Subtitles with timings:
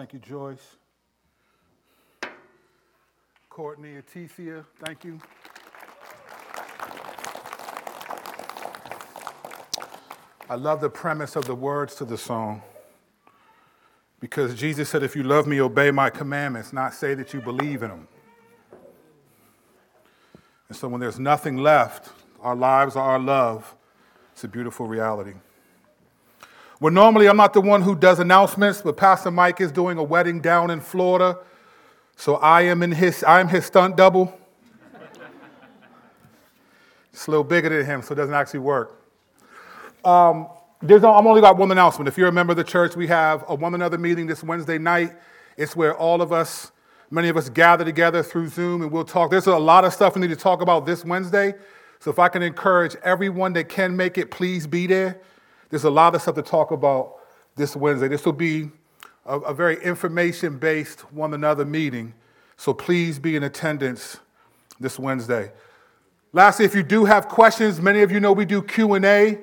[0.00, 0.76] Thank you, Joyce.
[3.50, 5.20] Courtney, Aticia, thank you.
[10.48, 12.62] I love the premise of the words to the song
[14.20, 17.82] because Jesus said, If you love me, obey my commandments, not say that you believe
[17.82, 18.08] in them.
[20.68, 22.08] And so when there's nothing left,
[22.40, 23.74] our lives are our love.
[24.32, 25.34] It's a beautiful reality.
[26.80, 30.02] Well, normally I'm not the one who does announcements, but Pastor Mike is doing a
[30.02, 31.38] wedding down in Florida.
[32.16, 34.34] So I am in his, I'm his stunt double.
[37.12, 38.98] it's a little bigger than him, so it doesn't actually work.
[40.06, 40.48] Um,
[40.80, 42.08] there's no, I'm only got one announcement.
[42.08, 44.78] If you're a member of the church, we have a one another meeting this Wednesday
[44.78, 45.12] night.
[45.58, 46.72] It's where all of us,
[47.10, 49.30] many of us gather together through Zoom and we'll talk.
[49.30, 51.52] There's a lot of stuff we need to talk about this Wednesday.
[51.98, 55.20] So if I can encourage everyone that can make it, please be there.
[55.70, 57.16] There's a lot of stuff to talk about
[57.56, 58.08] this Wednesday.
[58.08, 58.70] This will be
[59.24, 62.12] a, a very information based one another meeting.
[62.56, 64.18] So please be in attendance
[64.80, 65.52] this Wednesday.
[66.32, 69.38] Lastly, if you do have questions, many of you know we do Q&A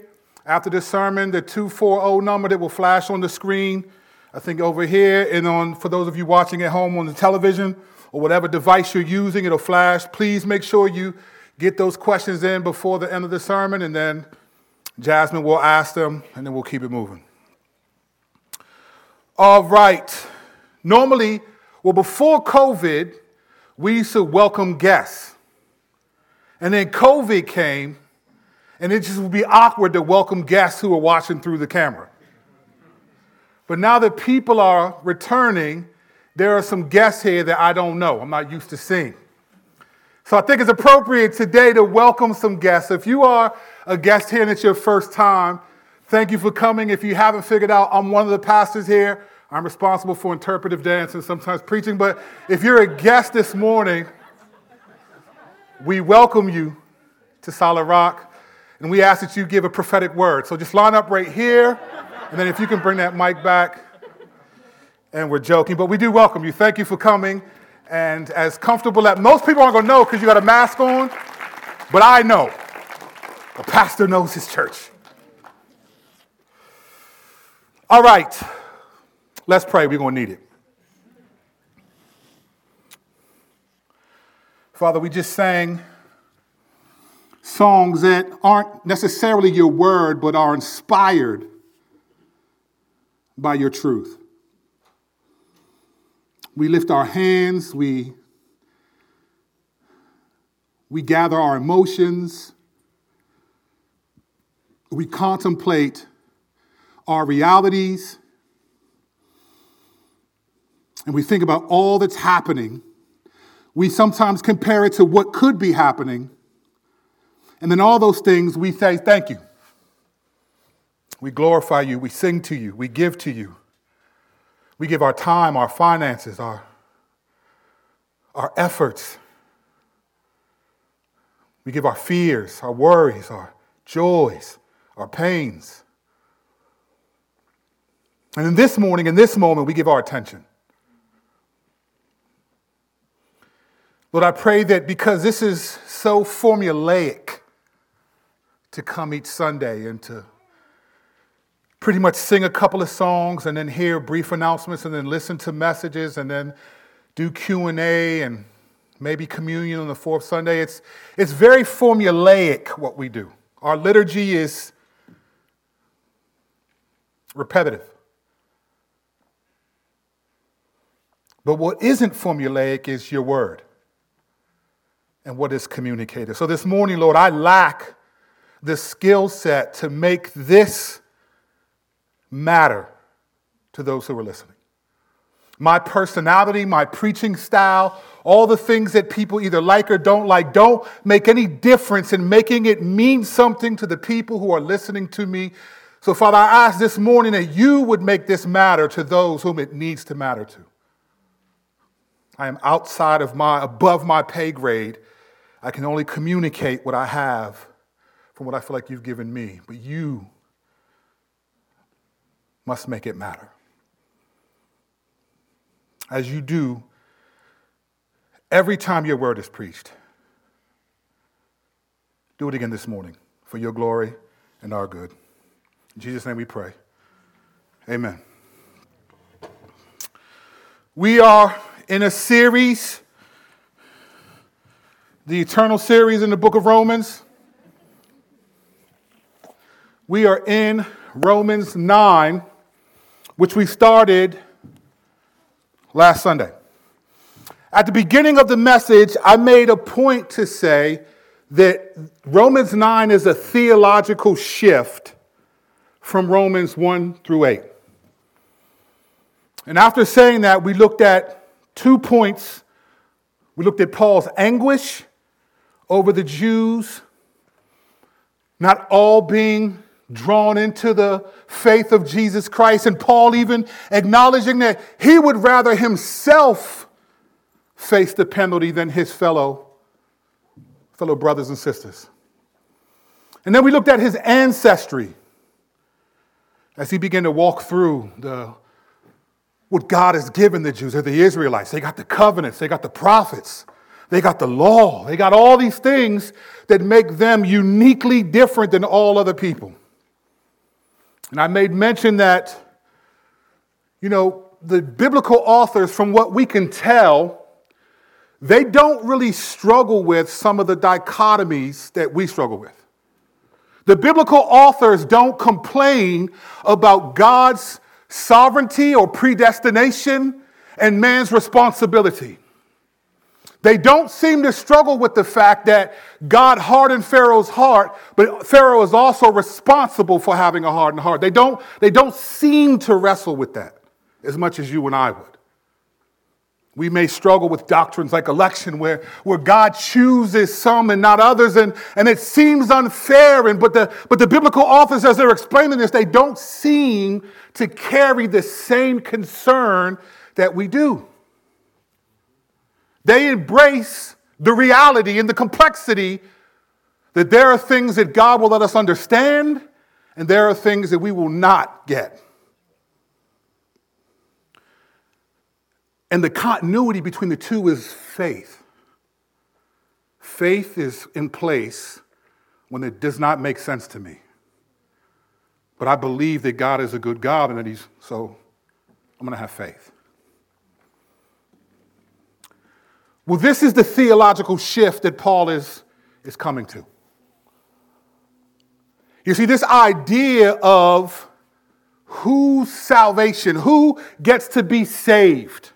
[0.45, 3.89] after the sermon, the 240 number that will flash on the screen,
[4.33, 7.13] I think over here, and on for those of you watching at home on the
[7.13, 7.75] television
[8.11, 10.05] or whatever device you're using, it'll flash.
[10.13, 11.13] Please make sure you
[11.59, 14.25] get those questions in before the end of the sermon, and then
[14.99, 17.23] Jasmine will ask them, and then we'll keep it moving.
[19.37, 20.27] All right.
[20.83, 21.41] Normally,
[21.83, 23.13] well, before COVID,
[23.77, 25.35] we used to welcome guests.
[26.59, 27.99] And then COVID came,
[28.79, 32.09] and it just would be awkward to welcome guests who are watching through the camera.
[33.67, 35.87] But now that people are returning,
[36.35, 38.21] there are some guests here that I don't know.
[38.21, 39.13] I'm not used to seeing.
[40.27, 42.91] So I think it's appropriate today to welcome some guests.
[42.91, 45.61] If you are a guest here and it's your first time,
[46.07, 46.89] thank you for coming.
[46.89, 49.25] If you haven't figured out, I'm one of the pastors here.
[49.51, 51.95] I'm responsible for interpretive dance and sometimes preaching.
[51.95, 54.05] But if you're a guest this morning,
[55.85, 56.75] we welcome you
[57.43, 58.35] to Solid Rock.
[58.81, 60.45] And we ask that you give a prophetic word.
[60.45, 61.79] So just line up right here.
[62.31, 63.81] And then if you can bring that mic back.
[65.13, 66.51] And we're joking, but we do welcome you.
[66.51, 67.41] Thank you for coming.
[67.89, 70.79] And as comfortable as most people aren't going to know because you got a mask
[70.79, 71.09] on,
[71.91, 72.51] but I know.
[73.57, 74.89] A pastor knows his church.
[77.89, 78.33] All right.
[79.47, 79.87] Let's pray.
[79.87, 80.41] We're going to need it.
[84.73, 85.81] Father, we just sang
[87.41, 91.47] songs that aren't necessarily your word, but are inspired
[93.37, 94.19] by your truth.
[96.57, 98.13] We lift our hands, we,
[100.89, 102.51] we gather our emotions,
[104.89, 106.07] we contemplate
[107.07, 108.17] our realities,
[111.05, 112.81] and we think about all that's happening.
[113.75, 116.31] We sometimes compare it to what could be happening.
[117.61, 119.37] And then all those things we say, Thank you.
[121.21, 121.99] We glorify you.
[121.99, 122.75] We sing to you.
[122.75, 123.57] We give to you.
[124.77, 126.63] We give our time, our finances, our,
[128.35, 129.17] our efforts.
[131.65, 133.53] We give our fears, our worries, our
[133.85, 134.59] joys,
[134.95, 135.83] our pains.
[138.35, 140.45] And in this morning, in this moment, we give our attention.
[144.13, 147.39] Lord, I pray that because this is so formulaic,
[148.77, 150.23] to come each Sunday and to
[151.79, 155.37] pretty much sing a couple of songs and then hear brief announcements and then listen
[155.37, 156.53] to messages and then
[157.15, 158.45] do Q&A and
[158.99, 160.59] maybe communion on the fourth Sunday.
[160.59, 160.81] It's,
[161.17, 163.31] it's very formulaic what we do.
[163.61, 164.71] Our liturgy is
[167.35, 167.83] repetitive.
[171.45, 173.61] But what isn't formulaic is your word
[175.23, 176.35] and what is communicated.
[176.35, 177.95] So this morning, Lord, I lack
[178.61, 181.01] the skill set to make this
[182.31, 182.89] matter
[183.73, 184.55] to those who are listening.
[185.59, 190.53] My personality, my preaching style, all the things that people either like or don't like
[190.53, 195.07] don't make any difference in making it mean something to the people who are listening
[195.09, 195.51] to me.
[196.01, 199.57] So, Father, I ask this morning that you would make this matter to those whom
[199.57, 200.65] it needs to matter to.
[202.37, 204.99] I am outside of my, above my pay grade.
[205.63, 207.65] I can only communicate what I have
[208.35, 210.27] from what I feel like you've given me, but you
[212.67, 213.49] must make it matter.
[216.11, 216.83] As you do
[218.51, 219.93] every time your word is preached.
[222.37, 223.15] Do it again this morning
[223.45, 224.13] for your glory
[224.61, 225.11] and our good.
[225.95, 226.73] In Jesus' name we pray.
[227.89, 228.21] Amen.
[230.93, 233.01] We are in a series,
[235.25, 237.23] the eternal series in the book of Romans.
[240.07, 240.85] We are in
[241.15, 242.43] Romans 9,
[243.37, 244.37] which we started
[245.93, 246.51] last Sunday.
[247.71, 251.01] At the beginning of the message, I made a point to say
[251.51, 251.95] that
[252.25, 255.15] Romans 9 is a theological shift
[256.01, 257.61] from Romans 1 through 8.
[259.65, 262.63] And after saying that, we looked at two points.
[263.55, 265.03] We looked at Paul's anguish
[265.89, 267.01] over the Jews
[268.59, 274.81] not all being drawn into the faith of Jesus Christ, and Paul even acknowledging that
[274.99, 276.87] he would rather himself
[277.75, 279.67] face the penalty than his fellow,
[280.93, 282.09] fellow brothers and sisters.
[283.45, 285.13] And then we looked at his ancestry
[286.75, 288.53] as he began to walk through the
[289.69, 291.71] what God has given the Jews, or the Israelites.
[291.71, 293.65] They got the covenants, they got the prophets,
[294.09, 296.31] they got the law, they got all these things
[296.67, 299.73] that make them uniquely different than all other people.
[301.31, 302.55] And I made mention that,
[304.01, 307.45] you know, the biblical authors, from what we can tell,
[308.41, 312.73] they don't really struggle with some of the dichotomies that we struggle with.
[313.85, 316.29] The biblical authors don't complain
[316.65, 320.41] about God's sovereignty or predestination
[320.77, 322.37] and man's responsibility.
[323.63, 325.95] They don't seem to struggle with the fact that
[326.27, 331.21] God hardened Pharaoh's heart, but Pharaoh is also responsible for having a hardened heart.
[331.21, 333.77] They don't, they don't seem to wrestle with that
[334.23, 335.37] as much as you and I would.
[336.75, 341.55] We may struggle with doctrines like election, where, where God chooses some and not others,
[341.55, 343.47] and, and it seems unfair.
[343.47, 347.67] And, but, the, but the biblical authors, as they're explaining this, they don't seem to
[347.67, 349.97] carry the same concern
[350.35, 351.07] that we do.
[353.07, 356.19] They embrace the reality and the complexity
[357.13, 359.61] that there are things that God will let us understand,
[360.17, 362.21] and there are things that we will not get.
[366.11, 368.61] And the continuity between the two is faith.
[370.19, 372.01] Faith is in place
[372.67, 374.19] when it does not make sense to me.
[375.79, 378.35] But I believe that God is a good God and that He's, so
[379.17, 379.93] I'm going to have faith.
[383.27, 385.83] Well, this is the theological shift that Paul is,
[386.23, 386.85] is coming to.
[389.25, 391.29] You see, this idea of
[392.05, 395.71] whose salvation, who gets to be saved,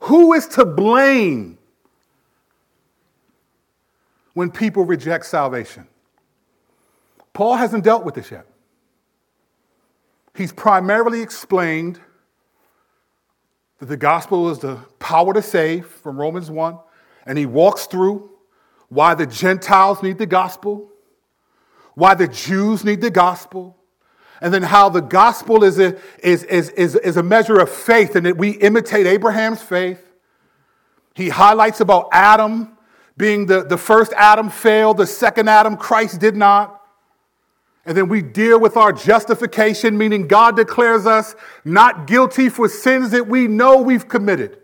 [0.00, 1.58] who is to blame
[4.34, 5.86] when people reject salvation?
[7.32, 8.46] Paul hasn't dealt with this yet.
[10.34, 12.00] He's primarily explained
[13.82, 16.78] that the gospel is the power to save from Romans 1,
[17.26, 18.30] and he walks through
[18.88, 20.88] why the Gentiles need the gospel,
[21.94, 23.76] why the Jews need the gospel,
[24.40, 28.14] and then how the gospel is a, is, is, is, is a measure of faith
[28.14, 30.12] and that we imitate Abraham's faith.
[31.16, 32.78] He highlights about Adam
[33.16, 36.81] being the, the first Adam failed, the second Adam, Christ did not.
[37.84, 41.34] And then we deal with our justification, meaning God declares us
[41.64, 44.58] not guilty for sins that we know we've committed.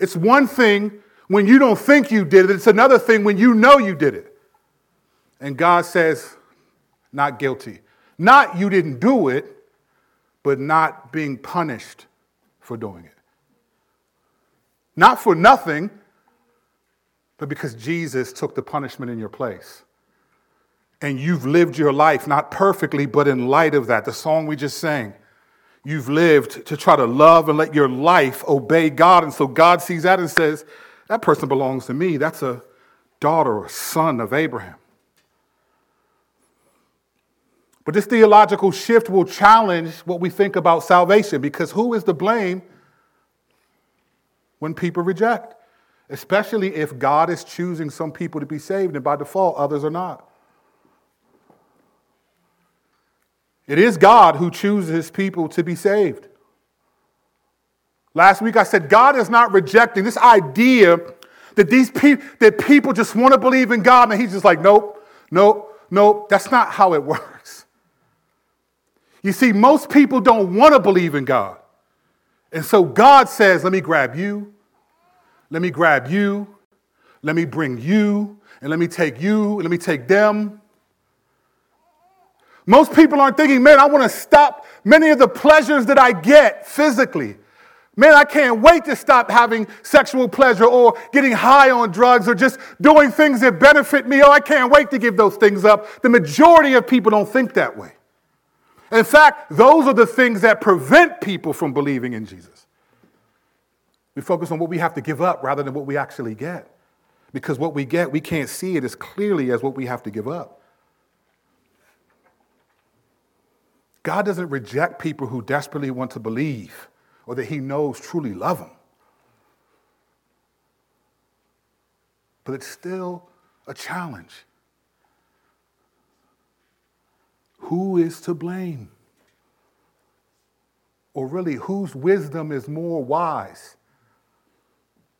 [0.00, 3.54] It's one thing when you don't think you did it, it's another thing when you
[3.54, 4.36] know you did it.
[5.40, 6.36] And God says,
[7.12, 7.80] not guilty.
[8.18, 9.44] Not you didn't do it,
[10.42, 12.06] but not being punished
[12.60, 13.12] for doing it.
[14.94, 15.90] Not for nothing,
[17.38, 19.82] but because Jesus took the punishment in your place.
[21.00, 24.04] And you've lived your life, not perfectly, but in light of that.
[24.04, 25.12] The song we just sang.
[25.84, 29.22] You've lived to try to love and let your life obey God.
[29.22, 30.64] And so God sees that and says,
[31.08, 32.16] That person belongs to me.
[32.16, 32.62] That's a
[33.20, 34.76] daughter or son of Abraham.
[37.84, 42.12] But this theological shift will challenge what we think about salvation because who is to
[42.12, 42.62] blame
[44.58, 45.54] when people reject?
[46.10, 49.90] Especially if God is choosing some people to be saved and by default others are
[49.90, 50.25] not.
[53.66, 56.28] It is God who chooses his people to be saved.
[58.14, 60.98] Last week I said God is not rejecting this idea
[61.56, 64.60] that these people that people just want to believe in God and he's just like
[64.60, 66.28] nope, nope, nope.
[66.28, 67.66] That's not how it works.
[69.22, 71.58] You see, most people don't want to believe in God.
[72.52, 74.54] And so God says, let me grab you,
[75.50, 76.46] let me grab you,
[77.22, 80.60] let me bring you, and let me take you, and let me take them.
[82.66, 86.12] Most people aren't thinking, man, I want to stop many of the pleasures that I
[86.12, 87.36] get physically.
[87.98, 92.34] Man, I can't wait to stop having sexual pleasure or getting high on drugs or
[92.34, 94.20] just doing things that benefit me.
[94.22, 96.02] Oh, I can't wait to give those things up.
[96.02, 97.92] The majority of people don't think that way.
[98.92, 102.66] In fact, those are the things that prevent people from believing in Jesus.
[104.14, 106.70] We focus on what we have to give up rather than what we actually get.
[107.32, 110.10] Because what we get, we can't see it as clearly as what we have to
[110.10, 110.60] give up.
[114.06, 116.86] God doesn't reject people who desperately want to believe
[117.26, 118.70] or that he knows truly love them.
[122.44, 123.28] But it's still
[123.66, 124.44] a challenge.
[127.58, 128.90] Who is to blame?
[131.12, 133.74] Or really, whose wisdom is more wise?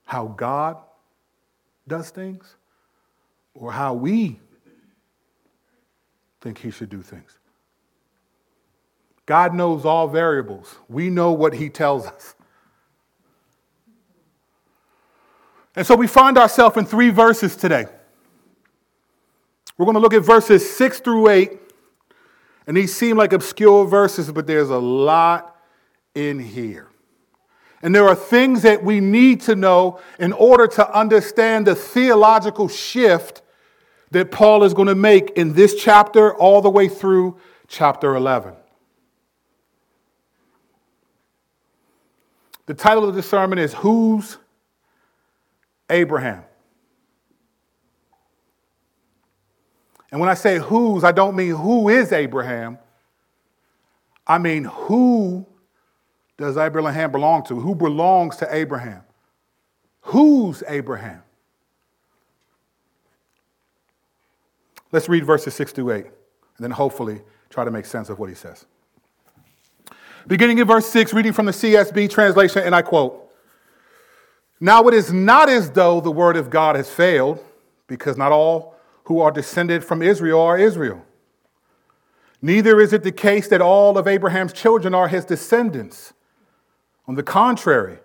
[0.05, 0.77] How God
[1.89, 2.55] does things
[3.53, 4.39] or how we
[6.41, 7.37] think he should do things?
[9.27, 10.77] God knows all variables.
[10.89, 12.35] We know what He tells us.
[15.75, 17.87] And so we find ourselves in three verses today.
[19.77, 21.53] We're going to look at verses 6 through 8.
[22.67, 25.55] And these seem like obscure verses, but there's a lot
[26.15, 26.89] in here.
[27.83, 32.69] And there are things that we need to know in order to understand the theological
[32.69, 33.43] shift
[34.13, 38.55] that Paul is going to make in this chapter all the way through chapter 11.
[42.67, 44.39] The title of the sermon is Who's
[45.89, 46.45] Abraham?
[50.11, 52.79] And when I say whose, I don't mean who is Abraham.
[54.27, 55.47] I mean who
[56.37, 57.59] does Abraham belong to?
[57.59, 59.03] Who belongs to Abraham?
[60.03, 61.23] Who's Abraham?
[64.93, 66.13] Let's read verses 6 to 8, and
[66.59, 68.67] then hopefully try to make sense of what he says.
[70.27, 73.31] Beginning in verse 6, reading from the CSB translation, and I quote
[74.59, 77.45] Now it is not as though the word of God has failed,
[77.87, 81.05] because not all who are descended from Israel are Israel.
[82.43, 86.13] Neither is it the case that all of Abraham's children are his descendants.
[87.07, 87.99] On the contrary,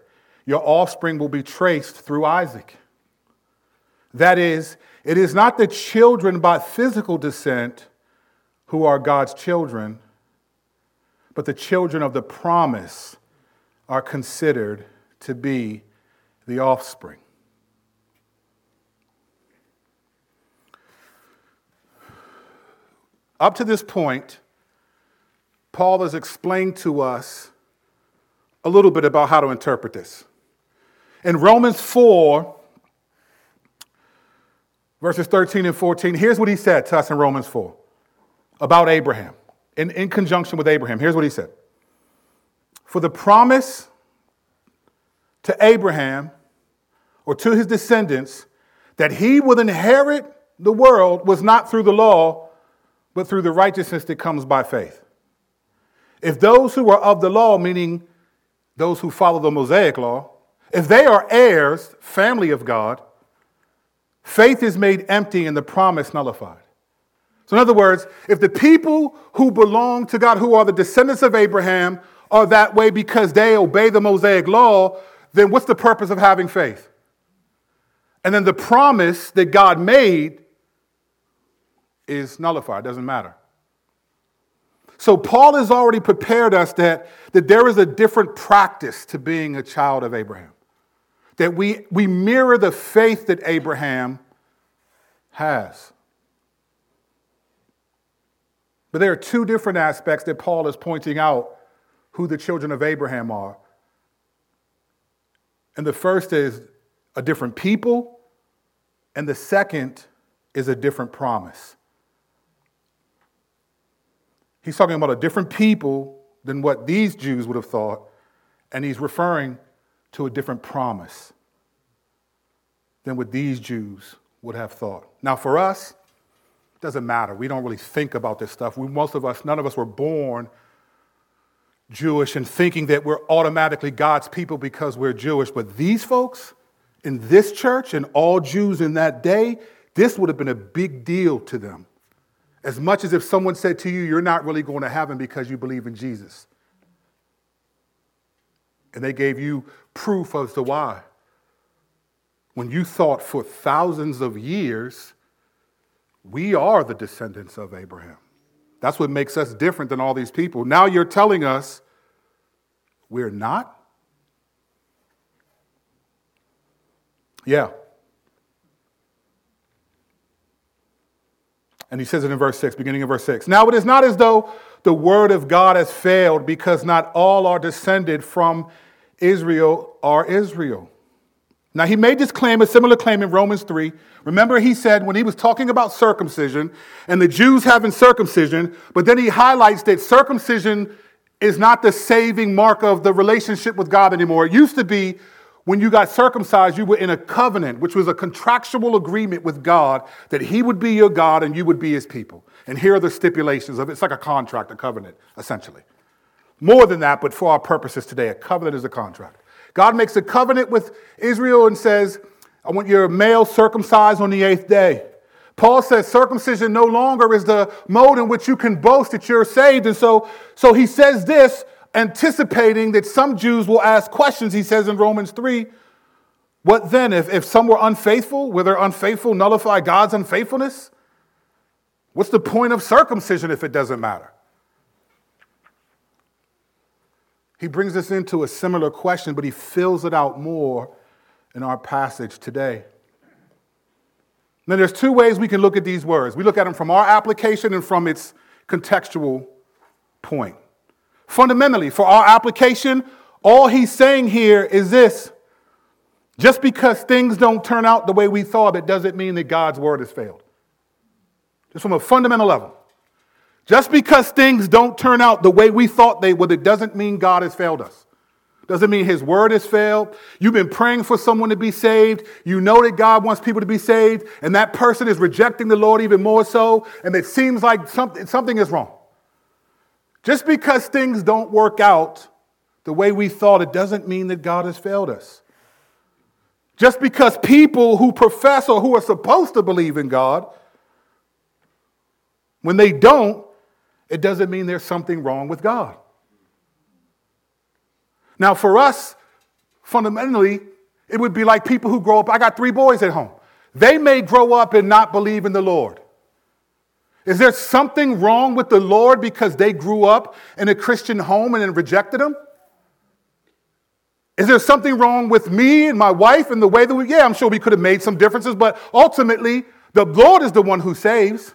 [0.45, 2.77] your offspring will be traced through Isaac.
[4.13, 7.87] That is, it is not the children by physical descent
[8.67, 9.99] who are God's children
[11.33, 13.17] but the children of the promise
[13.87, 14.85] are considered
[15.21, 15.83] to be
[16.47, 17.19] the offspring.
[23.39, 24.39] Up to this point,
[25.71, 27.49] Paul has explained to us
[28.63, 30.25] a little bit about how to interpret this.
[31.23, 32.55] In Romans 4,
[35.01, 37.73] verses 13 and 14, here's what he said to us in Romans 4
[38.59, 39.33] about Abraham
[39.77, 40.99] in, in conjunction with Abraham.
[40.99, 41.49] Here's what he said
[42.85, 43.87] For the promise
[45.43, 46.31] to Abraham
[47.25, 48.45] or to his descendants
[48.97, 50.25] that he would inherit
[50.59, 52.49] the world was not through the law,
[53.13, 55.01] but through the righteousness that comes by faith.
[56.21, 58.03] If those who are of the law, meaning
[58.77, 60.29] those who follow the Mosaic law,
[60.71, 63.01] if they are heirs, family of God,
[64.23, 66.60] faith is made empty and the promise nullified.
[67.51, 71.21] So, in other words, if the people who belong to God, who are the descendants
[71.21, 71.99] of Abraham,
[72.31, 75.01] are that way because they obey the Mosaic law,
[75.33, 76.87] then what's the purpose of having faith?
[78.23, 80.45] And then the promise that God made
[82.07, 83.35] is nullified, doesn't matter.
[84.97, 89.57] So, Paul has already prepared us that, that there is a different practice to being
[89.57, 90.53] a child of Abraham.
[91.35, 94.19] That we, we mirror the faith that Abraham
[95.31, 95.91] has.
[98.91, 101.57] But there are two different aspects that Paul is pointing out
[102.11, 103.57] who the children of Abraham are.
[105.77, 106.61] And the first is
[107.15, 108.19] a different people,
[109.15, 110.05] and the second
[110.53, 111.77] is a different promise.
[114.61, 118.09] He's talking about a different people than what these Jews would have thought,
[118.71, 119.57] and he's referring
[120.13, 121.31] to a different promise
[123.03, 125.07] than what these Jews would have thought.
[125.21, 125.93] Now, for us,
[126.81, 127.35] doesn't matter.
[127.35, 128.77] We don't really think about this stuff.
[128.77, 130.49] We, most of us, none of us were born
[131.91, 135.51] Jewish and thinking that we're automatically God's people because we're Jewish.
[135.51, 136.53] But these folks
[137.03, 139.59] in this church and all Jews in that day,
[139.93, 141.85] this would have been a big deal to them.
[142.63, 145.49] As much as if someone said to you, You're not really going to heaven because
[145.49, 146.47] you believe in Jesus.
[148.93, 151.01] And they gave you proof as to why.
[152.53, 155.13] When you thought for thousands of years
[156.23, 158.17] we are the descendants of Abraham.
[158.79, 160.65] That's what makes us different than all these people.
[160.65, 161.81] Now you're telling us
[163.09, 163.77] we're not?
[167.45, 167.71] Yeah.
[171.89, 173.47] And he says it in verse 6, beginning of verse 6.
[173.47, 174.49] Now it is not as though
[174.83, 178.69] the word of God has failed, because not all are descended from
[179.19, 180.89] Israel are Israel.
[181.73, 183.93] Now, he made this claim, a similar claim in Romans 3.
[184.25, 186.71] Remember, he said when he was talking about circumcision
[187.07, 190.95] and the Jews having circumcision, but then he highlights that circumcision
[191.39, 194.45] is not the saving mark of the relationship with God anymore.
[194.45, 195.17] It used to be
[195.65, 199.63] when you got circumcised, you were in a covenant, which was a contractual agreement with
[199.63, 202.43] God that he would be your God and you would be his people.
[202.67, 203.93] And here are the stipulations of it.
[203.93, 205.83] It's like a contract, a covenant, essentially.
[206.59, 209.40] More than that, but for our purposes today, a covenant is a contract.
[209.73, 212.19] God makes a covenant with Israel and says,
[212.63, 215.05] I want your male circumcised on the eighth day.
[215.55, 219.45] Paul says circumcision no longer is the mode in which you can boast that you're
[219.45, 219.85] saved.
[219.85, 221.63] And so, so he says this,
[221.93, 224.53] anticipating that some Jews will ask questions.
[224.53, 225.65] He says in Romans 3,
[226.63, 227.11] what then?
[227.11, 230.91] If, if some were unfaithful, will their unfaithful nullify God's unfaithfulness?
[232.13, 234.31] What's the point of circumcision if it doesn't matter?
[237.61, 240.97] He brings us into a similar question, but he fills it out more
[241.53, 242.85] in our passage today.
[244.65, 246.35] Now, there's two ways we can look at these words.
[246.35, 248.33] We look at them from our application and from its
[248.67, 249.45] contextual
[250.23, 250.55] point.
[251.27, 253.03] Fundamentally, for our application,
[253.43, 255.31] all he's saying here is this
[256.39, 259.79] just because things don't turn out the way we thought, it doesn't mean that God's
[259.79, 260.41] word has failed.
[261.71, 262.75] Just from a fundamental level.
[263.71, 267.17] Just because things don't turn out the way we thought they would, it doesn't mean
[267.17, 268.05] God has failed us.
[268.67, 270.13] Doesn't mean his word has failed.
[270.39, 272.27] You've been praying for someone to be saved.
[272.43, 275.77] You know that God wants people to be saved, and that person is rejecting the
[275.77, 278.91] Lord even more so, and it seems like something, something is wrong.
[280.21, 282.27] Just because things don't work out
[282.83, 285.43] the way we thought, it doesn't mean that God has failed us.
[286.75, 290.45] Just because people who profess or who are supposed to believe in God,
[292.63, 293.45] when they don't,
[294.11, 295.95] it doesn't mean there's something wrong with God.
[298.37, 299.15] Now, for us,
[299.83, 300.59] fundamentally,
[301.07, 302.29] it would be like people who grow up.
[302.29, 303.31] I got three boys at home.
[303.73, 306.01] They may grow up and not believe in the Lord.
[307.25, 311.53] Is there something wrong with the Lord because they grew up in a Christian home
[311.53, 312.35] and then rejected Him?
[314.37, 317.23] Is there something wrong with me and my wife and the way that we, yeah,
[317.23, 320.81] I'm sure we could have made some differences, but ultimately, the Lord is the one
[320.81, 321.53] who saves.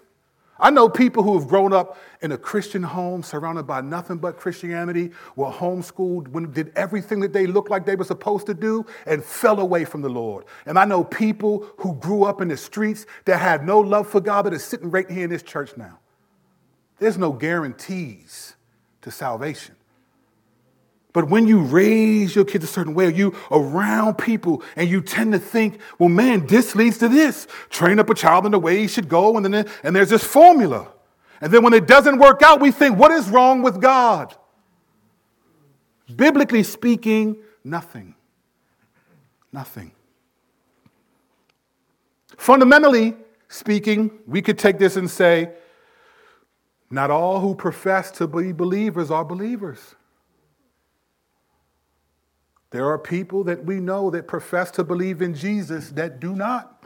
[0.58, 4.38] I know people who have grown up in a Christian home surrounded by nothing but
[4.38, 8.84] Christianity, were homeschooled, when, did everything that they looked like they were supposed to do,
[9.06, 10.44] and fell away from the Lord.
[10.66, 14.20] And I know people who grew up in the streets that had no love for
[14.20, 15.98] God that are sitting right here in this church now.
[16.98, 18.54] There's no guarantees
[19.02, 19.74] to salvation.
[21.12, 25.32] But when you raise your kids a certain way, you around people and you tend
[25.32, 27.46] to think, well, man, this leads to this.
[27.70, 30.24] Train up a child in the way he should go, and then and there's this
[30.24, 30.92] formula.
[31.40, 34.34] And then when it doesn't work out, we think, what is wrong with God?
[36.14, 38.14] Biblically speaking, nothing.
[39.52, 39.92] Nothing.
[42.36, 43.14] Fundamentally
[43.48, 45.50] speaking, we could take this and say,
[46.90, 49.94] not all who profess to be believers are believers.
[52.70, 56.84] There are people that we know that profess to believe in Jesus that do not.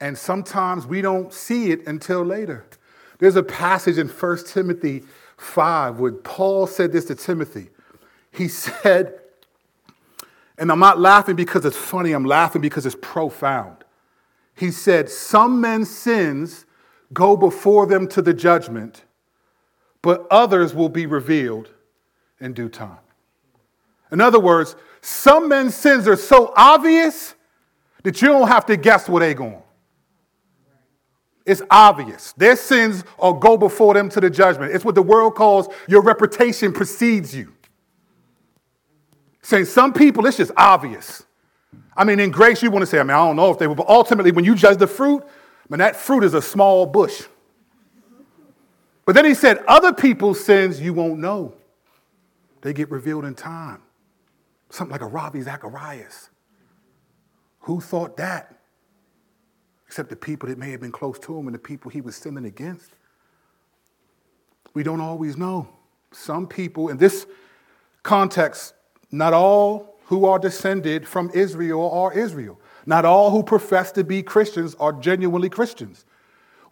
[0.00, 2.66] And sometimes we don't see it until later.
[3.20, 5.04] There's a passage in 1 Timothy
[5.36, 7.68] 5 where Paul said this to Timothy.
[8.32, 9.20] He said,
[10.58, 13.84] and I'm not laughing because it's funny, I'm laughing because it's profound.
[14.54, 16.66] He said, Some men's sins
[17.12, 19.04] go before them to the judgment,
[20.02, 21.70] but others will be revealed
[22.40, 22.98] in due time.
[24.12, 27.34] In other words, some men's sins are so obvious
[28.02, 29.62] that you don't have to guess where they're going.
[31.50, 32.32] It's obvious.
[32.34, 34.72] Their sins will go before them to the judgment.
[34.72, 37.52] It's what the world calls your reputation precedes you.
[39.42, 41.24] Saying some people, it's just obvious.
[41.96, 43.66] I mean, in grace, you want to say, I mean, I don't know if they
[43.66, 46.86] were, but ultimately, when you judge the fruit, I mean, that fruit is a small
[46.86, 47.24] bush.
[49.04, 51.54] But then he said, other people's sins you won't know.
[52.60, 53.82] They get revealed in time.
[54.68, 56.30] Something like a Ravi Zacharias.
[57.62, 58.59] Who thought that?
[59.90, 62.14] Except the people that may have been close to him and the people he was
[62.14, 62.92] sinning against.
[64.72, 65.68] We don't always know.
[66.12, 67.26] Some people, in this
[68.04, 68.74] context,
[69.10, 72.60] not all who are descended from Israel are Israel.
[72.86, 76.04] Not all who profess to be Christians are genuinely Christians.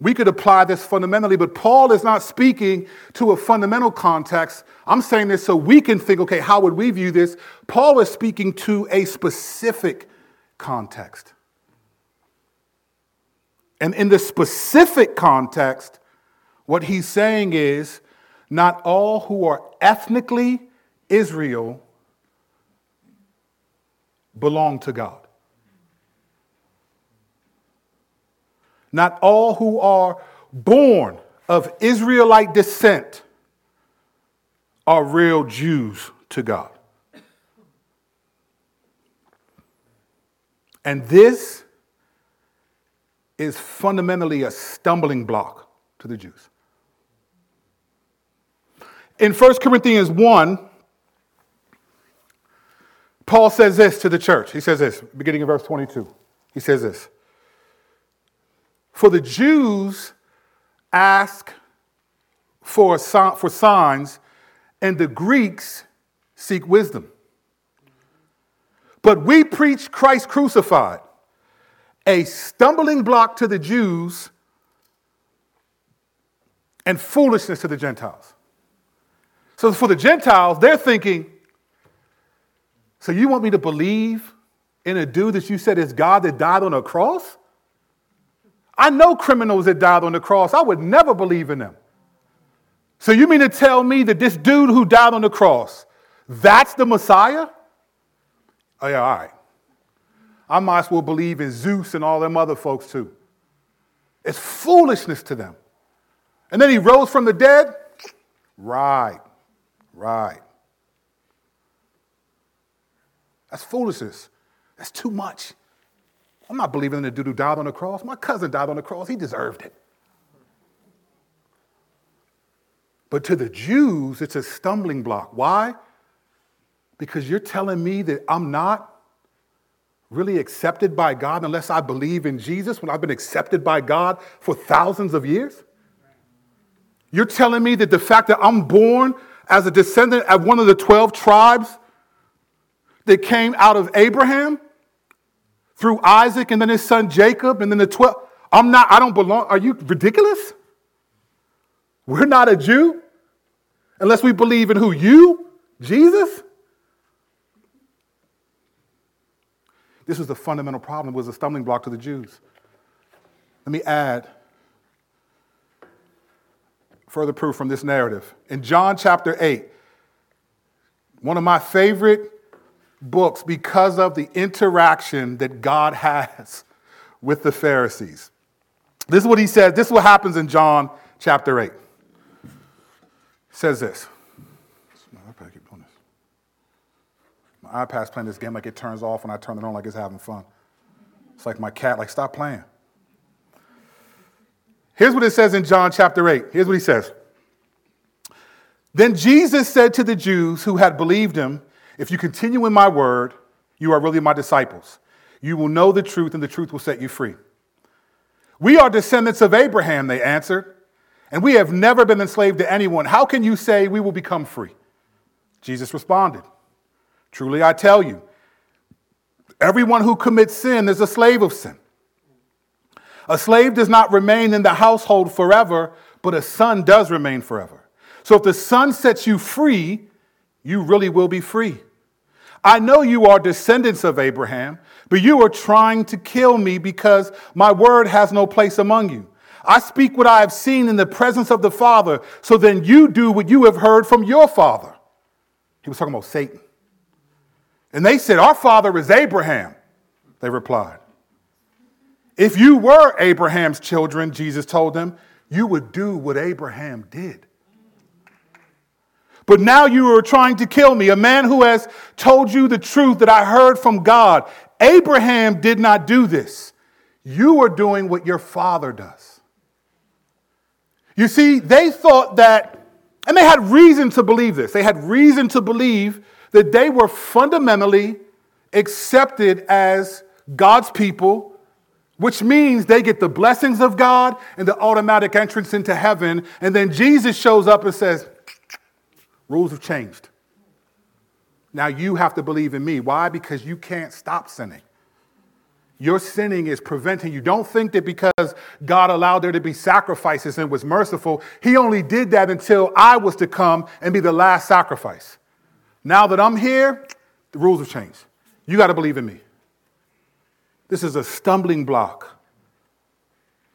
[0.01, 4.63] we could apply this fundamentally, but Paul is not speaking to a fundamental context.
[4.87, 7.37] I'm saying this so we can think, okay, how would we view this?
[7.67, 10.09] Paul is speaking to a specific
[10.57, 11.35] context.
[13.81, 16.01] And in the specific context,
[16.67, 18.01] what he's saying is
[18.51, 20.61] not all who are ethnically
[21.09, 21.83] Israel
[24.39, 25.21] belong to God.
[28.91, 30.21] Not all who are
[30.53, 33.23] born of Israelite descent
[34.87, 36.71] are real Jews to God.
[40.85, 41.65] And this
[43.39, 45.71] is fundamentally a stumbling block
[46.01, 46.51] to the Jews.
[49.19, 50.59] In 1 Corinthians 1,
[53.27, 54.53] Paul says this to the church.
[54.53, 56.07] He says this, beginning of verse 22.
[56.55, 57.09] He says this
[58.93, 60.15] For the Jews
[60.93, 61.53] ask
[62.63, 64.19] for, for signs,
[64.81, 65.85] and the Greeks
[66.35, 67.11] seek wisdom.
[69.03, 71.01] But we preach Christ crucified,
[72.09, 74.31] a stumbling block to the Jews
[76.87, 78.33] and foolishness to the Gentiles.
[79.57, 81.31] So for the Gentiles, they're thinking,
[82.99, 84.33] so you want me to believe
[84.87, 87.37] in a dude that you said is God that died on a cross?
[88.77, 90.55] I know criminals that died on the cross.
[90.55, 91.77] I would never believe in them.
[92.99, 95.85] So you mean to tell me that this dude who died on the cross,
[96.27, 97.49] that's the Messiah?
[98.81, 99.31] Oh, yeah, all right.
[100.49, 103.13] I might as well believe in Zeus and all them other folks too.
[104.25, 105.57] It's foolishness to them.
[106.51, 107.75] And then he rose from the dead?
[108.57, 109.21] Right,
[109.93, 110.41] right.
[113.51, 114.29] That's foolishness.
[114.77, 115.53] That's too much.
[116.49, 118.05] I'm not believing in the dude who died on the cross.
[118.05, 119.09] My cousin died on the cross.
[119.09, 119.75] He deserved it.
[123.11, 125.31] But to the Jews, it's a stumbling block.
[125.35, 125.75] Why?
[126.99, 128.98] Because you're telling me that I'm not
[130.11, 134.19] really accepted by God unless I believe in Jesus when I've been accepted by God
[134.41, 135.65] for thousands of years?
[137.11, 139.15] You're telling me that the fact that I'm born
[139.49, 141.79] as a descendant of one of the 12 tribes
[143.07, 144.61] that came out of Abraham
[145.77, 148.15] through Isaac and then his son Jacob and then the 12,
[148.53, 149.47] I'm not, I don't belong.
[149.49, 150.53] Are you ridiculous?
[152.07, 153.03] We're not a Jew
[154.01, 154.93] unless we believe in who?
[154.93, 155.51] You?
[155.81, 156.43] Jesus?
[160.09, 162.41] This was the fundamental problem, was a stumbling block to the Jews.
[163.67, 164.27] Let me add
[167.11, 168.35] further proof from this narrative.
[168.49, 169.67] In John chapter 8,
[171.21, 172.33] one of my favorite
[173.03, 176.65] books because of the interaction that God has
[177.21, 178.31] with the Pharisees.
[179.09, 179.75] This is what he says.
[179.75, 181.71] This is what happens in John chapter 8.
[182.45, 182.51] He
[183.51, 184.09] says this.
[187.71, 189.87] My iPad's playing this game like it turns off when I turn it on like
[189.87, 190.45] it's having fun.
[191.35, 192.65] It's like my cat, like, stop playing.
[194.95, 196.47] Here's what it says in John chapter 8.
[196.53, 197.13] Here's what he says.
[198.93, 201.63] Then Jesus said to the Jews who had believed him,
[201.99, 203.35] If you continue in my word,
[203.79, 204.99] you are really my disciples.
[205.41, 207.37] You will know the truth, and the truth will set you free.
[208.59, 210.75] We are descendants of Abraham, they answered,
[211.31, 213.05] and we have never been enslaved to anyone.
[213.05, 214.75] How can you say we will become free?
[215.61, 216.43] Jesus responded,
[217.33, 218.23] Truly I tell you,
[219.61, 221.79] everyone who commits sin is a slave of sin.
[223.29, 227.89] A slave does not remain in the household forever, but a son does remain forever.
[228.23, 230.09] So if the son sets you free,
[230.63, 231.79] you really will be free.
[232.65, 237.33] I know you are descendants of Abraham, but you are trying to kill me because
[237.55, 239.29] my word has no place among you.
[239.65, 243.09] I speak what I have seen in the presence of the Father, so then you
[243.09, 244.95] do what you have heard from your father.
[245.83, 246.61] He was talking about Satan.
[247.93, 249.75] And they said, Our father is Abraham.
[250.41, 250.99] They replied.
[252.37, 255.17] If you were Abraham's children, Jesus told them,
[255.51, 257.47] you would do what Abraham did.
[259.47, 262.79] But now you are trying to kill me, a man who has told you the
[262.79, 264.49] truth that I heard from God.
[264.79, 266.75] Abraham did not do this.
[267.25, 269.41] You are doing what your father does.
[271.17, 272.87] You see, they thought that,
[273.27, 274.73] and they had reason to believe this.
[274.73, 278.17] They had reason to believe that they were fundamentally
[278.73, 280.23] accepted as
[280.57, 281.53] God's people,
[282.17, 286.45] which means they get the blessings of God and the automatic entrance into heaven.
[286.61, 288.27] And then Jesus shows up and says,
[289.49, 290.29] Rules have changed.
[291.73, 293.01] Now you have to believe in me.
[293.01, 293.29] Why?
[293.29, 294.83] Because you can't stop sinning.
[295.99, 297.41] Your sinning is preventing you.
[297.41, 302.03] Don't think that because God allowed there to be sacrifices and was merciful, He only
[302.03, 305.38] did that until I was to come and be the last sacrifice.
[306.05, 307.07] Now that I'm here,
[307.53, 308.25] the rules have changed.
[308.67, 309.41] You got to believe in me.
[310.89, 312.39] This is a stumbling block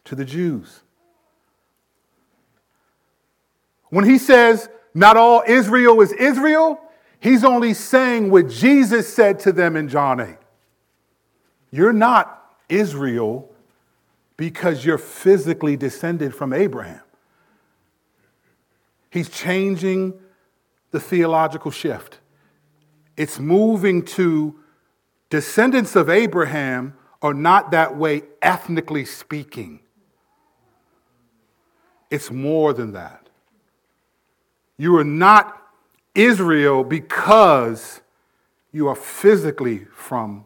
[0.05, 0.81] to the Jews.
[3.89, 6.79] When he says, not all Israel is Israel,
[7.19, 10.35] he's only saying what Jesus said to them in John 8.
[11.71, 13.49] You're not Israel
[14.37, 17.01] because you're physically descended from Abraham.
[19.09, 20.19] He's changing
[20.93, 22.19] the theological shift.
[23.17, 24.55] It's moving to
[25.31, 29.79] descendants of Abraham are not that way ethnically speaking.
[32.11, 33.27] It's more than that.
[34.77, 35.59] You are not
[36.13, 38.01] Israel because
[38.71, 40.45] you are physically from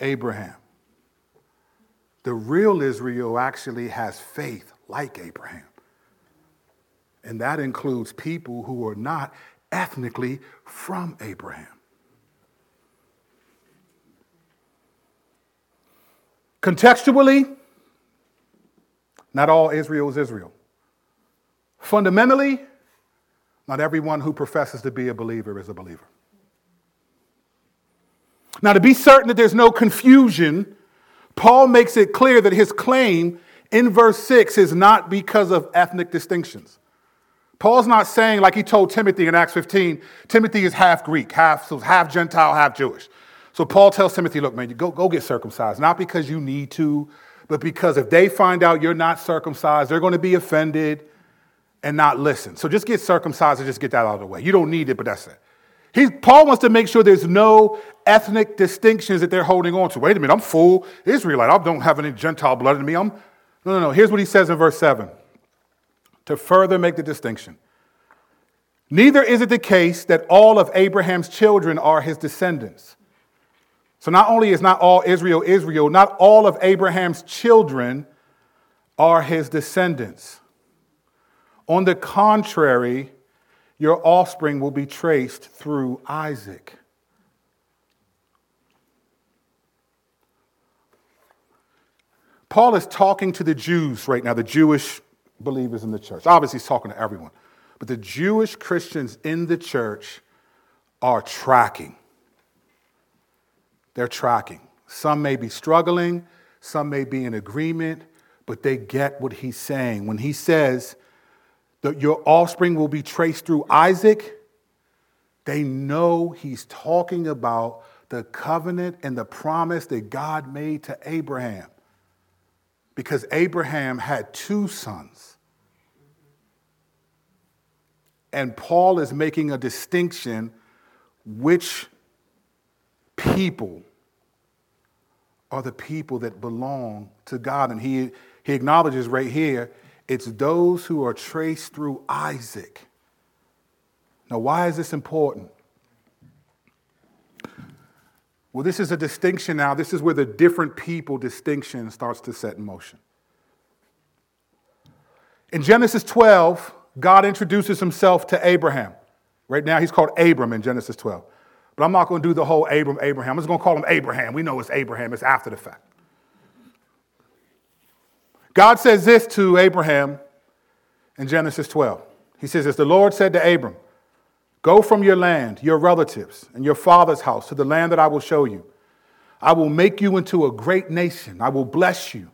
[0.00, 0.56] Abraham.
[2.24, 5.67] The real Israel actually has faith like Abraham.
[7.24, 9.34] And that includes people who are not
[9.70, 11.66] ethnically from Abraham.
[16.62, 17.56] Contextually,
[19.34, 20.52] not all Israel is Israel.
[21.78, 22.60] Fundamentally,
[23.66, 26.06] not everyone who professes to be a believer is a believer.
[28.60, 30.74] Now, to be certain that there's no confusion,
[31.36, 33.38] Paul makes it clear that his claim
[33.70, 36.78] in verse 6 is not because of ethnic distinctions.
[37.58, 41.66] Paul's not saying, like he told Timothy in Acts 15, Timothy is half Greek, half,
[41.66, 43.08] so half Gentile, half Jewish.
[43.52, 46.70] So Paul tells Timothy, look, man, you go, go get circumcised, not because you need
[46.72, 47.08] to,
[47.48, 51.06] but because if they find out you're not circumcised, they're going to be offended
[51.82, 52.56] and not listen.
[52.56, 54.40] So just get circumcised and just get that out of the way.
[54.40, 55.38] You don't need it, but that's it.
[55.94, 59.98] He, Paul wants to make sure there's no ethnic distinctions that they're holding on to.
[59.98, 61.50] Wait a minute, I'm full Israelite.
[61.50, 62.94] I don't have any Gentile blood in me.
[62.94, 63.08] I'm,
[63.64, 63.90] no, no, no.
[63.90, 65.08] Here's what he says in verse 7
[66.28, 67.56] to further make the distinction.
[68.90, 72.96] Neither is it the case that all of Abraham's children are his descendants.
[73.98, 78.06] So not only is not all Israel Israel, not all of Abraham's children
[78.98, 80.40] are his descendants.
[81.66, 83.10] On the contrary,
[83.78, 86.74] your offspring will be traced through Isaac.
[92.50, 95.00] Paul is talking to the Jews right now, the Jewish
[95.40, 96.26] believers in the church.
[96.26, 97.30] Obviously, he's talking to everyone.
[97.78, 100.20] But the Jewish Christians in the church
[101.00, 101.96] are tracking.
[103.94, 104.60] They're tracking.
[104.86, 106.26] Some may be struggling,
[106.60, 108.02] some may be in agreement,
[108.46, 110.06] but they get what he's saying.
[110.06, 110.96] When he says
[111.82, 114.38] that your offspring will be traced through Isaac,
[115.44, 121.68] they know he's talking about the covenant and the promise that God made to Abraham.
[122.98, 125.36] Because Abraham had two sons.
[128.32, 130.52] And Paul is making a distinction
[131.24, 131.86] which
[133.14, 133.84] people
[135.52, 137.70] are the people that belong to God.
[137.70, 138.10] And he,
[138.42, 139.70] he acknowledges right here
[140.08, 142.80] it's those who are traced through Isaac.
[144.28, 145.52] Now, why is this important?
[148.58, 149.72] Well, this is a distinction now.
[149.72, 152.98] This is where the different people distinction starts to set in motion.
[155.52, 158.94] In Genesis 12, God introduces himself to Abraham.
[159.46, 161.22] Right now, he's called Abram in Genesis 12.
[161.76, 163.34] But I'm not going to do the whole Abram, Abraham.
[163.34, 164.34] I'm just going to call him Abraham.
[164.34, 165.84] We know it's Abraham, it's after the fact.
[168.54, 170.18] God says this to Abraham
[171.16, 172.02] in Genesis 12.
[172.40, 173.76] He says, As the Lord said to Abram,
[174.62, 178.06] Go from your land, your relatives, and your father's house to the land that I
[178.06, 178.64] will show you.
[179.40, 181.40] I will make you into a great nation.
[181.40, 182.30] I will bless you.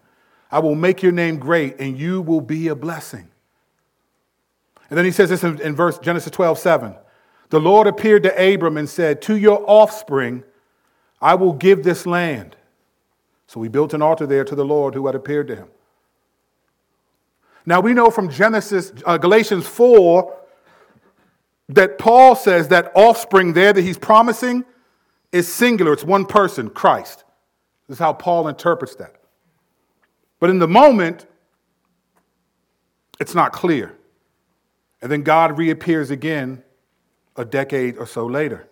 [0.50, 3.28] I will make your name great, and you will be a blessing.
[4.88, 6.94] And then he says this in, in verse Genesis 12, 7.
[7.50, 10.44] The Lord appeared to Abram and said, To your offspring
[11.20, 12.56] I will give this land.
[13.46, 15.68] So he built an altar there to the Lord who had appeared to him.
[17.66, 20.36] Now we know from Genesis, uh, Galatians 4,
[21.68, 24.64] that Paul says that offspring there that he's promising
[25.32, 25.92] is singular.
[25.92, 27.24] It's one person, Christ.
[27.88, 29.16] This is how Paul interprets that.
[30.40, 31.26] But in the moment,
[33.18, 33.96] it's not clear.
[35.00, 36.62] And then God reappears again
[37.36, 38.68] a decade or so later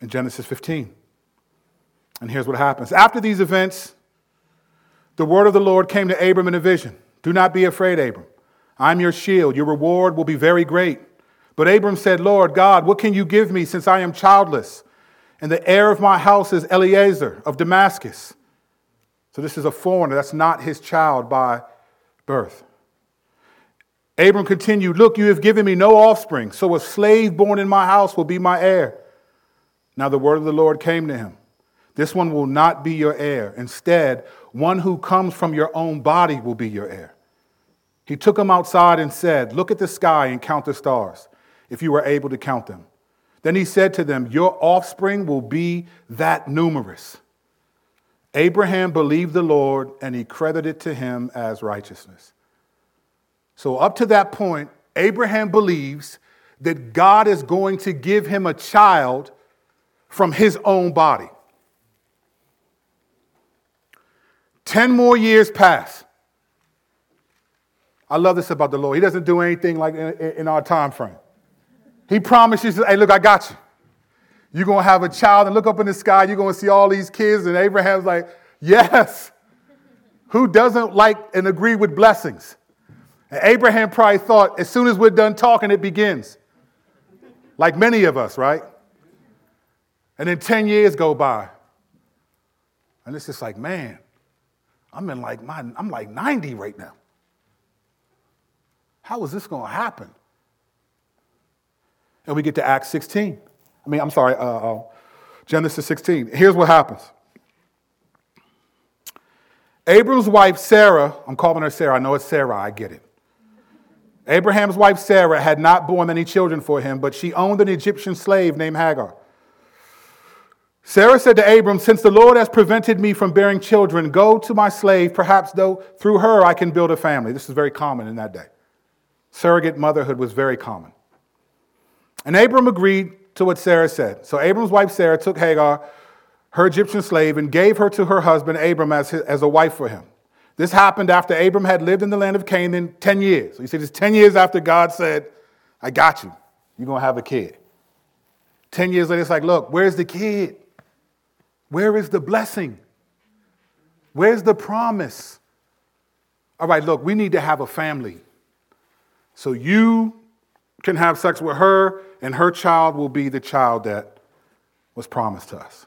[0.00, 0.92] in Genesis 15.
[2.20, 2.92] And here's what happens.
[2.92, 3.94] After these events,
[5.16, 6.96] the word of the Lord came to Abram in a vision.
[7.22, 8.26] Do not be afraid, Abram.
[8.78, 9.56] I'm your shield.
[9.56, 11.00] Your reward will be very great.
[11.56, 14.84] But Abram said, Lord God, what can you give me since I am childless?
[15.40, 18.34] And the heir of my house is Eliezer of Damascus.
[19.34, 20.14] So this is a foreigner.
[20.14, 21.62] That's not his child by
[22.26, 22.64] birth.
[24.18, 27.84] Abram continued, Look, you have given me no offspring, so a slave born in my
[27.86, 28.98] house will be my heir.
[29.96, 31.36] Now the word of the Lord came to him
[31.94, 33.54] This one will not be your heir.
[33.56, 37.14] Instead, one who comes from your own body will be your heir.
[38.04, 41.28] He took him outside and said, Look at the sky and count the stars,
[41.70, 42.86] if you were able to count them.
[43.42, 47.18] Then he said to them, Your offspring will be that numerous.
[48.34, 52.32] Abraham believed the Lord, and he credited to him as righteousness.
[53.54, 56.18] So, up to that point, Abraham believes
[56.60, 59.30] that God is going to give him a child
[60.08, 61.28] from his own body.
[64.64, 66.04] Ten more years pass.
[68.08, 68.96] I love this about the Lord.
[68.96, 71.16] He doesn't do anything like in, our time frame.
[72.08, 73.56] He promises, hey, look, I got you.
[74.52, 76.24] You're going to have a child and look up in the sky.
[76.24, 77.46] You're going to see all these kids.
[77.46, 78.28] And Abraham's like,
[78.60, 79.32] yes.
[80.28, 82.56] Who doesn't like and agree with blessings?
[83.30, 86.38] And Abraham probably thought, as soon as we're done talking, it begins.
[87.58, 88.62] Like many of us, right?
[90.18, 91.48] And then 10 years go by.
[93.04, 93.98] And it's just like, man,
[94.92, 96.92] I'm in like my, I'm like 90 right now.
[99.02, 100.10] How is this going to happen?
[102.26, 103.38] And we get to Acts 16.
[103.84, 104.82] I mean, I'm sorry, uh, uh,
[105.46, 106.28] Genesis 16.
[106.32, 107.02] Here's what happens.
[109.86, 111.94] Abram's wife, Sarah, I'm calling her Sarah.
[111.94, 113.02] I know it's Sarai, I get it.
[114.26, 118.16] Abraham's wife, Sarah, had not borne any children for him, but she owned an Egyptian
[118.16, 119.14] slave named Hagar.
[120.82, 124.54] Sarah said to Abram, Since the Lord has prevented me from bearing children, go to
[124.54, 125.14] my slave.
[125.14, 127.32] Perhaps, though, through her I can build a family.
[127.32, 128.46] This is very common in that day.
[129.30, 130.92] Surrogate motherhood was very common.
[132.26, 134.26] And Abram agreed to what Sarah said.
[134.26, 135.82] So Abram's wife Sarah took Hagar,
[136.50, 139.74] her Egyptian slave, and gave her to her husband Abram as, his, as a wife
[139.74, 140.02] for him.
[140.56, 143.56] This happened after Abram had lived in the land of Canaan 10 years.
[143.56, 145.26] So you see, it's 10 years after God said,
[145.80, 146.34] I got you.
[146.76, 147.58] You're going to have a kid.
[148.72, 150.56] 10 years later, it's like, look, where's the kid?
[151.68, 152.78] Where is the blessing?
[154.14, 155.38] Where's the promise?
[156.58, 158.18] All right, look, we need to have a family.
[159.34, 160.14] So you
[160.86, 164.18] can have sex with her, and her child will be the child that
[164.94, 165.86] was promised to us.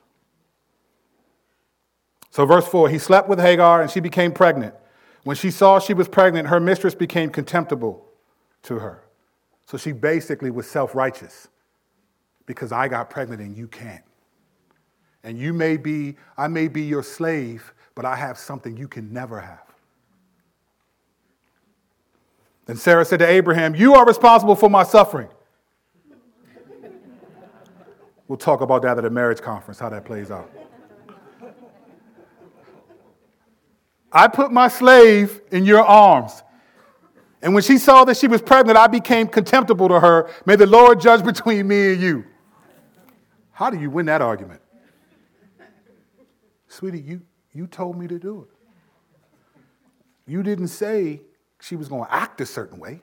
[2.32, 4.76] So, verse 4 He slept with Hagar, and she became pregnant.
[5.24, 8.06] When she saw she was pregnant, her mistress became contemptible
[8.64, 9.02] to her.
[9.66, 11.48] So, she basically was self righteous
[12.46, 14.04] because I got pregnant and you can't.
[15.24, 19.14] And you may be, I may be your slave, but I have something you can
[19.14, 19.69] never have.
[22.70, 25.28] And Sarah said to Abraham, You are responsible for my suffering.
[28.28, 30.52] We'll talk about that at a marriage conference, how that plays out.
[34.12, 36.44] I put my slave in your arms.
[37.42, 40.30] And when she saw that she was pregnant, I became contemptible to her.
[40.46, 42.24] May the Lord judge between me and you.
[43.52, 44.62] How do you win that argument?
[46.68, 49.62] Sweetie, you, you told me to do it.
[50.28, 51.22] You didn't say
[51.62, 53.02] she was going to act a certain way.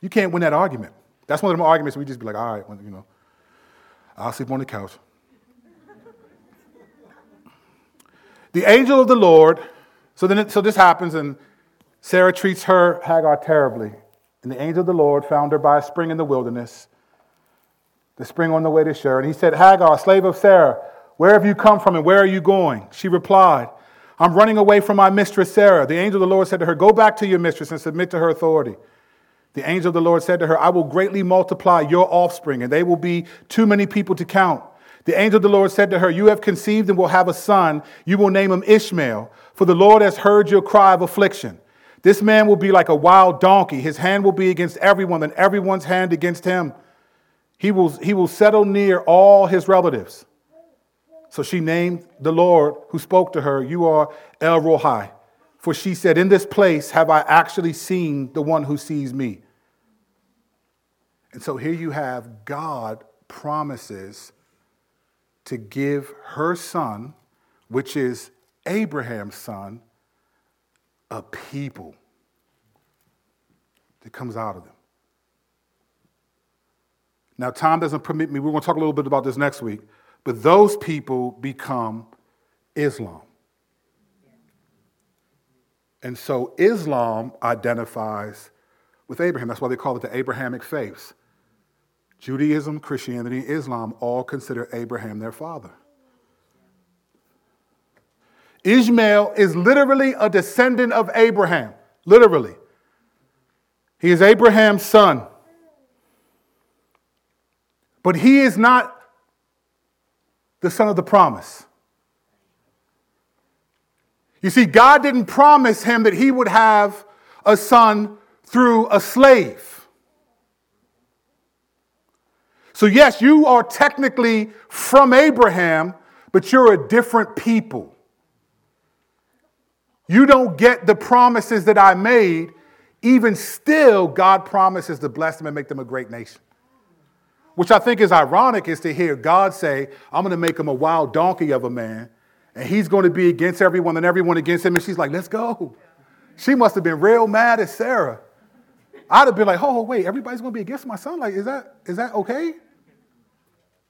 [0.00, 0.92] You can't win that argument.
[1.26, 3.04] That's one of the arguments we just be like, all right, well, you know,
[4.16, 4.92] I'll sleep on the couch.
[8.52, 9.60] the angel of the Lord,
[10.14, 11.36] so then so this happens, and
[12.00, 13.92] Sarah treats her Hagar terribly.
[14.42, 16.88] And the angel of the Lord found her by a spring in the wilderness,
[18.16, 19.20] the spring on the way to Shur.
[19.20, 20.82] And he said, Hagar, slave of Sarah,
[21.16, 22.88] where have you come from and where are you going?
[22.90, 23.68] She replied,
[24.22, 25.84] I'm running away from my mistress Sarah.
[25.84, 28.08] The angel of the Lord said to her, Go back to your mistress and submit
[28.12, 28.76] to her authority.
[29.54, 32.72] The angel of the Lord said to her, I will greatly multiply your offspring, and
[32.72, 34.62] they will be too many people to count.
[35.06, 37.34] The angel of the Lord said to her, You have conceived and will have a
[37.34, 37.82] son.
[38.04, 41.58] You will name him Ishmael, for the Lord has heard your cry of affliction.
[42.02, 43.80] This man will be like a wild donkey.
[43.80, 46.74] His hand will be against everyone, and everyone's hand against him.
[47.58, 50.26] He will, he will settle near all his relatives.
[51.32, 55.10] So she named the Lord who spoke to her, You are El Roi.
[55.56, 59.40] For she said, In this place have I actually seen the one who sees me.
[61.32, 64.32] And so here you have God promises
[65.46, 67.14] to give her son,
[67.68, 68.30] which is
[68.66, 69.80] Abraham's son,
[71.10, 71.94] a people
[74.02, 74.74] that comes out of them.
[77.38, 79.62] Now, time doesn't permit me, we're going to talk a little bit about this next
[79.62, 79.80] week.
[80.24, 82.06] But those people become
[82.76, 83.22] Islam.
[86.02, 88.50] And so Islam identifies
[89.08, 89.48] with Abraham.
[89.48, 91.14] That's why they call it the Abrahamic faiths
[92.18, 95.72] Judaism, Christianity, Islam all consider Abraham their father.
[98.62, 102.54] Ishmael is literally a descendant of Abraham, literally.
[103.98, 105.26] He is Abraham's son.
[108.04, 109.01] But he is not
[110.62, 111.66] the son of the promise.
[114.40, 117.04] You see, God didn't promise him that he would have
[117.44, 119.86] a son through a slave.
[122.72, 125.94] So, yes, you are technically from Abraham,
[126.32, 127.94] but you're a different people.
[130.08, 132.50] You don't get the promises that I made.
[133.02, 136.40] Even still, God promises to bless them and make them a great nation.
[137.54, 140.68] Which I think is ironic is to hear God say, I'm going to make him
[140.68, 142.08] a wild donkey of a man,
[142.54, 144.74] and he's going to be against everyone and everyone against him.
[144.74, 145.76] And she's like, let's go.
[146.36, 148.20] She must have been real mad at Sarah.
[149.10, 151.20] I'd have been like, oh, wait, everybody's going to be against my son?
[151.20, 152.54] Like, is that, is that okay?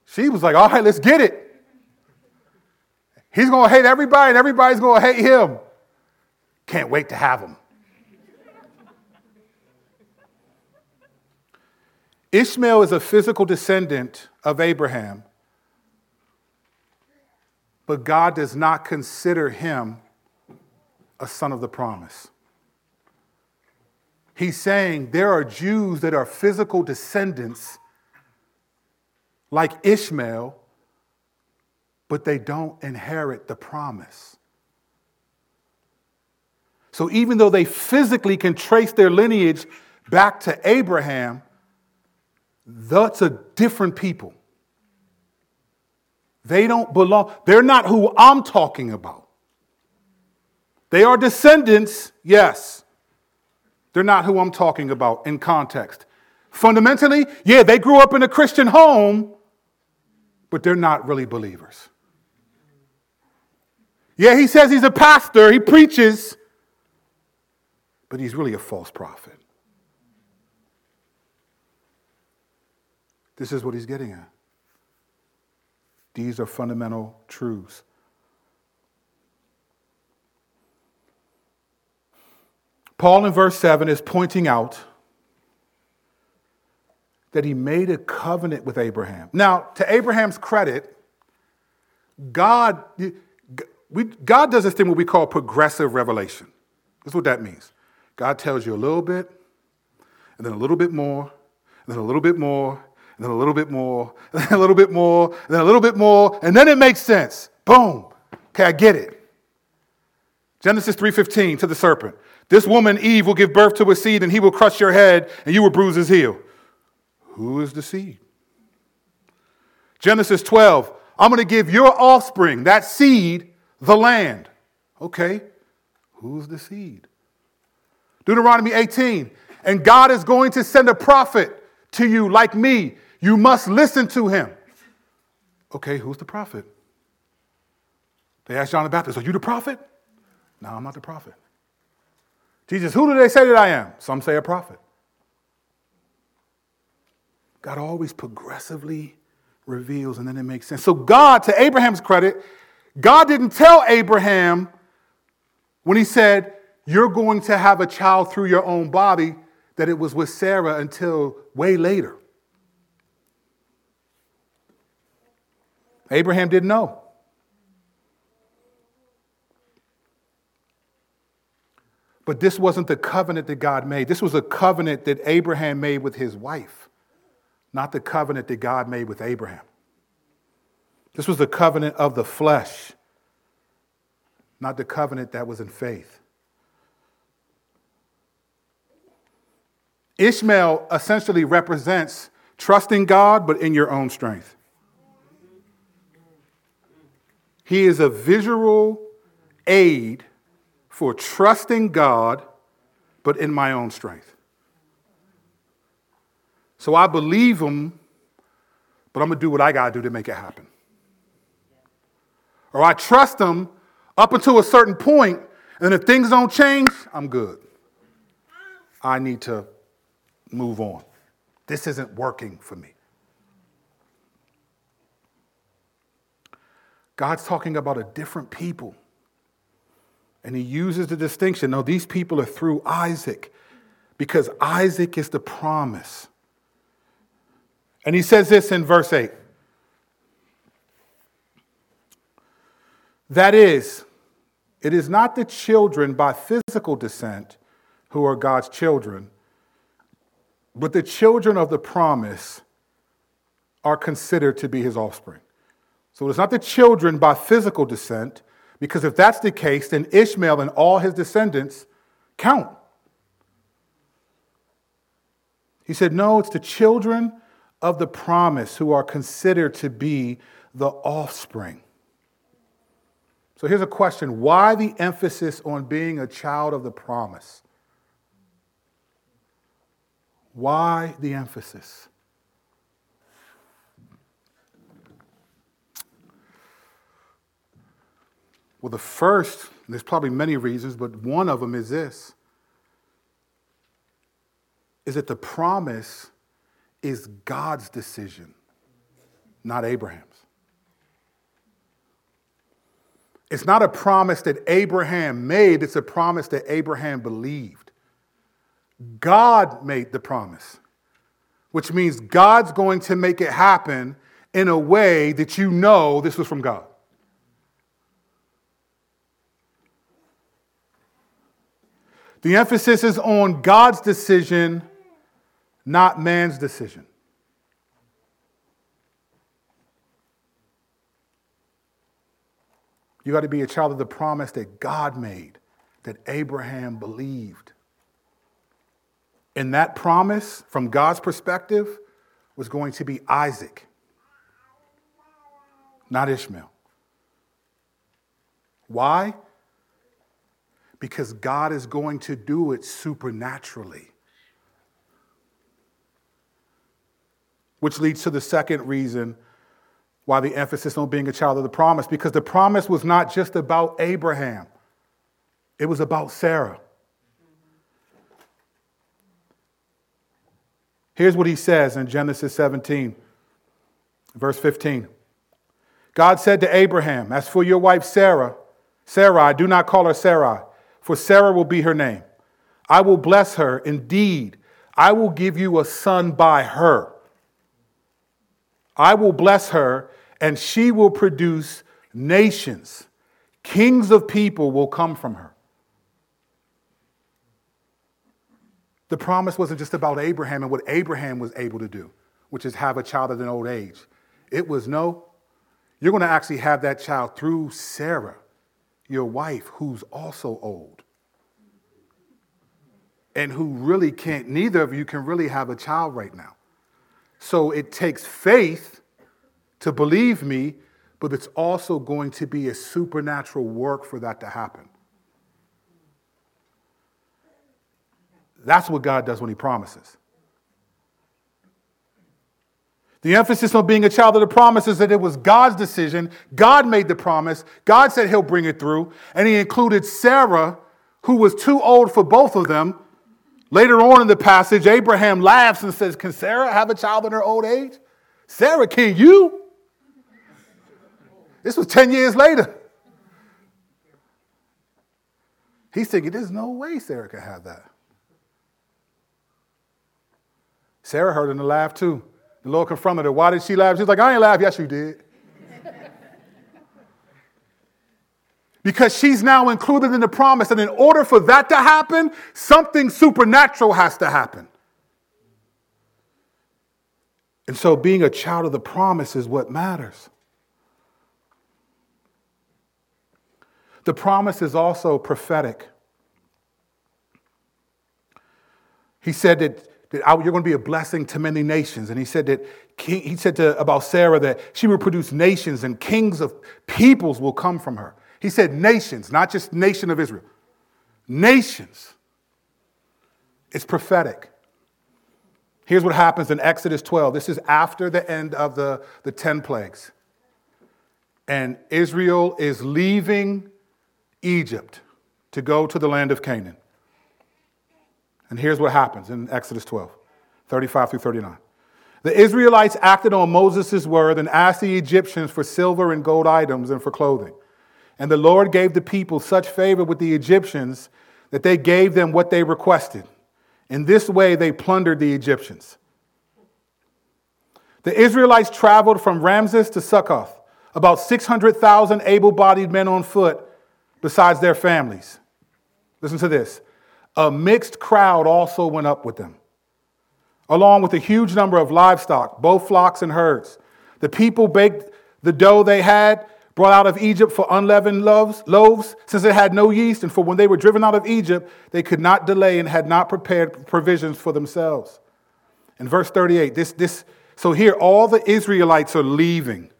[0.06, 1.38] She was like, all right, let's get it.
[3.32, 5.58] He's going to hate everybody, and everybody's going to hate him.
[6.66, 7.56] Can't wait to have him.
[12.32, 15.22] Ishmael is a physical descendant of Abraham,
[17.86, 19.98] but God does not consider him
[21.20, 22.28] a son of the promise.
[24.34, 27.78] He's saying there are Jews that are physical descendants
[29.50, 30.56] like Ishmael,
[32.08, 34.38] but they don't inherit the promise.
[36.92, 39.66] So even though they physically can trace their lineage
[40.10, 41.42] back to Abraham,
[42.66, 44.34] that's a different people.
[46.44, 49.28] They don't belong, they're not who I'm talking about.
[50.90, 52.84] They are descendants, yes.
[53.92, 56.06] They're not who I'm talking about in context.
[56.50, 59.34] Fundamentally, yeah, they grew up in a Christian home,
[60.50, 61.88] but they're not really believers.
[64.16, 66.36] Yeah, he says he's a pastor, he preaches,
[68.10, 69.41] but he's really a false prophet.
[73.42, 74.30] This is what he's getting at.
[76.14, 77.82] These are fundamental truths.
[82.96, 84.78] Paul in verse 7 is pointing out
[87.32, 89.28] that he made a covenant with Abraham.
[89.32, 90.96] Now, to Abraham's credit,
[92.30, 92.84] God,
[93.90, 96.46] we, God does this thing what we call progressive revelation.
[97.04, 97.72] That's what that means.
[98.14, 99.28] God tells you a little bit,
[100.38, 102.84] and then a little bit more, and then a little bit more,
[103.22, 105.80] then a little bit more, and then a little bit more, and then a little
[105.80, 107.50] bit more, and then it makes sense.
[107.64, 108.06] Boom.
[108.48, 109.18] Okay, I get it.
[110.60, 112.14] Genesis 3:15 to the serpent.
[112.48, 115.30] This woman Eve will give birth to a seed and he will crush your head
[115.46, 116.38] and you will bruise his heel.
[117.20, 118.18] Who is the seed?
[119.98, 120.92] Genesis 12.
[121.18, 124.48] I'm going to give your offspring, that seed, the land.
[125.00, 125.40] Okay.
[126.14, 127.06] Who's the seed?
[128.24, 129.30] Deuteronomy 18.
[129.64, 131.62] And God is going to send a prophet
[131.92, 132.96] to you like me.
[133.22, 134.50] You must listen to him.
[135.74, 136.66] Okay, who's the prophet?
[138.46, 139.78] They asked John the Baptist, Are you the prophet?
[140.60, 141.34] No, I'm not the prophet.
[142.66, 143.92] Jesus, who do they say that I am?
[143.98, 144.78] Some say a prophet.
[147.62, 149.14] God always progressively
[149.66, 150.82] reveals and then it makes sense.
[150.82, 152.44] So, God, to Abraham's credit,
[153.00, 154.68] God didn't tell Abraham
[155.84, 156.54] when he said,
[156.86, 159.36] You're going to have a child through your own body,
[159.76, 162.16] that it was with Sarah until way later.
[166.12, 166.98] Abraham didn't know.
[172.24, 174.06] But this wasn't the covenant that God made.
[174.06, 176.88] This was a covenant that Abraham made with his wife,
[177.72, 179.62] not the covenant that God made with Abraham.
[181.14, 182.92] This was the covenant of the flesh,
[184.60, 186.20] not the covenant that was in faith.
[190.18, 194.56] Ishmael essentially represents trusting God, but in your own strength.
[197.72, 199.00] He is a visual
[199.66, 200.24] aid
[200.90, 202.42] for trusting God,
[203.22, 204.34] but in my own strength.
[206.76, 207.98] So I believe him,
[209.14, 210.66] but I'm going to do what I got to do to make it happen.
[212.74, 213.70] Or I trust him
[214.18, 215.40] up until a certain point,
[215.80, 217.58] and if things don't change, I'm good.
[219.00, 219.64] I need to
[220.50, 221.04] move on.
[221.66, 222.92] This isn't working for me.
[227.22, 228.96] God's talking about a different people.
[230.42, 233.54] And he uses the distinction no, these people are through Isaac
[234.18, 236.26] because Isaac is the promise.
[238.04, 239.30] And he says this in verse 8.
[243.30, 244.04] That is,
[244.80, 247.56] it is not the children by physical descent
[248.08, 249.30] who are God's children,
[250.74, 252.62] but the children of the promise
[253.84, 255.41] are considered to be his offspring.
[256.22, 258.42] So it's not the children by physical descent,
[258.78, 261.84] because if that's the case, then Ishmael and all his descendants
[262.36, 262.68] count.
[265.84, 267.32] He said, No, it's the children
[267.82, 270.38] of the promise who are considered to be
[270.72, 271.82] the offspring.
[273.56, 277.64] So here's a question Why the emphasis on being a child of the promise?
[280.52, 282.06] Why the emphasis?
[288.82, 292.34] Well, the first, there's probably many reasons, but one of them is this
[295.04, 296.30] is that the promise
[297.02, 298.54] is God's decision,
[299.64, 300.46] not Abraham's.
[303.50, 307.90] It's not a promise that Abraham made, it's a promise that Abraham believed.
[309.18, 310.78] God made the promise,
[311.72, 314.14] which means God's going to make it happen
[314.54, 316.84] in a way that you know this was from God.
[322.42, 324.82] The emphasis is on God's decision,
[325.86, 327.06] not man's decision.
[333.24, 335.58] You got to be a child of the promise that God made,
[336.02, 337.72] that Abraham believed.
[339.54, 341.98] And that promise, from God's perspective,
[342.56, 343.86] was going to be Isaac,
[346.10, 346.70] not Ishmael.
[348.88, 349.34] Why?
[351.02, 354.12] Because God is going to do it supernaturally.
[357.80, 359.34] Which leads to the second reason
[360.26, 363.34] why the emphasis on being a child of the promise, because the promise was not
[363.34, 364.68] just about Abraham,
[365.76, 366.78] it was about Sarah.
[371.14, 373.16] Here's what he says in Genesis 17,
[374.36, 375.08] verse 15.
[376.14, 378.54] God said to Abraham, As for your wife Sarah,
[379.04, 380.60] Sarai, do not call her Sarai,
[381.02, 382.22] for Sarah will be her name.
[382.88, 383.78] I will bless her.
[383.78, 384.56] Indeed,
[384.96, 387.12] I will give you a son by her.
[388.96, 391.82] I will bless her, and she will produce
[392.14, 393.06] nations.
[393.62, 395.54] Kings of people will come from her.
[399.08, 402.10] The promise wasn't just about Abraham and what Abraham was able to do,
[402.50, 403.98] which is have a child at an old age.
[404.50, 405.26] It was no,
[406.00, 408.36] you're going to actually have that child through Sarah,
[409.08, 411.02] your wife, who's also old.
[413.34, 416.56] And who really can't, neither of you can really have a child right now.
[417.38, 419.00] So it takes faith
[419.80, 420.74] to believe me,
[421.18, 424.88] but it's also going to be a supernatural work for that to happen.
[428.64, 430.16] That's what God does when He promises.
[433.22, 436.30] The emphasis on being a child of the promise is that it was God's decision.
[436.56, 437.64] God made the promise.
[437.84, 439.12] God said He'll bring it through.
[439.34, 440.78] And He included Sarah,
[441.22, 442.98] who was too old for both of them.
[443.70, 447.32] Later on in the passage, Abraham laughs and says, Can Sarah have a child in
[447.32, 447.92] her old age?
[448.48, 449.62] Sarah, can you?
[451.62, 452.74] This was 10 years later.
[455.94, 457.88] He's thinking, There's no way Sarah can have that.
[461.04, 462.24] Sarah heard him and laughed too.
[462.62, 463.32] The Lord confronted her.
[463.32, 463.98] Why did she laugh?
[463.98, 464.60] She's like, I ain't laugh.
[464.60, 465.22] Yes, you did.
[468.82, 470.70] because she's now included in the promise.
[470.70, 474.68] And in order for that to happen, something supernatural has to happen.
[477.66, 480.28] And so being a child of the promise is what matters.
[484.04, 485.88] The promise is also prophetic.
[489.20, 492.10] He said that that you're going to be a blessing to many nations.
[492.10, 492.64] And he said that
[492.98, 496.54] he said to, about Sarah that she will produce nations and kings of
[496.86, 498.14] peoples will come from her.
[498.38, 500.44] He said nations, not just nation of Israel.
[501.26, 502.14] Nations.
[503.72, 504.50] It's prophetic.
[505.86, 507.34] Here's what happens in Exodus 12.
[507.34, 510.12] This is after the end of the, the 10 plagues.
[511.48, 513.70] And Israel is leaving
[514.42, 515.00] Egypt
[515.52, 516.76] to go to the land of Canaan.
[518.52, 520.10] And here's what happens in Exodus 12
[520.68, 521.56] 35 through 39.
[522.22, 526.90] The Israelites acted on Moses' word and asked the Egyptians for silver and gold items
[526.90, 527.54] and for clothing.
[528.18, 531.08] And the Lord gave the people such favor with the Egyptians
[531.50, 533.24] that they gave them what they requested.
[533.88, 535.96] In this way, they plundered the Egyptians.
[538.02, 540.60] The Israelites traveled from Ramses to Succoth,
[540.94, 543.64] about 600,000 able bodied men on foot,
[544.20, 545.38] besides their families.
[546.20, 546.82] Listen to this.
[547.36, 549.56] A mixed crowd also went up with them,
[550.68, 553.78] along with a huge number of livestock, both flocks and herds.
[554.20, 555.10] The people baked
[555.42, 559.74] the dough they had, brought out of Egypt for unleavened loaves, loaves, since it had
[559.74, 562.78] no yeast, and for when they were driven out of Egypt, they could not delay
[562.78, 565.20] and had not prepared provisions for themselves.
[565.98, 567.24] In verse 38, this, this,
[567.56, 569.90] so here all the Israelites are leaving.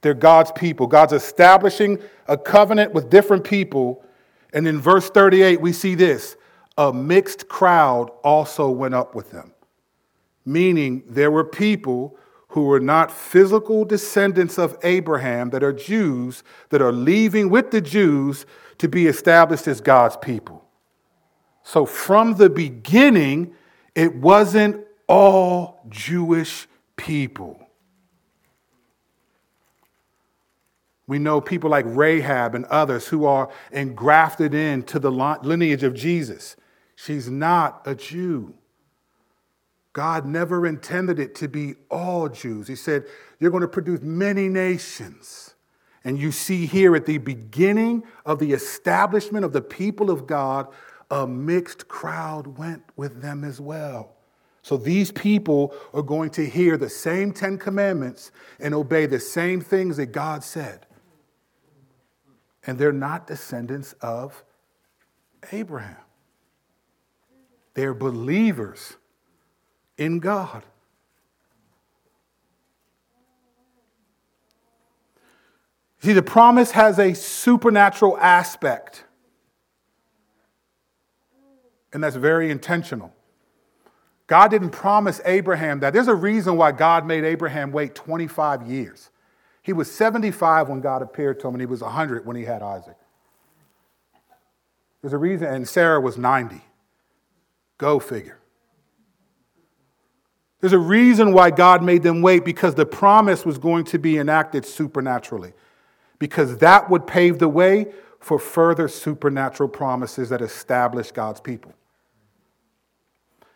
[0.00, 0.86] They're God's people.
[0.86, 4.04] God's establishing a covenant with different people.
[4.56, 6.34] And in verse 38, we see this
[6.78, 9.52] a mixed crowd also went up with them,
[10.46, 16.80] meaning there were people who were not physical descendants of Abraham that are Jews that
[16.80, 18.46] are leaving with the Jews
[18.78, 20.64] to be established as God's people.
[21.62, 23.52] So from the beginning,
[23.94, 27.65] it wasn't all Jewish people.
[31.06, 36.56] We know people like Rahab and others who are engrafted into the lineage of Jesus.
[36.96, 38.54] She's not a Jew.
[39.92, 42.68] God never intended it to be all Jews.
[42.68, 43.04] He said,
[43.38, 45.54] You're going to produce many nations.
[46.04, 50.68] And you see here at the beginning of the establishment of the people of God,
[51.10, 54.16] a mixed crowd went with them as well.
[54.62, 59.60] So these people are going to hear the same Ten Commandments and obey the same
[59.60, 60.85] things that God said.
[62.66, 64.44] And they're not descendants of
[65.52, 65.96] Abraham,
[67.74, 68.96] they're believers
[69.96, 70.64] in God.
[76.00, 79.04] See, the promise has a supernatural aspect,
[81.92, 83.12] and that's very intentional.
[84.26, 85.92] God didn't promise Abraham that.
[85.92, 89.10] There's a reason why God made Abraham wait 25 years.
[89.66, 92.62] He was 75 when God appeared to him, and he was 100 when he had
[92.62, 92.94] Isaac.
[95.02, 96.62] There's a reason, and Sarah was 90.
[97.76, 98.38] Go figure.
[100.60, 104.18] There's a reason why God made them wait because the promise was going to be
[104.18, 105.52] enacted supernaturally,
[106.20, 111.74] because that would pave the way for further supernatural promises that establish God's people.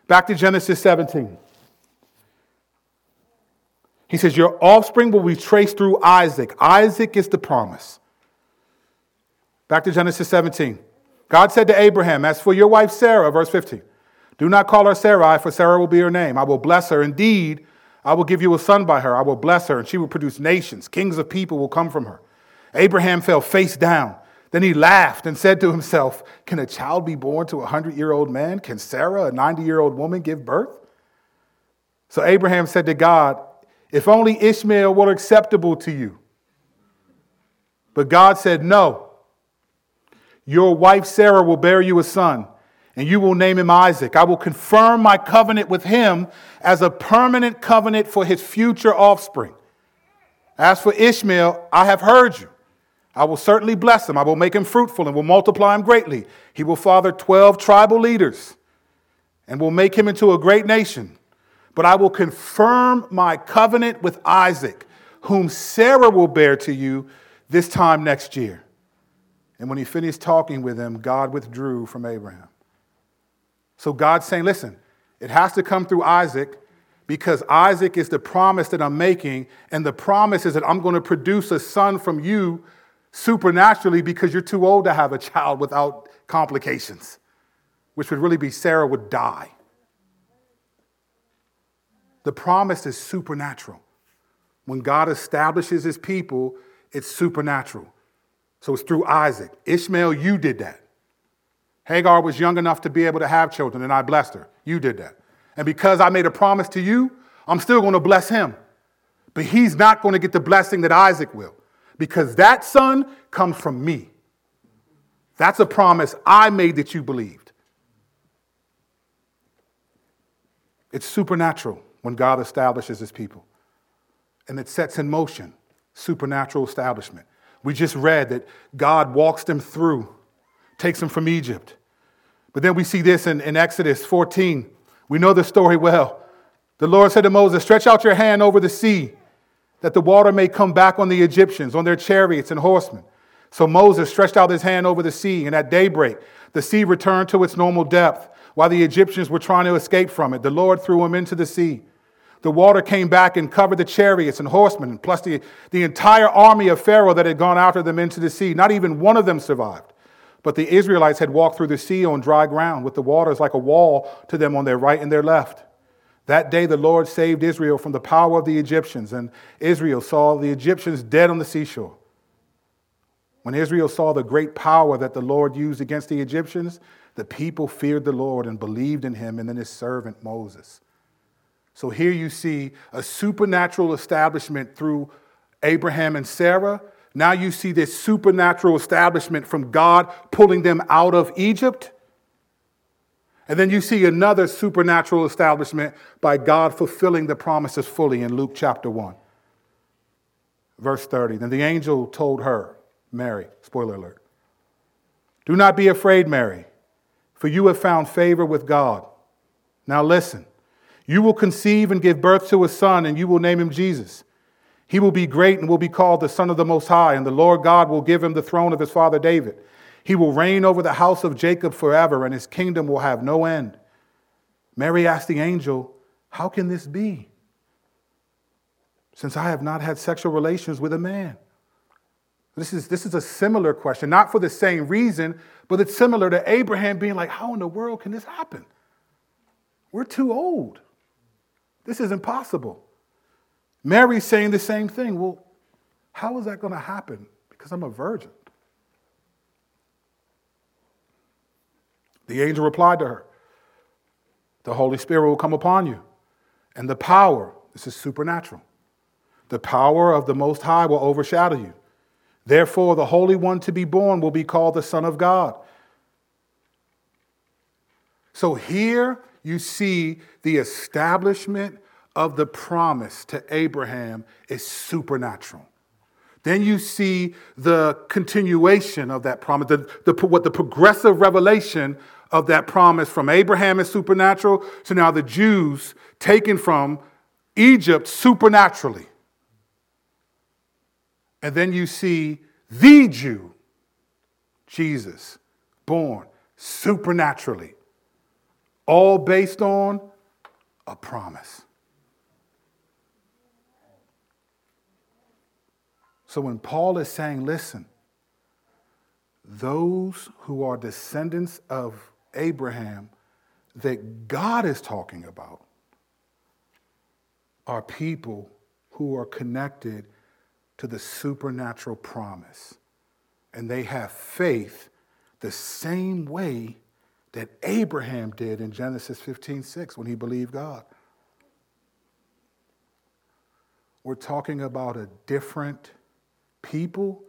[0.09, 1.37] Back to Genesis 17.
[4.11, 6.53] He says, Your offspring will be traced through Isaac.
[6.59, 8.01] Isaac is the promise.
[9.69, 10.79] Back to Genesis 17.
[11.29, 13.81] God said to Abraham, As for your wife Sarah, verse 15,
[14.37, 16.37] do not call her Sarai, for Sarah will be her name.
[16.37, 17.01] I will bless her.
[17.01, 17.65] Indeed,
[18.03, 19.15] I will give you a son by her.
[19.15, 20.89] I will bless her, and she will produce nations.
[20.89, 22.19] Kings of people will come from her.
[22.73, 24.17] Abraham fell face down.
[24.51, 27.95] Then he laughed and said to himself, Can a child be born to a hundred
[27.95, 28.59] year old man?
[28.59, 30.75] Can Sarah, a 90 year old woman, give birth?
[32.09, 33.41] So Abraham said to God,
[33.91, 36.19] If only Ishmael were acceptable to you.
[37.93, 39.09] But God said, No.
[40.45, 42.47] Your wife Sarah will bear you a son
[42.95, 44.15] and you will name him Isaac.
[44.15, 46.27] I will confirm my covenant with him
[46.59, 49.53] as a permanent covenant for his future offspring.
[50.57, 52.49] As for Ishmael, I have heard you.
[53.15, 54.17] I will certainly bless him.
[54.17, 56.25] I will make him fruitful and will multiply him greatly.
[56.53, 58.55] He will father 12 tribal leaders
[59.47, 61.17] and will make him into a great nation.
[61.75, 64.85] But I will confirm my covenant with Isaac,
[65.21, 67.09] whom Sarah will bear to you
[67.49, 68.63] this time next year.
[69.59, 72.49] And when he finished talking with him, God withdrew from Abraham.
[73.77, 74.77] So God's saying, listen,
[75.19, 76.59] it has to come through Isaac
[77.07, 80.95] because Isaac is the promise that I'm making, and the promise is that I'm going
[80.95, 82.63] to produce a son from you
[83.11, 87.19] supernaturally because you're too old to have a child without complications,
[87.95, 89.51] which would really be Sarah would die.
[92.23, 93.81] The promise is supernatural.
[94.65, 96.55] When God establishes his people,
[96.91, 97.91] it's supernatural.
[98.59, 99.51] So it's through Isaac.
[99.65, 100.81] Ishmael, you did that.
[101.85, 104.49] Hagar was young enough to be able to have children, and I blessed her.
[104.65, 105.17] You did that.
[105.57, 107.11] And because I made a promise to you,
[107.47, 108.55] I'm still going to bless him.
[109.33, 111.55] But he's not going to get the blessing that Isaac will,
[111.97, 114.09] because that son comes from me.
[115.37, 117.51] That's a promise I made that you believed.
[120.91, 123.45] It's supernatural when God establishes his people,
[124.47, 125.53] and it sets in motion
[125.93, 127.27] supernatural establishment.
[127.63, 130.09] We just read that God walks them through
[130.81, 131.75] takes them from Egypt.
[132.53, 134.69] But then we see this in, in Exodus 14.
[135.07, 136.19] We know the story well.
[136.79, 139.11] The Lord said to Moses, Stretch out your hand over the sea,
[139.81, 143.03] that the water may come back on the Egyptians, on their chariots and horsemen.
[143.51, 146.17] So Moses stretched out his hand over the sea, and at daybreak,
[146.53, 150.33] the sea returned to its normal depth while the Egyptians were trying to escape from
[150.33, 150.41] it.
[150.41, 151.81] The Lord threw them into the sea.
[152.41, 156.69] The water came back and covered the chariots and horsemen, plus the, the entire army
[156.69, 158.53] of Pharaoh that had gone after them into the sea.
[158.53, 159.93] Not even one of them survived.
[160.43, 163.53] But the Israelites had walked through the sea on dry ground, with the waters like
[163.53, 165.63] a wall to them on their right and their left.
[166.25, 169.29] That day the Lord saved Israel from the power of the Egyptians, and
[169.59, 171.95] Israel saw the Egyptians dead on the seashore.
[173.43, 176.79] When Israel saw the great power that the Lord used against the Egyptians,
[177.15, 180.81] the people feared the Lord and believed in him and in his servant Moses.
[181.73, 185.09] So here you see a supernatural establishment through
[185.63, 186.81] Abraham and Sarah.
[187.13, 191.91] Now you see this supernatural establishment from God pulling them out of Egypt.
[193.47, 198.51] And then you see another supernatural establishment by God fulfilling the promises fully in Luke
[198.55, 199.15] chapter 1,
[200.79, 201.37] verse 30.
[201.37, 202.77] Then the angel told her,
[203.11, 204.23] Mary, spoiler alert,
[205.45, 206.65] do not be afraid, Mary,
[207.33, 209.05] for you have found favor with God.
[209.85, 210.45] Now listen.
[211.11, 214.23] You will conceive and give birth to a son, and you will name him Jesus.
[214.87, 217.25] He will be great and will be called the Son of the Most High, and
[217.25, 219.57] the Lord God will give him the throne of his father David.
[220.05, 223.43] He will reign over the house of Jacob forever, and his kingdom will have no
[223.43, 223.77] end.
[224.77, 225.93] Mary asked the angel,
[226.29, 227.27] How can this be?
[229.13, 231.35] Since I have not had sexual relations with a man.
[232.55, 236.29] This is, this is a similar question, not for the same reason, but it's similar
[236.29, 238.65] to Abraham being like, How in the world can this happen?
[239.91, 240.79] We're too old.
[241.85, 242.83] This is impossible.
[243.83, 245.19] Mary's saying the same thing.
[245.19, 245.43] Well,
[246.11, 247.25] how is that going to happen?
[247.49, 248.29] Because I'm a virgin.
[252.27, 253.25] The angel replied to her,
[254.63, 256.01] The Holy Spirit will come upon you,
[256.75, 258.61] and the power, this is supernatural,
[259.49, 261.73] the power of the Most High will overshadow you.
[262.45, 265.55] Therefore, the Holy One to be born will be called the Son of God.
[268.33, 271.79] So here you see the establishment
[272.15, 275.65] of the promise to Abraham is supernatural.
[276.43, 281.97] Then you see the continuation of that promise, the, the, what the progressive revelation
[282.31, 286.99] of that promise from Abraham is supernatural to now the Jews taken from
[287.55, 289.07] Egypt supernaturally.
[291.43, 292.39] And then you see
[292.69, 293.53] the Jew,
[294.67, 295.37] Jesus,
[295.85, 297.73] born supernaturally
[298.91, 300.01] all based on
[300.85, 301.61] a promise.
[306.27, 307.85] So when Paul is saying, listen,
[309.45, 313.09] those who are descendants of Abraham
[313.75, 315.63] that God is talking about
[317.67, 318.51] are people
[318.89, 320.07] who are connected
[320.79, 322.75] to the supernatural promise.
[323.53, 324.89] And they have faith
[325.39, 326.75] the same way
[327.33, 330.83] that Abraham did in Genesis 15 6 when he believed God.
[334.03, 335.91] We're talking about a different
[336.61, 337.23] people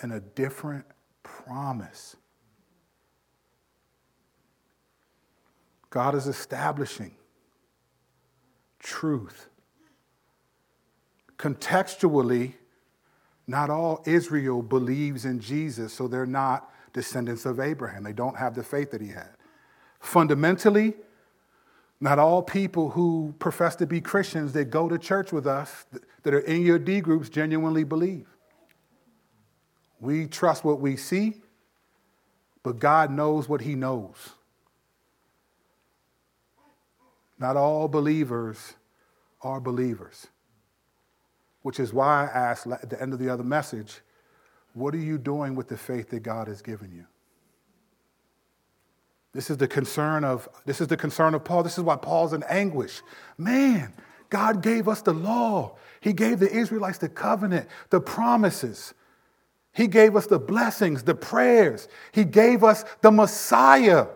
[0.00, 0.84] and a different
[1.22, 2.16] promise.
[5.90, 7.14] God is establishing
[8.78, 9.48] truth.
[11.38, 12.54] Contextually,
[13.46, 18.04] not all Israel believes in Jesus, so they're not descendants of Abraham.
[18.04, 19.28] They don't have the faith that he had.
[20.00, 20.94] Fundamentally,
[22.00, 25.84] not all people who profess to be Christians that go to church with us,
[26.22, 28.26] that are in your D groups, genuinely believe.
[30.00, 31.42] We trust what we see,
[32.62, 34.16] but God knows what he knows.
[37.38, 38.74] Not all believers
[39.42, 40.28] are believers,
[41.62, 44.00] which is why I asked at the end of the other message
[44.74, 47.06] what are you doing with the faith that God has given you?
[49.32, 51.62] This is the concern of this is the concern of Paul.
[51.62, 53.02] This is why Paul's in anguish.
[53.36, 53.92] Man,
[54.30, 55.76] God gave us the law.
[56.00, 58.94] He gave the Israelites the covenant, the promises.
[59.72, 61.88] He gave us the blessings, the prayers.
[62.12, 64.06] He gave us the Messiah.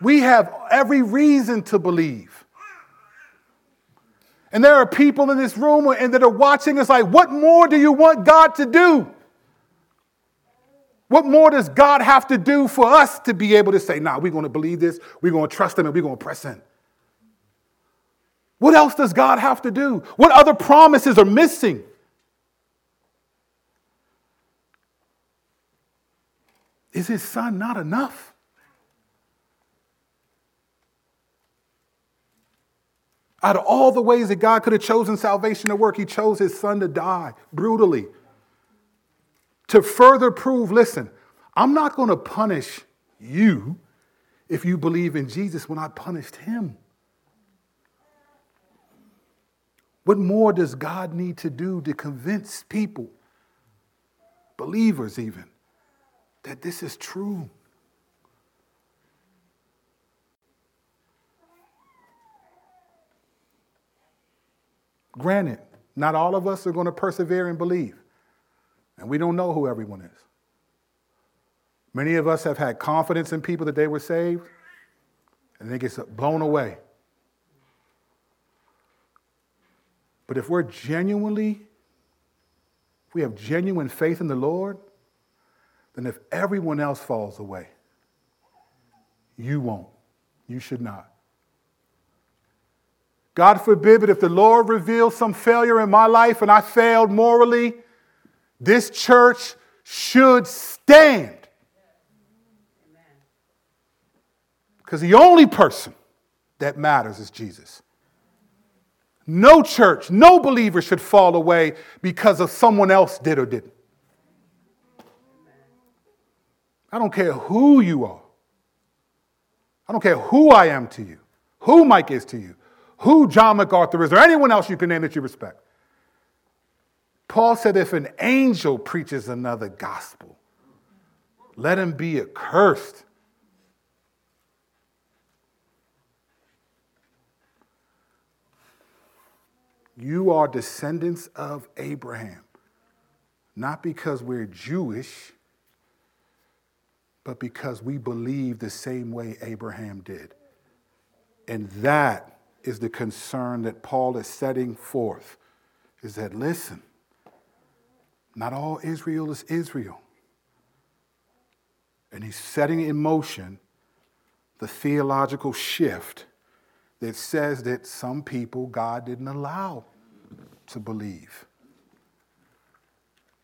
[0.00, 2.44] We have every reason to believe.
[4.52, 7.66] And there are people in this room and that are watching us like, what more
[7.66, 9.12] do you want God to do?
[11.08, 14.18] What more does God have to do for us to be able to say, nah,
[14.18, 16.44] we're going to believe this, we're going to trust Him, and we're going to press
[16.44, 16.60] in?
[18.58, 20.02] What else does God have to do?
[20.16, 21.82] What other promises are missing?
[26.92, 28.34] Is His Son not enough?
[33.42, 36.38] Out of all the ways that God could have chosen salvation to work, He chose
[36.38, 38.06] His Son to die brutally
[39.68, 41.10] to further prove listen,
[41.54, 42.80] I'm not going to punish
[43.20, 43.78] you
[44.48, 46.76] if you believe in Jesus when I punished him.
[50.04, 53.10] What more does God need to do to convince people,
[54.56, 55.44] believers even,
[56.44, 57.50] that this is true?
[65.12, 65.58] Granted,
[65.94, 67.97] not all of us are going to persevere and believe,
[68.98, 70.24] and we don't know who everyone is.
[71.94, 74.42] Many of us have had confidence in people that they were saved,
[75.58, 76.78] and they get blown away.
[80.26, 81.62] But if we're genuinely,
[83.08, 84.78] if we have genuine faith in the Lord,
[85.94, 87.68] then if everyone else falls away,
[89.36, 89.88] you won't.
[90.46, 91.10] You should not.
[93.34, 97.10] God forbid, but if the Lord reveals some failure in my life and I failed
[97.10, 97.74] morally,
[98.60, 99.54] this church
[99.84, 101.36] should stand.
[104.78, 105.94] Because the only person
[106.58, 107.82] that matters is Jesus.
[109.26, 113.74] No church, no believer should fall away because of someone else did or didn't.
[116.90, 118.22] I don't care who you are.
[119.86, 121.18] I don't care who I am to you,
[121.60, 122.54] who Mike is to you,
[122.98, 125.60] who John MacArthur is, or anyone else you can name that you respect.
[127.28, 130.38] Paul said, if an angel preaches another gospel,
[131.56, 133.04] let him be accursed.
[139.96, 142.44] You are descendants of Abraham,
[143.56, 145.32] not because we're Jewish,
[147.24, 150.34] but because we believe the same way Abraham did.
[151.46, 155.36] And that is the concern that Paul is setting forth
[156.02, 156.82] is that listen,
[158.34, 160.00] not all Israel is Israel.
[162.12, 163.58] And he's setting in motion
[164.58, 166.26] the theological shift
[167.00, 169.84] that says that some people God didn't allow
[170.68, 171.46] to believe.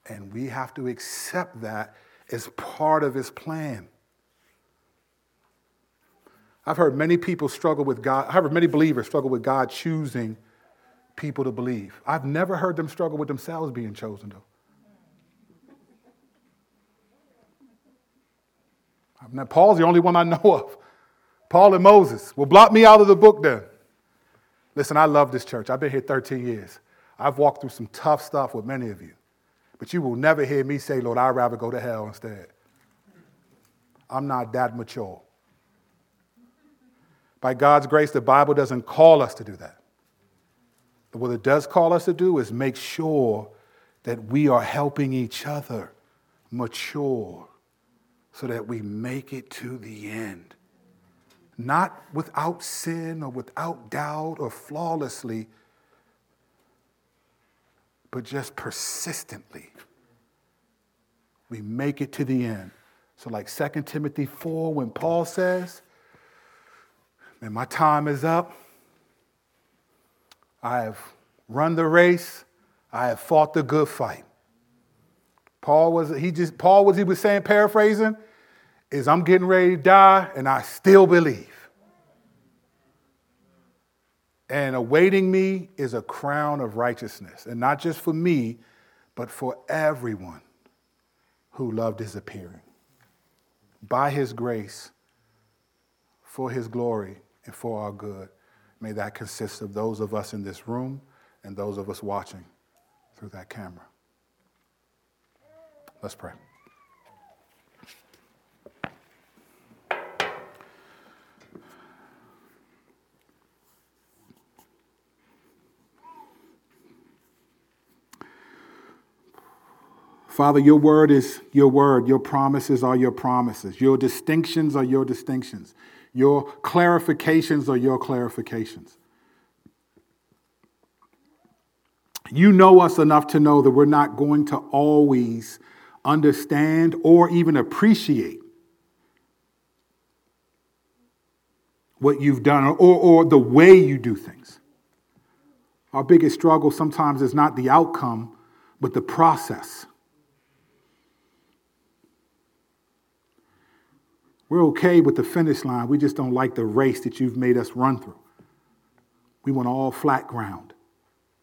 [0.08, 1.94] And we have to accept that
[2.30, 3.88] as part of his plan.
[6.66, 10.36] I've heard many people struggle with God, I've heard many believers struggle with God choosing
[11.16, 12.00] people to believe.
[12.06, 14.42] I've never heard them struggle with themselves being chosen, though.
[19.32, 20.76] Not, Paul's the only one I know of.
[21.48, 23.62] Paul and Moses will blot me out of the book then.
[24.74, 25.70] Listen, I love this church.
[25.70, 26.80] I've been here 13 years.
[27.18, 29.12] I've walked through some tough stuff with many of you.
[29.78, 32.48] But you will never hear me say, Lord, I'd rather go to hell instead.
[34.10, 35.20] I'm not that mature.
[37.40, 39.78] By God's grace, the Bible doesn't call us to do that.
[41.10, 43.48] But what it does call us to do is make sure
[44.02, 45.92] that we are helping each other
[46.50, 47.48] mature
[48.34, 50.56] so that we make it to the end.
[51.56, 55.46] Not without sin or without doubt or flawlessly,
[58.10, 59.70] but just persistently.
[61.48, 62.72] We make it to the end.
[63.16, 65.82] So, like 2 Timothy 4, when Paul says,
[67.40, 68.52] Man, my time is up.
[70.60, 70.98] I have
[71.48, 72.44] run the race.
[72.92, 74.24] I have fought the good fight.
[75.64, 78.18] Paul was he just Paul was he was saying paraphrasing
[78.90, 81.70] is I'm getting ready to die and I still believe.
[84.50, 88.58] And awaiting me is a crown of righteousness, and not just for me,
[89.14, 90.42] but for everyone
[91.52, 92.60] who loved his appearing.
[93.82, 94.90] By his grace,
[96.22, 98.28] for his glory, and for our good,
[98.80, 101.00] may that consist of those of us in this room
[101.42, 102.44] and those of us watching
[103.16, 103.86] through that camera.
[106.04, 106.32] Let's pray.
[120.28, 122.06] Father, your word is your word.
[122.06, 123.80] Your promises are your promises.
[123.80, 125.74] Your distinctions are your distinctions.
[126.12, 128.98] Your clarifications are your clarifications.
[132.30, 135.58] You know us enough to know that we're not going to always
[136.04, 138.40] understand or even appreciate
[141.98, 144.60] what you've done or, or the way you do things.
[145.92, 148.36] Our biggest struggle sometimes is not the outcome,
[148.80, 149.86] but the process.
[154.48, 155.88] We're okay with the finish line.
[155.88, 158.18] We just don't like the race that you've made us run through.
[159.44, 160.74] We want all flat ground,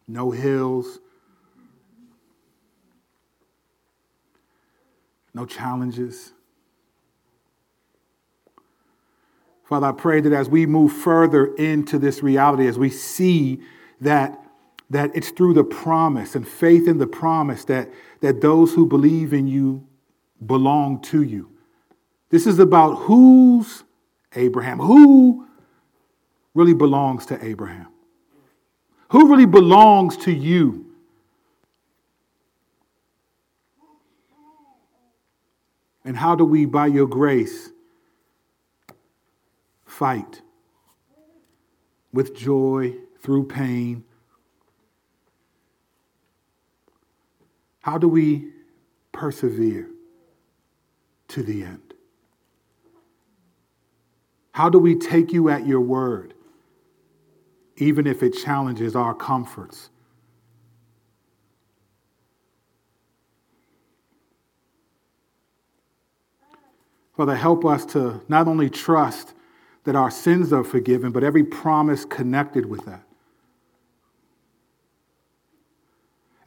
[0.06, 0.98] no hills,
[5.34, 6.32] no challenges.
[9.64, 13.60] Father, I pray that as we move further into this reality, as we see
[14.00, 14.38] that
[14.92, 19.32] that it's through the promise and faith in the promise that, that those who believe
[19.32, 19.86] in you
[20.44, 21.50] belong to you.
[22.28, 23.84] This is about who's
[24.34, 25.48] Abraham, who
[26.54, 27.88] really belongs to Abraham,
[29.08, 30.91] who really belongs to you.
[36.04, 37.70] And how do we, by your grace,
[39.84, 40.42] fight
[42.12, 44.04] with joy through pain?
[47.80, 48.50] How do we
[49.12, 49.88] persevere
[51.28, 51.94] to the end?
[54.52, 56.34] How do we take you at your word,
[57.76, 59.88] even if it challenges our comforts?
[67.22, 69.32] Father, help us to not only trust
[69.84, 73.04] that our sins are forgiven, but every promise connected with that.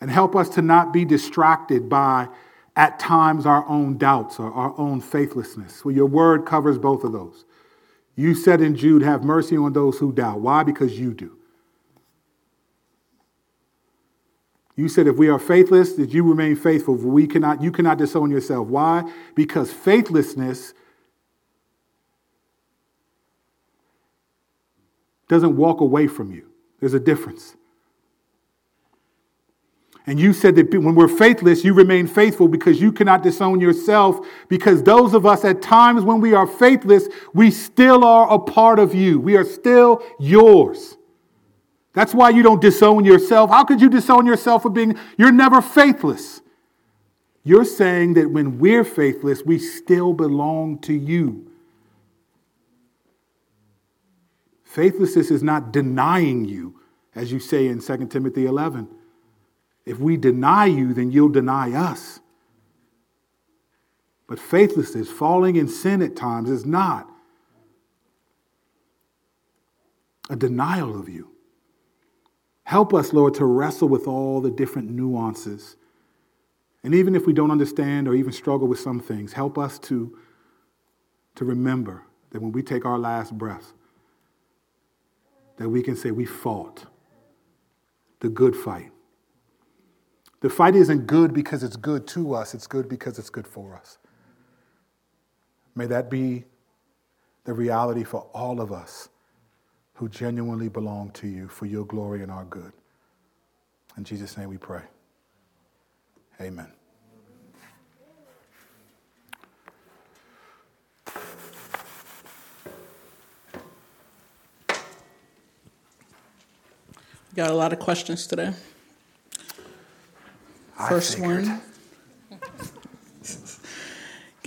[0.01, 2.28] And help us to not be distracted by,
[2.76, 5.86] at times, our own doubts or our own faithlessness.
[5.86, 7.45] Well, your word covers both of those.
[8.17, 10.41] You said in Jude, have mercy on those who doubt.
[10.41, 10.63] Why?
[10.63, 11.38] Because you do.
[14.76, 16.95] You said if we are faithless, that you remain faithful.
[16.95, 18.67] We cannot, you cannot disown yourself.
[18.67, 19.09] Why?
[19.34, 20.73] Because faithlessness
[25.30, 26.47] doesn't walk away from you.
[26.80, 27.55] There's a difference.
[30.07, 34.19] And you said that when we're faithless, you remain faithful because you cannot disown yourself.
[34.49, 38.78] Because those of us at times when we are faithless, we still are a part
[38.78, 39.19] of you.
[39.19, 40.97] We are still yours.
[41.96, 43.50] That's why you don't disown yourself.
[43.50, 46.41] How could you disown yourself for being, you're never faithless.
[47.43, 51.50] You're saying that when we're faithless, we still belong to you.
[54.64, 56.82] Faithlessness is not denying you,
[57.16, 58.89] as you say in 2 Timothy 11.
[59.86, 62.20] If we deny you, then you'll deny us.
[64.28, 67.08] But faithlessness, falling in sin at times, is not
[70.30, 71.35] a denial of you.
[72.66, 75.76] Help us, Lord, to wrestle with all the different nuances.
[76.84, 80.18] And even if we don't understand or even struggle with some things, help us to,
[81.36, 83.74] to remember that when we take our last breath,
[85.57, 86.86] that we can say we fought
[88.20, 88.91] the good fight.
[90.41, 93.76] The fight isn't good because it's good to us, it's good because it's good for
[93.76, 93.99] us.
[95.76, 96.45] May that be
[97.43, 99.09] the reality for all of us
[99.96, 102.72] who genuinely belong to you for your glory and our good.
[103.98, 104.82] In Jesus' name we pray.
[106.41, 106.68] Amen.
[117.36, 118.54] Got a lot of questions today.
[120.88, 121.62] First one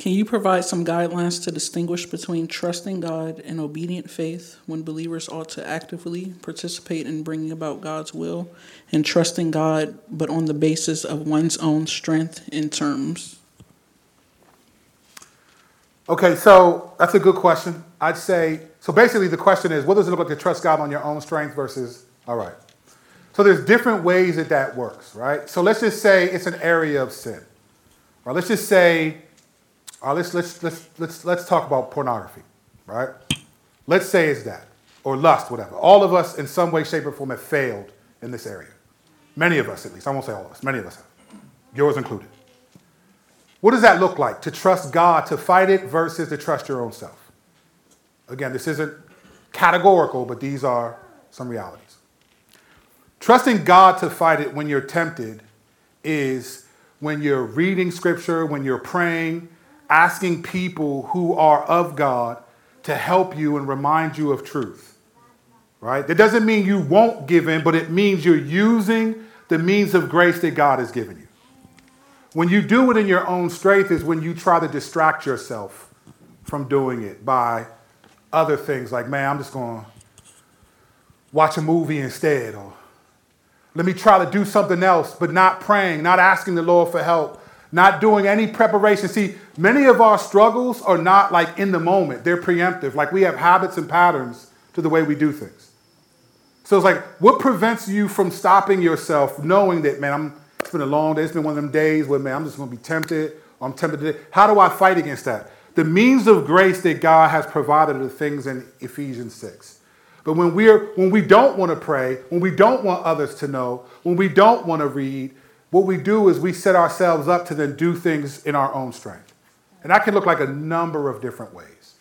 [0.09, 5.29] Can you provide some guidelines to distinguish between trusting God and obedient faith when believers
[5.29, 8.49] ought to actively participate in bringing about God's will
[8.91, 13.39] and trusting God, but on the basis of one's own strength in terms?
[16.09, 17.85] Okay, so that's a good question.
[18.01, 20.81] I'd say so basically the question is what does it look like to trust God
[20.81, 22.55] on your own strength versus all right.
[23.35, 25.51] So there's different ways that that works, right?
[25.51, 27.43] So let's just say it's an area of sin.
[28.25, 29.19] Or let's just say
[30.03, 32.43] right, let's, let's, let's, let's, let's talk about pornography,
[32.87, 33.11] right?
[33.87, 34.67] Let's say it's that,
[35.03, 35.75] or lust, whatever.
[35.75, 37.91] All of us, in some way, shape, or form, have failed
[38.23, 38.71] in this area.
[39.35, 40.07] Many of us, at least.
[40.07, 40.63] I won't say all of us.
[40.63, 41.07] Many of us have.
[41.75, 42.29] Yours included.
[43.61, 44.41] What does that look like?
[44.43, 47.33] To trust God to fight it versus to trust your own self?
[48.29, 48.93] Again, this isn't
[49.53, 50.99] categorical, but these are
[51.31, 51.97] some realities.
[53.21, 55.43] Trusting God to fight it when you're tempted
[56.05, 56.67] is
[57.01, 59.49] when you're reading scripture, when you're praying,
[59.89, 62.43] asking people who are of God
[62.83, 64.99] to help you and remind you of truth.
[65.81, 66.07] Right?
[66.07, 70.09] That doesn't mean you won't give in, but it means you're using the means of
[70.09, 71.29] grace that God has given you.
[72.33, 75.93] When you do it in your own strength is when you try to distract yourself
[76.45, 77.67] from doing it by
[78.33, 79.87] other things like, man, I'm just going to
[81.33, 82.73] watch a movie instead, or
[83.75, 87.03] let me try to do something else, but not praying, not asking the Lord for
[87.03, 87.38] help,
[87.71, 89.09] not doing any preparation.
[89.09, 92.95] See, many of our struggles are not like in the moment, they're preemptive.
[92.95, 95.71] Like we have habits and patterns to the way we do things.
[96.65, 100.83] So it's like, what prevents you from stopping yourself knowing that, man, I'm, it's been
[100.83, 102.77] a long day, it's been one of them days where, man, I'm just gonna be
[102.77, 104.19] tempted, I'm tempted to.
[104.31, 105.51] How do I fight against that?
[105.75, 109.81] The means of grace that God has provided are the things in Ephesians 6.
[110.25, 113.49] But when, we're, when we don't want to pray, when we don't want others to
[113.49, 115.35] know, when we don't want to read,
[115.71, 118.93] what we do is we set ourselves up to then do things in our own
[118.93, 119.35] strength.
[119.83, 121.95] And that can look like a number of different ways.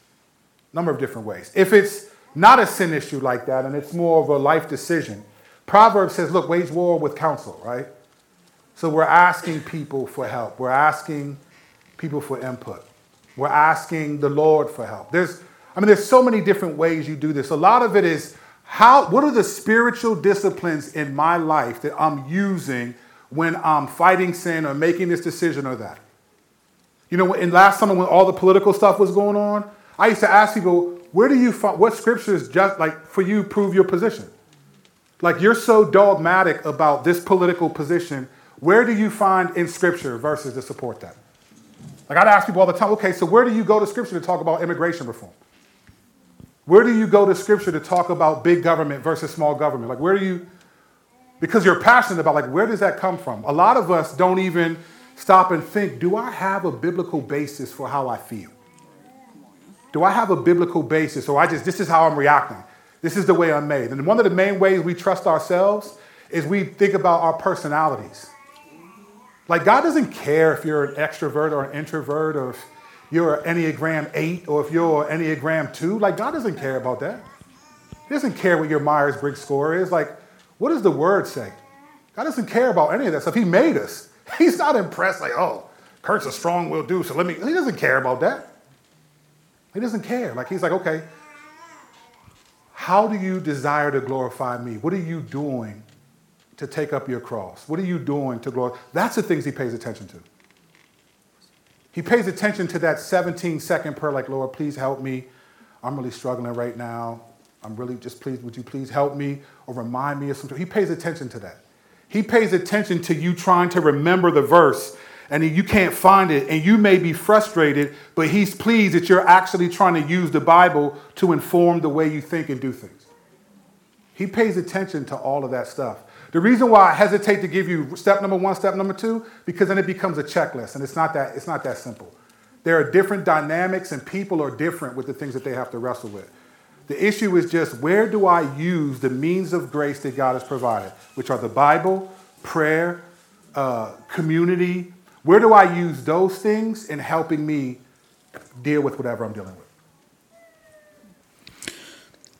[0.73, 1.51] Number of different ways.
[1.55, 5.23] If it's not a sin issue like that and it's more of a life decision,
[5.65, 7.87] Proverbs says, look, wage war with counsel, right?
[8.75, 10.59] So we're asking people for help.
[10.59, 11.37] We're asking
[11.97, 12.85] people for input.
[13.35, 15.11] We're asking the Lord for help.
[15.11, 15.41] There's,
[15.75, 17.49] I mean, there's so many different ways you do this.
[17.49, 21.99] A lot of it is how, what are the spiritual disciplines in my life that
[21.99, 22.95] I'm using
[23.29, 25.99] when I'm fighting sin or making this decision or that?
[27.09, 30.19] You know, in last summer when all the political stuff was going on, I used
[30.21, 33.85] to ask people, where do you find, what scriptures just like for you prove your
[33.85, 34.29] position?
[35.21, 38.27] Like you're so dogmatic about this political position,
[38.59, 41.15] where do you find in scripture verses to support that?
[42.09, 44.19] Like I'd ask people all the time, okay, so where do you go to scripture
[44.19, 45.31] to talk about immigration reform?
[46.65, 49.89] Where do you go to scripture to talk about big government versus small government?
[49.89, 50.47] Like where do you,
[51.39, 53.43] because you're passionate about like where does that come from?
[53.43, 54.77] A lot of us don't even
[55.15, 58.51] stop and think, do I have a biblical basis for how I feel?
[59.91, 62.63] Do I have a biblical basis or I just, this is how I'm reacting?
[63.01, 63.91] This is the way I'm made.
[63.91, 65.97] And one of the main ways we trust ourselves
[66.29, 68.29] is we think about our personalities.
[69.47, 72.65] Like, God doesn't care if you're an extrovert or an introvert or if
[73.11, 75.99] you're an Enneagram 8 or if you're an Enneagram 2.
[75.99, 77.23] Like, God doesn't care about that.
[78.07, 79.91] He doesn't care what your Myers Briggs score is.
[79.91, 80.11] Like,
[80.57, 81.51] what does the word say?
[82.15, 83.35] God doesn't care about any of that stuff.
[83.35, 84.09] He made us.
[84.37, 85.69] He's not impressed, like, oh,
[86.01, 87.33] Kurt's a strong will do, so let me.
[87.33, 88.47] He doesn't care about that.
[89.73, 90.33] He doesn't care.
[90.33, 91.03] Like, he's like, okay,
[92.73, 94.77] how do you desire to glorify me?
[94.77, 95.83] What are you doing
[96.57, 97.67] to take up your cross?
[97.67, 98.79] What are you doing to glorify?
[98.93, 100.17] That's the things he pays attention to.
[101.91, 105.25] He pays attention to that 17 second prayer, like, Lord, please help me.
[105.83, 107.21] I'm really struggling right now.
[107.67, 110.57] I'm really just pleased, would you please help me or remind me of something?
[110.57, 111.57] He pays attention to that.
[112.07, 114.95] He pays attention to you trying to remember the verse
[115.29, 119.27] and you can't find it and you may be frustrated, but he's pleased that you're
[119.27, 123.05] actually trying to use the Bible to inform the way you think and do things.
[124.13, 125.97] He pays attention to all of that stuff.
[126.31, 129.67] The reason why I hesitate to give you step number one, step number two, because
[129.67, 132.15] then it becomes a checklist, and it's not that, it's not that simple.
[132.63, 135.79] There are different dynamics, and people are different with the things that they have to
[135.79, 136.31] wrestle with.
[136.87, 140.43] The issue is just where do I use the means of grace that God has
[140.43, 142.11] provided, which are the Bible,
[142.43, 143.03] prayer,
[143.55, 144.93] uh, community.
[145.23, 147.79] Where do I use those things in helping me
[148.61, 149.67] deal with whatever I'm dealing with?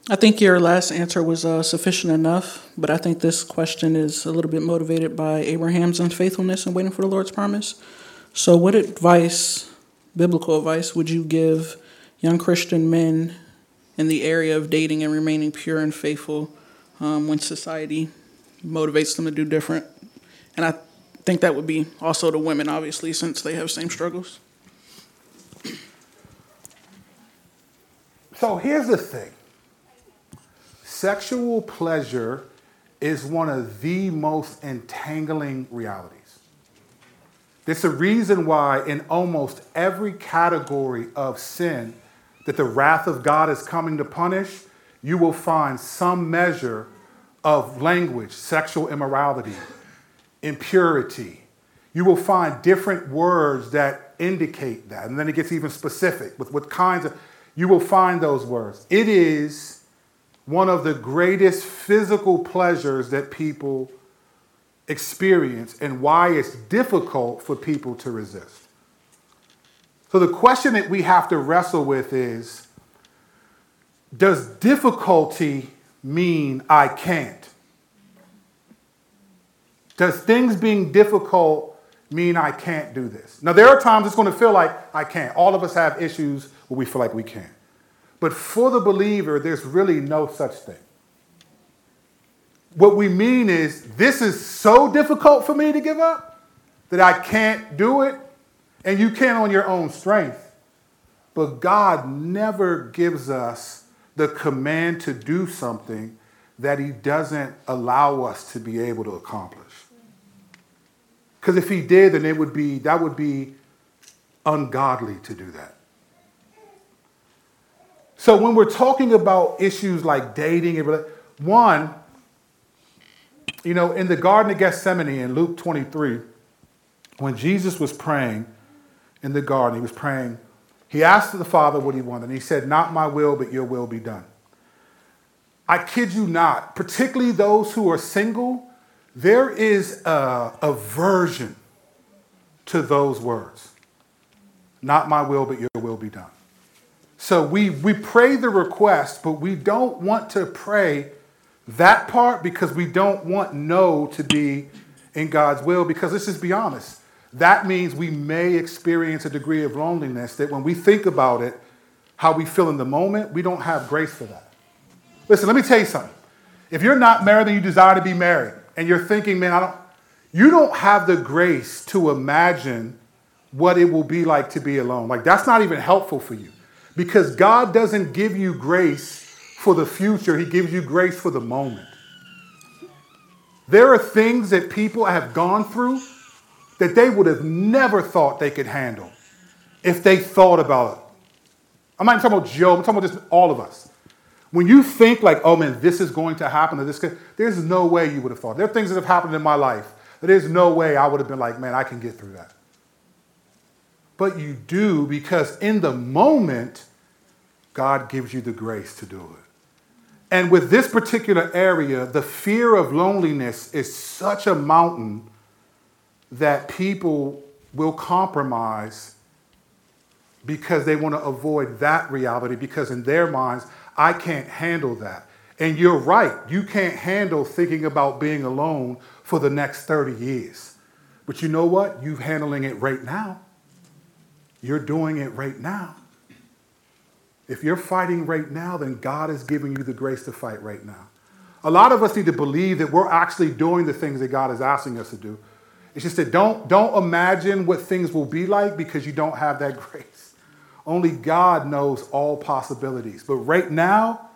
[0.10, 4.26] I think your last answer was uh, sufficient enough, but I think this question is
[4.26, 7.76] a little bit motivated by Abraham's unfaithfulness and waiting for the Lord's promise.
[8.34, 9.70] So, what advice,
[10.16, 11.76] biblical advice, would you give
[12.20, 13.36] young Christian men
[13.98, 16.54] in the area of dating and remaining pure and faithful
[17.00, 18.10] um, when society
[18.66, 19.86] motivates them to do different?
[20.56, 20.76] And I
[21.24, 24.40] think that would be also the women, obviously, since they have same struggles.
[28.36, 29.32] So, here's the thing
[30.84, 32.46] Sexual pleasure
[33.02, 36.40] is one of the most entangling realities.
[37.66, 41.94] There's a reason why, in almost every category of sin
[42.48, 44.62] that the wrath of God is coming to punish,
[45.04, 46.88] you will find some measure
[47.44, 49.52] of language, sexual immorality,
[50.42, 51.42] impurity.
[51.92, 55.10] You will find different words that indicate that.
[55.10, 57.20] And then it gets even specific with what kinds of,
[57.54, 58.88] you will find those words.
[58.90, 59.84] It is
[60.46, 63.92] one of the greatest physical pleasures that people
[64.88, 68.67] experience and why it's difficult for people to resist.
[70.12, 72.68] So, the question that we have to wrestle with is
[74.16, 75.70] Does difficulty
[76.04, 77.50] mean I can't?
[79.98, 81.76] Does things being difficult
[82.12, 83.42] mean I can't do this?
[83.42, 85.36] Now, there are times it's going to feel like I can't.
[85.36, 87.52] All of us have issues where we feel like we can't.
[88.20, 90.78] But for the believer, there's really no such thing.
[92.76, 96.40] What we mean is, this is so difficult for me to give up
[96.90, 98.16] that I can't do it,
[98.88, 100.56] and you can't on your own strength.
[101.34, 103.84] But God never gives us
[104.16, 106.18] the command to do something
[106.58, 109.74] that He doesn't allow us to be able to accomplish.
[111.42, 113.56] Because if He did, then it would be that would be
[114.46, 115.76] ungodly to do that.
[118.16, 120.78] So when we're talking about issues like dating,
[121.40, 121.94] one,
[123.66, 126.22] you know, in the Garden of Gethsemane in Luke 23,
[127.20, 128.46] when Jesus was praying
[129.24, 130.38] in the garden, he was praying,
[130.88, 133.66] he asked the Father what he wanted, and he said, Not my will, but your
[133.66, 134.26] will be done.
[135.68, 138.68] I kid you not, particularly those who are single,
[139.16, 141.56] there is a aversion
[142.68, 143.70] to those words.
[144.82, 146.30] Not my will, but your will be done.
[147.18, 151.12] So we, we pray the request, but we don't want to pray
[151.68, 154.68] that part because we don't want no to be
[155.16, 155.84] in God's will.
[155.84, 156.97] Because let's just be honest,
[157.34, 161.60] that means we may experience a degree of loneliness that when we think about it,
[162.16, 164.52] how we feel in the moment, we don't have grace for that.
[165.28, 166.14] Listen, let me tell you something.
[166.72, 169.60] If you're not married and you desire to be married, and you're thinking, man, I
[169.60, 169.76] don't,
[170.32, 172.98] you don't have the grace to imagine
[173.52, 175.08] what it will be like to be alone.
[175.08, 176.52] Like, that's not even helpful for you
[176.96, 179.24] because God doesn't give you grace
[179.58, 181.88] for the future, He gives you grace for the moment.
[183.68, 186.00] There are things that people have gone through
[186.80, 189.12] that they would have never thought they could handle
[189.84, 191.04] if they thought about it.
[192.00, 193.90] I'm not talking about Joe, I'm talking about just all of us.
[194.52, 197.62] When you think like, oh man, this is going to happen, or this could, there's
[197.64, 198.58] no way you would have thought.
[198.58, 199.88] There are things that have happened in my life
[200.22, 202.54] that there's no way I would have been like, man, I can get through that.
[204.16, 206.86] But you do because in the moment,
[207.74, 209.44] God gives you the grace to do it.
[210.32, 215.30] And with this particular area, the fear of loneliness is such a mountain
[216.32, 217.44] that people
[217.74, 219.16] will compromise
[220.46, 223.66] because they want to avoid that reality because in their minds,
[223.98, 225.28] I can't handle that.
[225.60, 230.76] And you're right, you can't handle thinking about being alone for the next 30 years.
[231.26, 232.02] But you know what?
[232.02, 233.42] You're handling it right now.
[234.62, 235.96] You're doing it right now.
[237.48, 240.86] If you're fighting right now, then God is giving you the grace to fight right
[240.86, 241.08] now.
[241.64, 244.52] A lot of us need to believe that we're actually doing the things that God
[244.52, 245.38] is asking us to do.
[245.98, 249.58] It's just that don't, don't imagine what things will be like because you don't have
[249.58, 250.36] that grace.
[250.86, 253.24] Only God knows all possibilities.
[253.24, 254.30] But right now,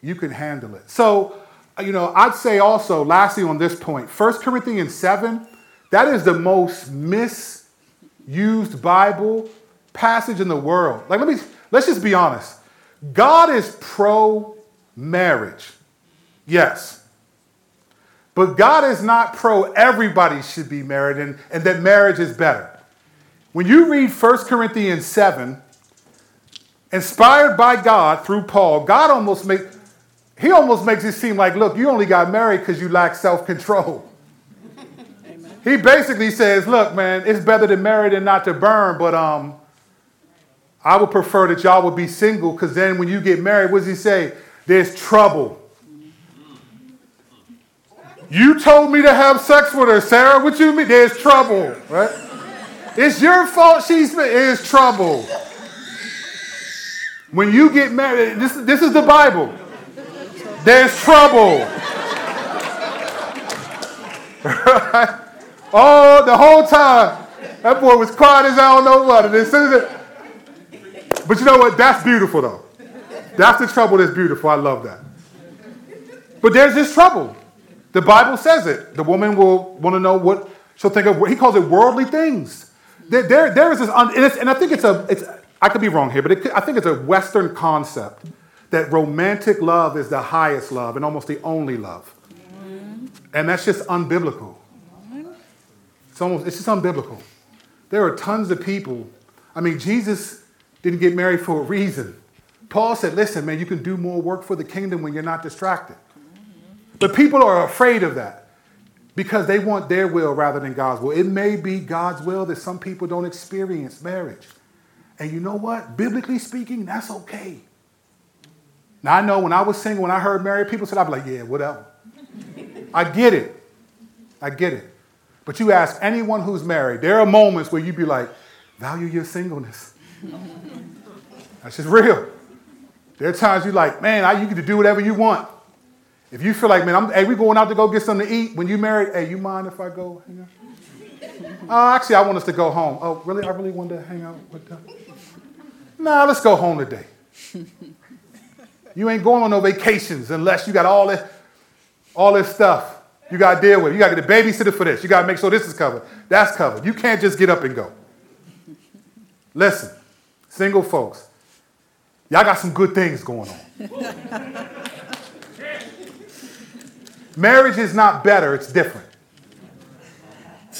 [0.00, 0.88] you can handle it.
[0.88, 1.36] So,
[1.76, 5.44] uh, you know, I'd say also, lastly on this point, 1 Corinthians 7,
[5.90, 9.50] that is the most misused Bible
[9.92, 11.02] passage in the world.
[11.08, 11.34] Like, let me,
[11.72, 12.60] let's just be honest.
[13.12, 14.56] God is pro
[14.94, 15.72] marriage.
[16.46, 16.97] Yes.
[18.38, 22.70] But God is not pro everybody should be married and, and that marriage is better.
[23.50, 25.60] When you read 1 Corinthians 7,
[26.92, 29.62] inspired by God through Paul, God almost make
[30.38, 34.08] he almost makes it seem like, look, you only got married because you lack self-control.
[35.64, 39.56] he basically says, look, man, it's better to marry than not to burn, but um,
[40.84, 43.80] I would prefer that y'all would be single because then when you get married, what
[43.80, 44.32] does he say?
[44.64, 45.60] There's trouble.
[48.30, 50.42] You told me to have sex with her, Sarah.
[50.42, 50.88] What you mean?
[50.88, 52.10] There's trouble, right?
[52.96, 55.22] It's your fault she's there's trouble.
[57.30, 59.54] When you get married, this, this is the Bible.
[60.64, 61.58] There's trouble.
[64.44, 65.20] right?
[65.72, 67.26] Oh, the whole time.
[67.62, 69.26] That boy was quiet as I don't know what.
[69.26, 69.90] And as soon as it,
[71.26, 71.76] but you know what?
[71.76, 72.62] That's beautiful, though.
[73.36, 74.50] That's the trouble that's beautiful.
[74.50, 75.00] I love that.
[76.40, 77.36] But there's this trouble.
[77.98, 78.94] The Bible says it.
[78.94, 81.26] The woman will want to know what she'll think of.
[81.26, 82.70] He calls it worldly things.
[83.08, 85.24] There, there, there is this, and, and, I think it's a, it's,
[85.60, 88.26] I could be wrong here, but it, I think it's a Western concept
[88.70, 92.14] that romantic love is the highest love and almost the only love.
[93.34, 94.54] And that's just unbiblical.
[96.12, 97.20] It's almost, it's just unbiblical.
[97.90, 99.10] There are tons of people.
[99.56, 100.44] I mean, Jesus
[100.82, 102.16] didn't get married for a reason.
[102.68, 105.42] Paul said, listen, man, you can do more work for the kingdom when you're not
[105.42, 105.96] distracted.
[106.98, 108.48] But people are afraid of that
[109.14, 111.12] because they want their will rather than God's will.
[111.12, 114.46] It may be God's will that some people don't experience marriage.
[115.18, 115.96] And you know what?
[115.96, 117.58] Biblically speaking, that's okay.
[119.02, 121.10] Now, I know when I was single, when I heard married people said, I'd be
[121.12, 121.86] like, yeah, whatever.
[122.92, 123.62] I get it.
[124.40, 124.84] I get it.
[125.44, 128.28] But you ask anyone who's married, there are moments where you'd be like,
[128.78, 129.94] value your singleness.
[131.62, 132.28] That's just real.
[133.18, 135.48] There are times you're like, man, I, you get to do whatever you want.
[136.30, 138.32] If you feel like, man, I'm, hey, we going out to go get something to
[138.32, 138.54] eat.
[138.54, 141.70] When you married, hey, you mind if I go hang out?
[141.70, 142.98] uh, actually, I want us to go home.
[143.00, 143.44] Oh, really?
[143.44, 144.84] I really want to hang out with them.
[145.98, 147.04] Nah, let's go home today.
[148.94, 151.22] you ain't going on no vacations unless you got all this,
[152.14, 152.98] all this stuff
[153.30, 153.92] you got to deal with.
[153.92, 155.02] You got to get a babysitter for this.
[155.02, 156.02] You got to make sure this is covered.
[156.28, 156.84] That's covered.
[156.84, 157.92] You can't just get up and go.
[159.54, 159.90] Listen,
[160.48, 161.28] single folks,
[162.30, 164.68] y'all got some good things going on.
[167.38, 169.06] Marriage is not better, it's different.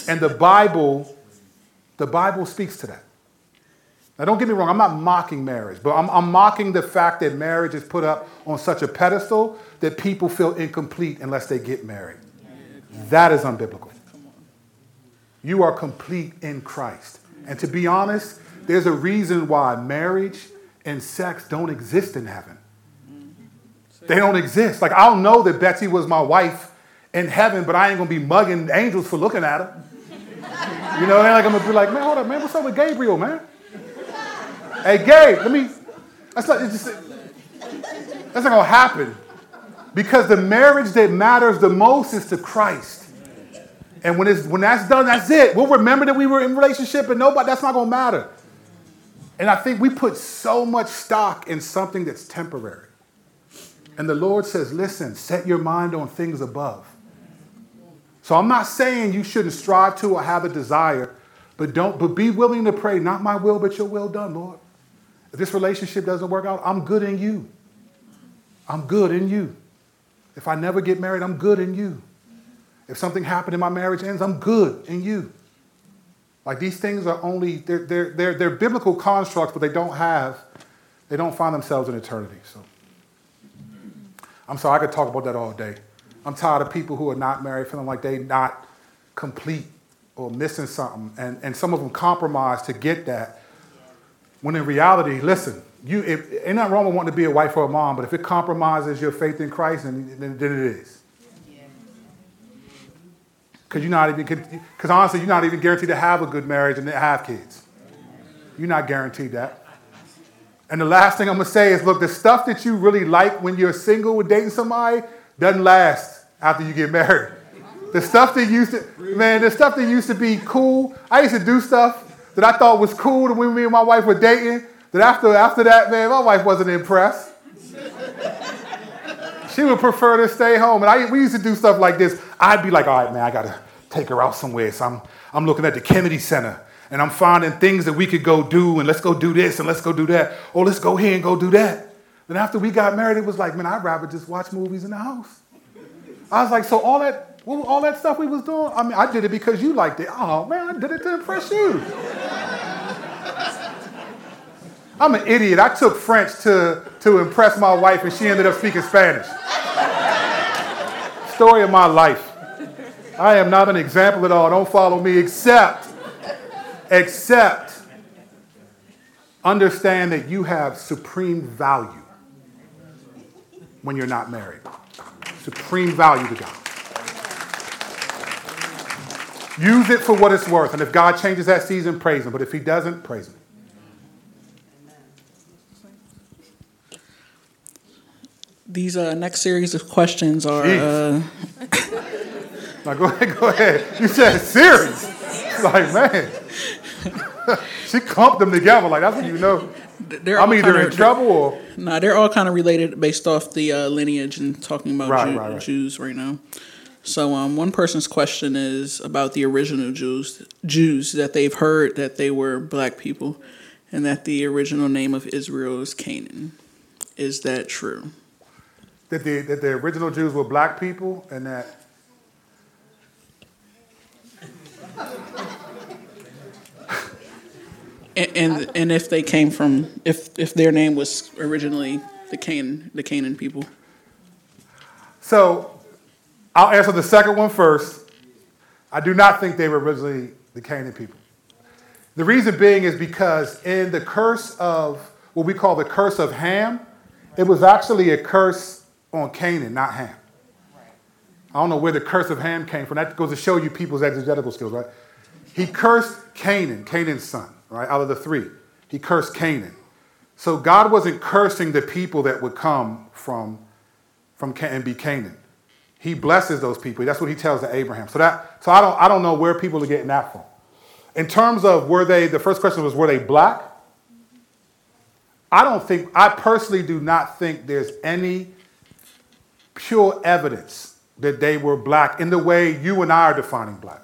[0.09, 1.17] And the Bible,
[1.99, 3.05] the Bible speaks to that.
[4.19, 7.21] Now, don't get me wrong, I'm not mocking marriage, but I'm, I'm, mocking the fact
[7.21, 11.61] that marriage is put up on such a pedestal that people feel incomplete unless they
[11.61, 12.19] get married.
[13.09, 13.93] That is unbiblical.
[15.45, 17.21] You are complete in Christ.
[17.47, 20.47] And to be honest, there's a reason why marriage
[20.85, 22.58] and sex don't exist in heaven.
[24.09, 24.83] They don't exist.
[24.83, 26.73] Like, I'll know that Betsy was my wife
[27.15, 29.85] in heaven, but I ain't gonna be mugging angels for looking at her.
[31.01, 32.75] You know, and like I'm gonna be like, man, hold up, man, what's up with
[32.75, 33.41] Gabriel, man?
[34.83, 35.69] Hey, Gabe, let me.
[36.35, 36.59] That's not.
[36.59, 36.87] Just,
[38.33, 39.15] that's not gonna happen,
[39.95, 43.11] because the marriage that matters the most is to Christ.
[44.03, 45.55] And when it's when that's done, that's it.
[45.55, 47.47] We'll remember that we were in relationship, and nobody.
[47.47, 48.29] That's not gonna matter.
[49.39, 52.88] And I think we put so much stock in something that's temporary.
[53.99, 56.87] And the Lord says, listen, set your mind on things above.
[58.23, 61.15] So I'm not saying you shouldn't strive to or have a desire,
[61.57, 64.59] but don't but be willing to pray, not my will, but your will done, Lord.
[65.33, 67.49] If this relationship doesn't work out, I'm good in you.
[68.69, 69.57] I'm good in you.
[70.37, 72.01] If I never get married, I'm good in you.
[72.87, 75.33] If something happened and my marriage ends, I'm good in you.
[76.45, 80.39] Like these things are only, they're, they're, they're, they're biblical constructs, but they don't have,
[81.09, 82.39] they don't find themselves in eternity.
[82.45, 82.63] So
[84.49, 85.77] I'm sorry, I could talk about that all day.
[86.25, 88.67] I'm tired of people who are not married feeling like they're not
[89.15, 89.67] complete
[90.17, 91.13] or missing something.
[91.19, 93.43] And, and some of them compromise to get that.
[94.41, 97.57] When in reality, listen, you if, ain't nothing wrong with wanting to be a wife
[97.57, 100.77] or a mom, but if it compromises your faith in Christ, then, then, then it
[100.77, 101.03] is.
[103.69, 104.25] Because you're not even,
[104.77, 107.63] because honestly, you're not even guaranteed to have a good marriage and have kids.
[108.59, 109.65] You're not guaranteed that.
[110.71, 113.43] And the last thing I'm gonna say is look, the stuff that you really like
[113.43, 115.03] when you're single with dating somebody
[115.39, 117.35] doesn't last after you get married.
[117.93, 120.95] The stuff that used to, man, the stuff that used to be cool.
[121.11, 122.05] I used to do stuff
[122.35, 124.67] that I thought was cool when me and my wife were dating.
[124.93, 127.33] That after, after that, man, my wife wasn't impressed.
[129.55, 130.83] she would prefer to stay home.
[130.83, 132.21] And I, we used to do stuff like this.
[132.39, 133.59] I'd be like, all right, man, I got to
[133.91, 134.71] take her out somewhere.
[134.71, 135.01] So I'm,
[135.33, 138.79] I'm looking at the Kennedy Center and I'm finding things that we could go do
[138.79, 140.33] and let's go do this and let's go do that.
[140.55, 141.95] Or let's go here and go do that.
[142.29, 144.91] Then after we got married, it was like, man, I'd rather just watch movies in
[144.91, 145.41] the house.
[146.31, 149.11] I was like, so all that, all that stuff we was doing, I mean, I
[149.11, 150.09] did it because you liked it.
[150.11, 151.83] Oh, man, I did it to impress you.
[155.01, 155.59] I'm an idiot.
[155.59, 159.27] I took French to, to impress my wife, and she ended up speaking Spanish.
[161.35, 162.33] Story of my life.
[163.19, 164.51] I am not an example at all.
[164.51, 165.88] Don't follow me, except,
[166.91, 167.81] except
[169.45, 172.03] understand that you have supreme value
[173.83, 174.61] when you're not married
[175.51, 176.55] supreme value to God.
[179.59, 180.73] Use it for what it's worth.
[180.73, 182.33] And if God changes that season, praise Him.
[182.33, 183.35] But if He doesn't, praise Him.
[188.67, 190.65] These uh, next series of questions are.
[190.65, 191.23] Uh...
[192.89, 194.01] now go ahead, go ahead.
[194.01, 195.05] You said series.
[195.63, 196.31] Like, man.
[197.87, 198.89] she clumped them together.
[198.89, 199.69] Like, that's what you know
[200.01, 201.99] they're I'm either in trouble or nah.
[201.99, 205.39] They're all kind of related based off the uh, lineage and talking about right, Jew,
[205.39, 205.61] right, right.
[205.61, 206.39] Jews right now.
[207.03, 212.17] So um, one person's question is about the original Jews, Jews that they've heard that
[212.17, 213.41] they were black people,
[213.91, 216.53] and that the original name of Israel is Canaan.
[217.17, 218.13] Is that true?
[219.09, 221.78] That the that the original Jews were black people, and that
[228.17, 232.01] And, and, if they came from if if their name was originally
[232.31, 233.65] the Canaan the Canaan people.
[235.21, 235.79] So
[236.55, 238.11] I'll answer the second one first.
[238.91, 241.17] I do not think they were originally the Canaan people.
[242.17, 244.99] The reason being is because in the curse of
[245.35, 246.81] what we call the curse of Ham,
[247.37, 250.17] it was actually a curse on Canaan, not Ham.
[251.55, 252.97] I don't know where the curse of Ham came from.
[252.97, 254.87] That goes to show you people's exegetical skills, right?
[255.55, 257.89] He cursed Canaan, Canaan's son right?
[257.89, 258.47] Out of the three,
[258.89, 259.75] he cursed Canaan.
[260.37, 263.59] So God wasn't cursing the people that would come from,
[264.37, 265.37] from and be Canaan.
[265.99, 267.05] He blesses those people.
[267.05, 268.07] That's what he tells to Abraham.
[268.07, 270.43] So that so I don't I don't know where people are getting that from.
[271.17, 273.63] In terms of were they the first question was were they black?
[275.51, 278.49] I don't think I personally do not think there's any
[279.75, 280.88] pure evidence
[281.21, 284.03] that they were black in the way you and I are defining black.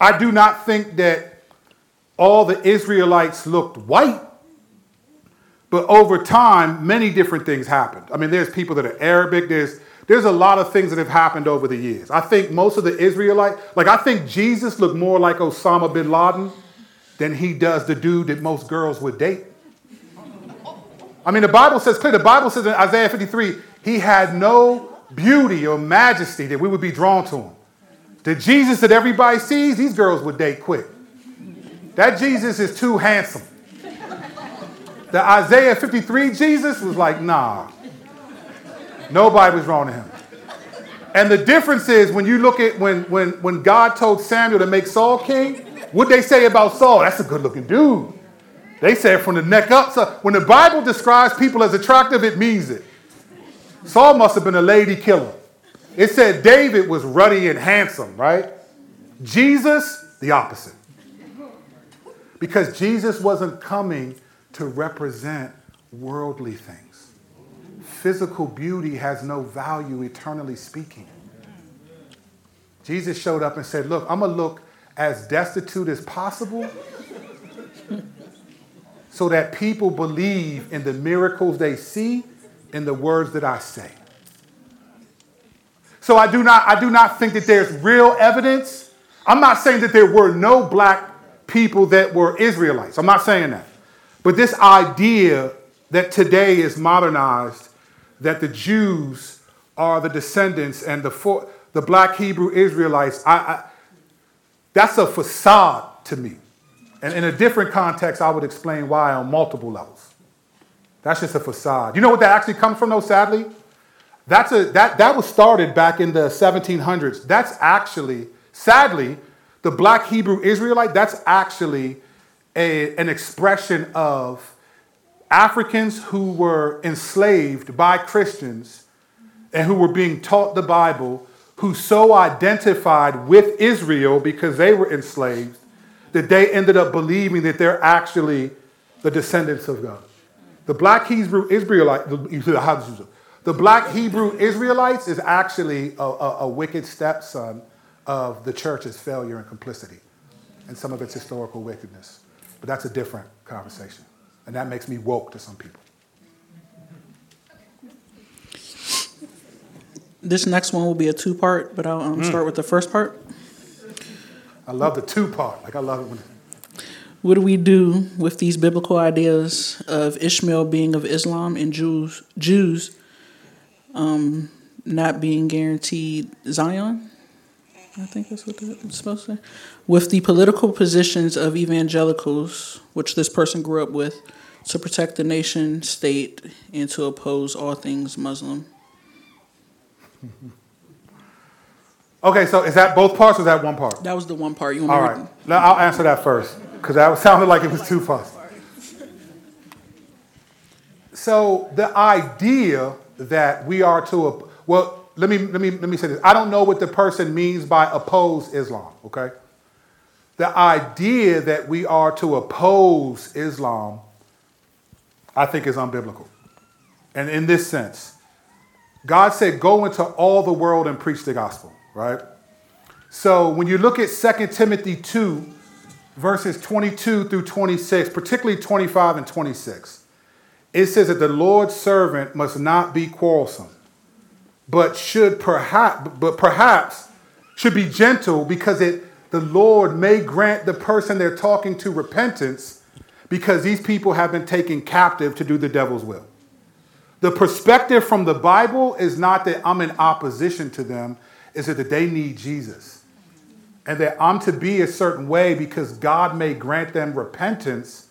[0.00, 1.44] I do not think that
[2.16, 4.20] all the Israelites looked white,
[5.70, 8.06] but over time, many different things happened.
[8.12, 11.08] I mean, there's people that are Arabic, there's there's a lot of things that have
[11.08, 12.10] happened over the years.
[12.10, 16.10] I think most of the Israelites, like I think Jesus looked more like Osama bin
[16.10, 16.50] Laden
[17.18, 19.44] than he does the dude that most girls would date.
[21.24, 22.12] I mean, the Bible says clear.
[22.12, 26.80] The Bible says in Isaiah 53, he had no beauty or majesty that we would
[26.80, 27.50] be drawn to him.
[28.22, 30.86] The Jesus that everybody sees, these girls would date quick.
[31.94, 33.42] That Jesus is too handsome.
[35.10, 37.70] The Isaiah 53 Jesus was like, nah.
[39.10, 40.10] Nobody was drawn to him.
[41.14, 44.66] And the difference is when you look at when, when, when God told Samuel to
[44.66, 45.56] make Saul king,
[45.92, 47.00] what they say about Saul?
[47.00, 48.12] That's a good looking dude.
[48.80, 49.92] They said from the neck up.
[49.92, 52.82] So when the Bible describes people as attractive, it means it.
[53.84, 55.32] Saul must have been a lady killer.
[55.96, 58.50] It said David was ruddy and handsome, right?
[59.22, 60.74] Jesus, the opposite.
[62.38, 64.16] Because Jesus wasn't coming
[64.54, 65.52] to represent
[65.92, 67.12] worldly things.
[67.82, 71.06] Physical beauty has no value, eternally speaking.
[72.84, 74.62] Jesus showed up and said, Look, I'm going to look
[74.96, 76.68] as destitute as possible
[79.10, 82.24] so that people believe in the miracles they see
[82.72, 83.90] in the words that I say.
[86.00, 88.92] So I do not, I do not think that there's real evidence.
[89.26, 91.10] I'm not saying that there were no black
[91.46, 92.98] people that were Israelites.
[92.98, 93.66] I'm not saying that.
[94.22, 95.52] But this idea
[95.90, 97.68] that today is modernized,
[98.20, 99.40] that the Jews
[99.76, 103.64] are the descendants and the, for, the black Hebrew Israelites, I, I,
[104.72, 106.36] that's a facade to me.
[107.02, 110.11] And in a different context, I would explain why on multiple levels.
[111.02, 111.96] That's just a facade.
[111.96, 113.46] You know what that actually comes from, though, sadly?
[114.26, 117.26] That's a, that, that was started back in the 1700s.
[117.26, 119.16] That's actually, sadly,
[119.62, 121.96] the black Hebrew Israelite, that's actually
[122.54, 124.54] a, an expression of
[125.30, 128.84] Africans who were enslaved by Christians
[129.52, 131.26] and who were being taught the Bible,
[131.56, 135.58] who so identified with Israel because they were enslaved
[136.12, 138.50] that they ended up believing that they're actually
[139.02, 140.02] the descendants of God.
[140.66, 147.62] The black Hebrew Israelite, the black Hebrew Israelites is actually a, a, a wicked stepson
[148.06, 149.98] of the church's failure and complicity
[150.68, 152.20] and some of its historical wickedness.
[152.60, 154.04] But that's a different conversation.
[154.46, 155.80] And that makes me woke to some people.
[160.22, 162.24] This next one will be a two part, but I'll um, mm.
[162.24, 163.20] start with the first part.
[164.68, 165.64] I love the two part.
[165.64, 166.31] Like, I love it when.
[167.22, 172.22] What do we do with these biblical ideas of Ishmael being of Islam and Jews,
[172.36, 172.96] Jews
[173.94, 174.50] um,
[174.84, 177.10] not being guaranteed Zion.
[177.96, 179.42] I think that's what it's supposed to say.
[179.86, 184.20] With the political positions of evangelicals, which this person grew up with,
[184.66, 186.40] to protect the nation state
[186.72, 188.66] and to oppose all things Muslim.
[192.24, 194.02] Okay, so is that both parts or is that one part?
[194.04, 194.76] That was the one part.
[194.76, 195.46] You want all right.
[195.46, 198.34] Now I'll answer that first because that sounded like it was too fast.
[201.12, 206.08] So the idea that we are to, well, let me, let, me, let me say
[206.08, 206.20] this.
[206.24, 209.30] I don't know what the person means by oppose Islam, okay?
[210.38, 214.00] The idea that we are to oppose Islam,
[215.36, 216.26] I think, is unbiblical.
[217.14, 218.16] And in this sense,
[219.06, 222.20] God said, go into all the world and preach the gospel, right?
[223.10, 225.54] So when you look at 2 Timothy 2,
[226.16, 230.04] verses 22 through 26, particularly 25 and 26,
[230.72, 233.68] it says that the Lord's servant must not be quarrelsome,
[234.68, 237.08] but should perhaps, but perhaps
[237.56, 242.82] should be gentle because it the Lord may grant the person they're talking to repentance
[243.30, 246.26] because these people have been taken captive to do the devil's will.
[247.20, 251.16] The perspective from the Bible is not that I'm in opposition to them,
[251.54, 253.01] is that they need Jesus.
[253.86, 258.08] And that I'm to be a certain way because God may grant them repentance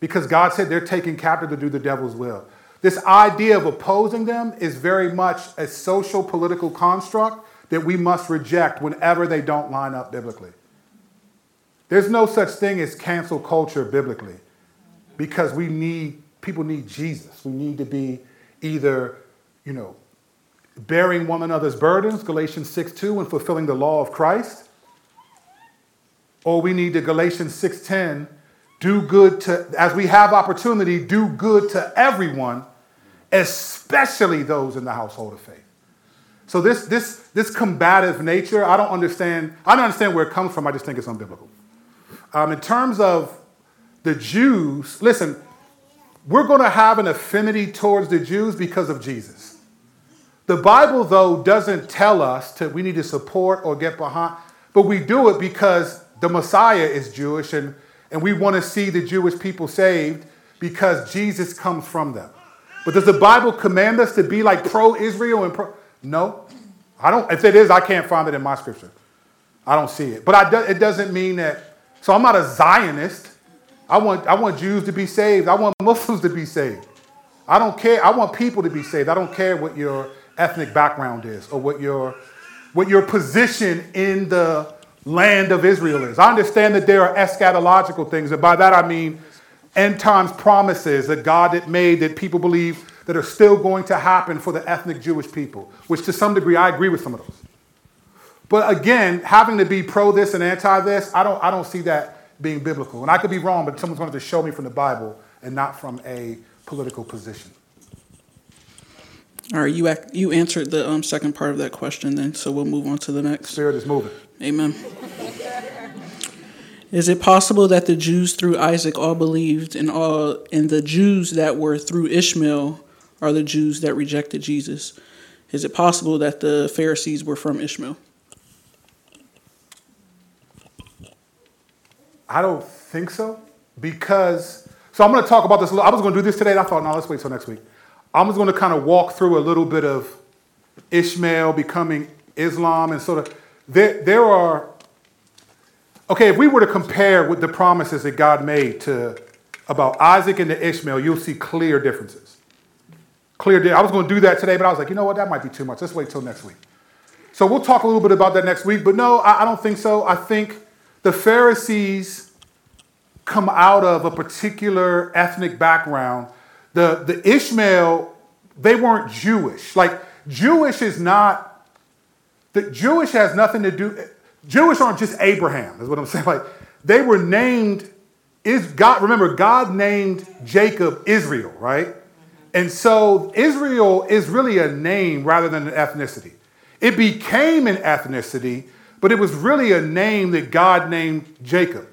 [0.00, 2.46] because God said they're taken captive to do the devil's will.
[2.82, 8.30] This idea of opposing them is very much a social political construct that we must
[8.30, 10.52] reject whenever they don't line up biblically.
[11.88, 14.36] There's no such thing as cancel culture biblically
[15.16, 17.44] because we need people need Jesus.
[17.44, 18.20] We need to be
[18.62, 19.16] either,
[19.64, 19.96] you know,
[20.76, 24.65] bearing one another's burdens, Galatians 6 2, and fulfilling the law of Christ.
[26.46, 28.28] Or we need to Galatians 6:10
[28.78, 32.64] do good to, as we have opportunity, do good to everyone,
[33.32, 35.64] especially those in the household of faith.
[36.46, 39.54] So this, this, this combative nature, I don't understand.
[39.66, 40.68] I don't understand where it comes from.
[40.68, 41.48] I just think it's unbiblical.
[42.32, 43.36] Um, in terms of
[44.04, 45.34] the Jews, listen,
[46.28, 49.58] we're going to have an affinity towards the Jews because of Jesus.
[50.46, 54.36] The Bible, though, doesn't tell us that we need to support or get behind,
[54.72, 57.74] but we do it because the Messiah is Jewish and
[58.10, 60.26] and we want to see the Jewish people saved
[60.58, 62.30] because Jesus comes from them.
[62.84, 65.74] But does the Bible command us to be like pro Israel and pro?
[66.02, 66.46] No.
[67.00, 68.90] I don't, if it is, I can't find it in my scripture.
[69.66, 70.24] I don't see it.
[70.24, 73.28] But I, it doesn't mean that, so I'm not a Zionist.
[73.88, 75.48] I want, I want Jews to be saved.
[75.48, 76.86] I want Muslims to be saved.
[77.48, 78.04] I don't care.
[78.04, 79.08] I want people to be saved.
[79.08, 82.14] I don't care what your ethnic background is or what your,
[82.72, 84.75] what your position in the
[85.06, 86.18] land of Israel is.
[86.18, 89.20] I understand that there are eschatological things, and by that I mean
[89.74, 93.96] end times promises that God had made that people believe that are still going to
[93.96, 97.20] happen for the ethnic Jewish people, which to some degree I agree with some of
[97.20, 97.42] those.
[98.48, 101.80] But again, having to be pro this and anti this, I don't, I don't see
[101.82, 103.02] that being biblical.
[103.02, 105.54] And I could be wrong, but someone's going to show me from the Bible and
[105.54, 107.52] not from a political position.
[109.54, 112.50] All right, you act, you answered the um, second part of that question, then, so
[112.50, 113.50] we'll move on to the next.
[113.50, 114.10] Spirit is moving.
[114.42, 114.74] Amen.
[116.92, 121.32] Is it possible that the Jews through Isaac all believed, and all and the Jews
[121.32, 122.80] that were through Ishmael
[123.20, 124.98] are the Jews that rejected Jesus?
[125.52, 127.96] Is it possible that the Pharisees were from Ishmael?
[132.28, 133.40] I don't think so
[133.80, 135.70] because so I'm going to talk about this.
[135.72, 137.46] I was going to do this today, and I thought, no, let's wait till next
[137.46, 137.60] week.
[138.14, 140.10] I'm just going to kind of walk through a little bit of
[140.90, 143.34] Ishmael becoming Islam and sort of
[143.68, 144.70] there, there are
[146.08, 149.16] okay if we were to compare with the promises that god made to
[149.68, 152.36] about isaac and the ishmael you'll see clear differences.
[153.38, 155.16] Clear i was going to do that today but i was like you know what?
[155.16, 155.80] That might be too much.
[155.80, 156.56] Let's wait till next week.
[157.32, 159.60] So we'll talk a little bit about that next week but no i, I don't
[159.60, 160.06] think so.
[160.06, 160.56] I think
[161.02, 162.32] the pharisees
[163.24, 166.28] come out of a particular ethnic background.
[166.74, 168.14] The, the ishmael
[168.58, 169.76] they weren't jewish.
[169.76, 171.45] Like jewish is not
[172.56, 173.98] the Jewish has nothing to do.
[174.48, 176.24] Jewish aren't just Abraham, is what I'm saying.
[176.26, 176.42] Like
[176.84, 177.90] they were named.
[178.44, 179.02] Is God?
[179.02, 181.88] Remember, God named Jacob Israel, right?
[181.88, 182.00] Mm-hmm.
[182.54, 186.32] And so Israel is really a name rather than an ethnicity.
[186.80, 188.68] It became an ethnicity,
[189.00, 191.86] but it was really a name that God named Jacob,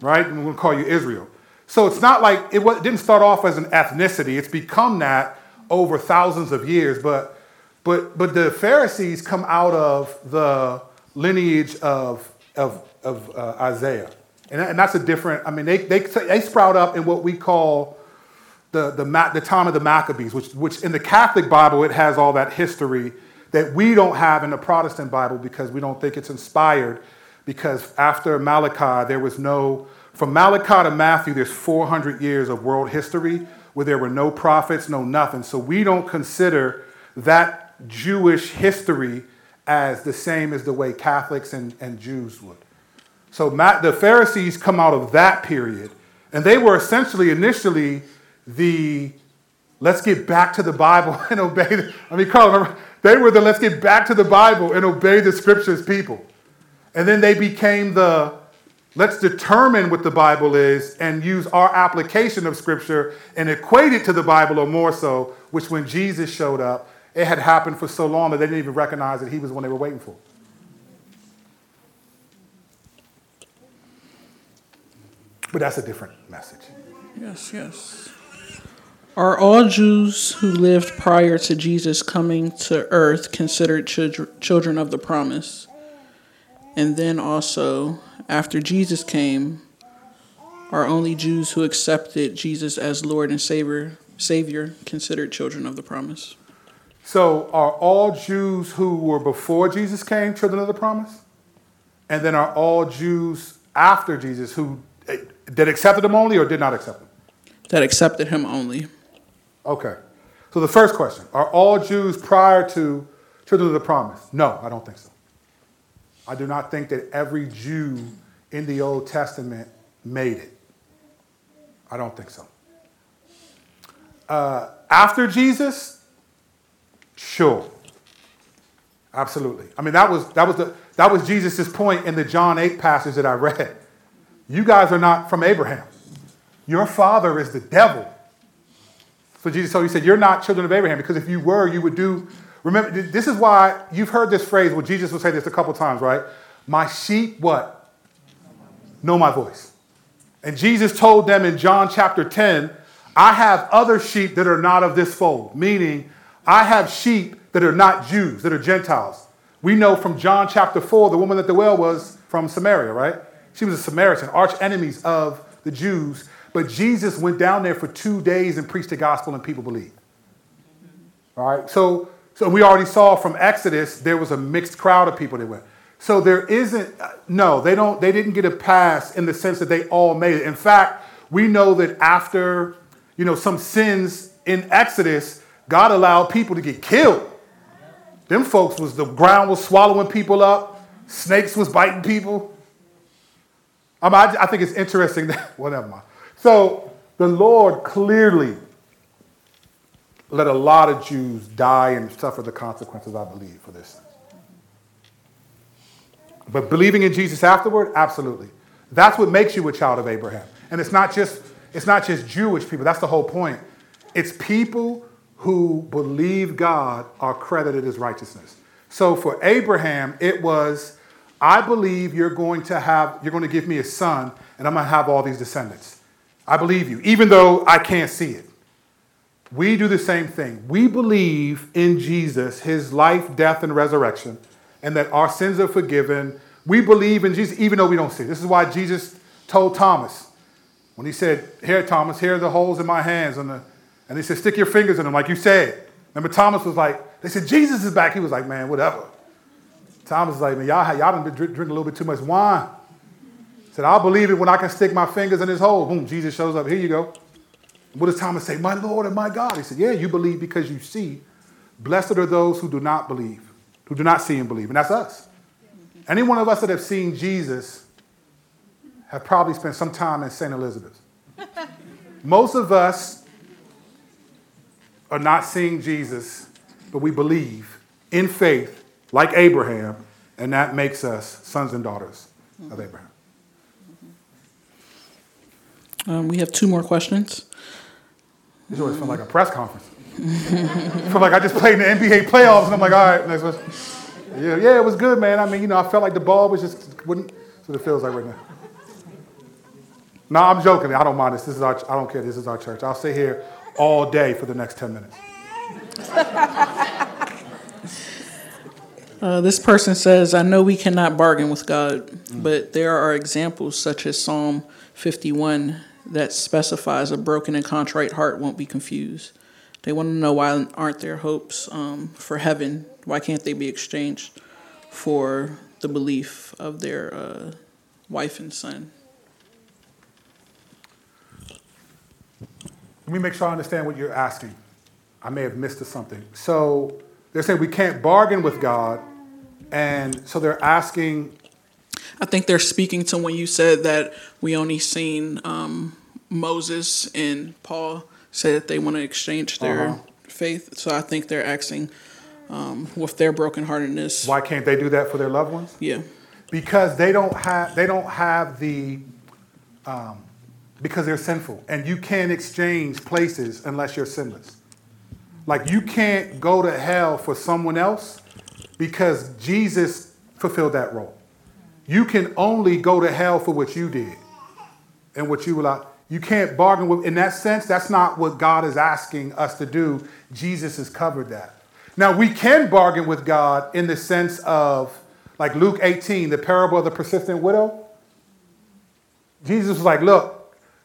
[0.00, 0.26] right?
[0.26, 1.28] And we're going to call you Israel.
[1.66, 4.38] So it's not like it, was, it didn't start off as an ethnicity.
[4.38, 5.38] It's become that
[5.70, 7.37] over thousands of years, but
[7.88, 10.82] but, but the Pharisees come out of the
[11.14, 14.10] lineage of, of, of uh, Isaiah.
[14.50, 17.32] And, and that's a different, I mean, they, they, they sprout up in what we
[17.32, 17.96] call
[18.72, 22.18] the, the, the time of the Maccabees, which, which in the Catholic Bible, it has
[22.18, 23.10] all that history
[23.52, 27.02] that we don't have in the Protestant Bible because we don't think it's inspired.
[27.46, 32.90] Because after Malachi, there was no, from Malachi to Matthew, there's 400 years of world
[32.90, 35.42] history where there were no prophets, no nothing.
[35.42, 36.84] So we don't consider
[37.16, 39.22] that Jewish history
[39.66, 42.56] as the same as the way Catholics and, and Jews would.
[43.30, 45.90] So the Pharisees come out of that period,
[46.32, 48.02] and they were essentially initially
[48.46, 49.12] the
[49.80, 51.68] let's get back to the Bible and obey.
[51.68, 54.84] The, I mean, Carl, remember, they were the let's get back to the Bible and
[54.84, 56.24] obey the scriptures people.
[56.94, 58.34] And then they became the
[58.96, 64.04] let's determine what the Bible is and use our application of scripture and equate it
[64.06, 66.88] to the Bible or more so, which when Jesus showed up,
[67.18, 69.54] it had happened for so long that they didn't even recognize that he was the
[69.54, 70.14] one they were waiting for.
[75.50, 76.60] But that's a different message.
[77.20, 78.10] Yes, yes.
[79.16, 84.98] Are all Jews who lived prior to Jesus coming to earth considered children of the
[84.98, 85.66] promise?
[86.76, 89.62] And then also, after Jesus came,
[90.70, 95.82] are only Jews who accepted Jesus as Lord and Savior, Savior considered children of the
[95.82, 96.36] promise?
[97.08, 101.22] So, are all Jews who were before Jesus came children of the promise?
[102.10, 104.82] And then are all Jews after Jesus who
[105.46, 107.08] that accepted him only or did not accept him?
[107.70, 108.88] That accepted him only.
[109.64, 109.94] Okay.
[110.52, 113.08] So the first question Are all Jews prior to
[113.46, 114.28] children of the promise?
[114.34, 115.08] No, I don't think so.
[116.28, 118.06] I do not think that every Jew
[118.50, 119.66] in the Old Testament
[120.04, 120.58] made it.
[121.90, 122.46] I don't think so.
[124.28, 125.97] Uh, after Jesus,
[127.18, 127.68] Sure.
[129.12, 129.66] Absolutely.
[129.76, 132.78] I mean, that was, that was, the, that was Jesus' point in the John 8
[132.78, 133.76] passage that I read.
[134.48, 135.84] You guys are not from Abraham.
[136.68, 138.08] Your father is the devil.
[139.42, 141.66] So Jesus told you, he said, You're not children of Abraham because if you were,
[141.66, 142.28] you would do.
[142.62, 145.72] Remember, this is why you've heard this phrase well, Jesus will say this a couple
[145.72, 146.22] times, right?
[146.68, 147.92] My sheep, what?
[149.02, 149.72] Know my voice.
[150.44, 152.70] And Jesus told them in John chapter 10,
[153.16, 156.10] I have other sheep that are not of this fold, meaning
[156.48, 159.26] I have sheep that are not Jews, that are Gentiles.
[159.60, 163.16] We know from John chapter 4, the woman at the well was from Samaria, right?
[163.52, 166.26] She was a Samaritan, arch enemies of the Jews.
[166.54, 169.92] But Jesus went down there for two days and preached the gospel, and people believed.
[171.36, 171.68] All right?
[171.68, 175.46] So, so we already saw from Exodus there was a mixed crowd of people that
[175.46, 175.64] went.
[175.98, 176.94] So there isn't
[177.28, 180.36] no, they don't they didn't get a pass in the sense that they all made
[180.36, 180.42] it.
[180.42, 182.76] In fact, we know that after
[183.16, 187.30] you know some sins in Exodus, God allowed people to get killed.
[188.28, 192.54] Them folks was the ground was swallowing people up, snakes was biting people.
[194.00, 196.04] I, mean, I, I think it's interesting that well.
[196.36, 198.56] So the Lord clearly
[200.30, 204.00] let a lot of Jews die and suffer the consequences, I believe, for this.
[206.50, 208.48] But believing in Jesus afterward, absolutely.
[208.92, 210.46] That's what makes you a child of Abraham.
[210.70, 211.42] And it's not just
[211.74, 212.84] it's not just Jewish people.
[212.84, 213.58] That's the whole point.
[214.14, 215.07] It's people
[215.38, 218.56] who believe God are credited as righteousness.
[218.88, 220.98] So for Abraham, it was,
[221.40, 224.74] I believe you're going to have, you're going to give me a son, and I'm
[224.74, 226.00] going to have all these descendants.
[226.46, 228.44] I believe you, even though I can't see it.
[229.50, 230.66] We do the same thing.
[230.68, 234.38] We believe in Jesus, his life, death, and resurrection
[234.82, 236.40] and that our sins are forgiven.
[236.66, 238.24] We believe in Jesus even though we don't see.
[238.24, 238.26] it.
[238.26, 240.30] This is why Jesus told Thomas
[240.94, 243.38] when he said, Here, Thomas, here are the holes in my hands.
[243.38, 243.62] And, the,
[244.08, 245.88] and they said, Stick your fingers in them, like you said.
[246.14, 248.14] Remember, Thomas was like, They said, Jesus is back.
[248.14, 249.04] He was like, Man, whatever.
[250.04, 252.68] Thomas was like, Man, y'all, y'all done drink, drink a little bit too much wine.
[253.66, 255.86] He said, I'll believe it when I can stick my fingers in his hole.
[255.86, 256.66] Boom, Jesus shows up.
[256.66, 257.12] Here you go.
[257.94, 258.56] What does Thomas say?
[258.56, 259.56] My Lord and my God.
[259.56, 261.22] He said, Yeah, you believe because you see.
[261.78, 263.48] Blessed are those who do not believe
[263.88, 265.28] who do not see and believe, and that's us.
[266.06, 267.86] Any one of us that have seen Jesus
[269.08, 270.52] have probably spent some time in St.
[270.52, 271.00] Elizabeth's.
[272.22, 273.24] Most of us
[275.10, 276.48] are not seeing Jesus,
[276.92, 277.78] but we believe
[278.10, 280.04] in faith, like Abraham,
[280.36, 282.28] and that makes us sons and daughters
[282.70, 283.08] of Abraham.
[286.06, 287.46] Um, we have two more questions.
[288.70, 289.86] This always felt like a press conference.
[290.18, 293.28] I feel like I just played in the NBA playoffs, and I'm like, all right,
[293.28, 294.42] next one.
[294.42, 295.38] Yeah, yeah, it was good, man.
[295.38, 297.28] I mean, you know, I felt like the ball was just wouldn't.
[297.28, 298.34] That's what it feels like right now.
[300.30, 300.94] No, I'm joking.
[300.94, 301.44] I don't mind this.
[301.44, 301.76] This is our.
[301.90, 302.22] I don't care.
[302.22, 302.82] This is our church.
[302.82, 303.44] I'll stay here
[303.78, 305.16] all day for the next ten minutes.
[309.20, 312.40] Uh, this person says, I know we cannot bargain with God, mm.
[312.42, 314.62] but there are examples such as Psalm
[314.94, 319.32] 51 that specifies a broken and contrite heart won't be confused.
[319.82, 322.86] They want to know why aren't their hopes um, for heaven?
[323.04, 324.40] Why can't they be exchanged
[324.90, 327.52] for the belief of their uh,
[328.08, 328.92] wife and son?
[333.08, 334.54] Let me make sure I understand what you're asking.
[335.22, 336.22] I may have missed something.
[336.34, 337.00] So
[337.32, 339.00] they're saying we can't bargain with God,
[339.72, 341.34] and so they're asking.
[342.20, 344.12] I think they're speaking to when you said that
[344.42, 345.96] we only seen um,
[346.28, 350.02] Moses and Paul say that they want to exchange their uh-huh.
[350.24, 350.76] faith.
[350.76, 351.88] So I think they're asking
[352.50, 354.28] um, with their brokenheartedness.
[354.28, 355.74] Why can't they do that for their loved ones?
[355.80, 356.02] Yeah,
[356.50, 358.98] because they don't have they don't have the
[359.86, 360.22] um,
[360.80, 364.56] because they're sinful, and you can't exchange places unless you're sinless.
[365.46, 368.20] Like you can't go to hell for someone else
[368.76, 371.16] because Jesus fulfilled that role.
[371.86, 374.16] You can only go to hell for what you did
[375.16, 375.86] and what you allowed.
[376.10, 379.66] You can't bargain with, in that sense, that's not what God is asking us to
[379.66, 380.06] do.
[380.32, 381.54] Jesus has covered that.
[381.96, 384.96] Now, we can bargain with God in the sense of,
[385.38, 387.86] like Luke 18, the parable of the persistent widow.
[389.44, 390.37] Jesus was like, look,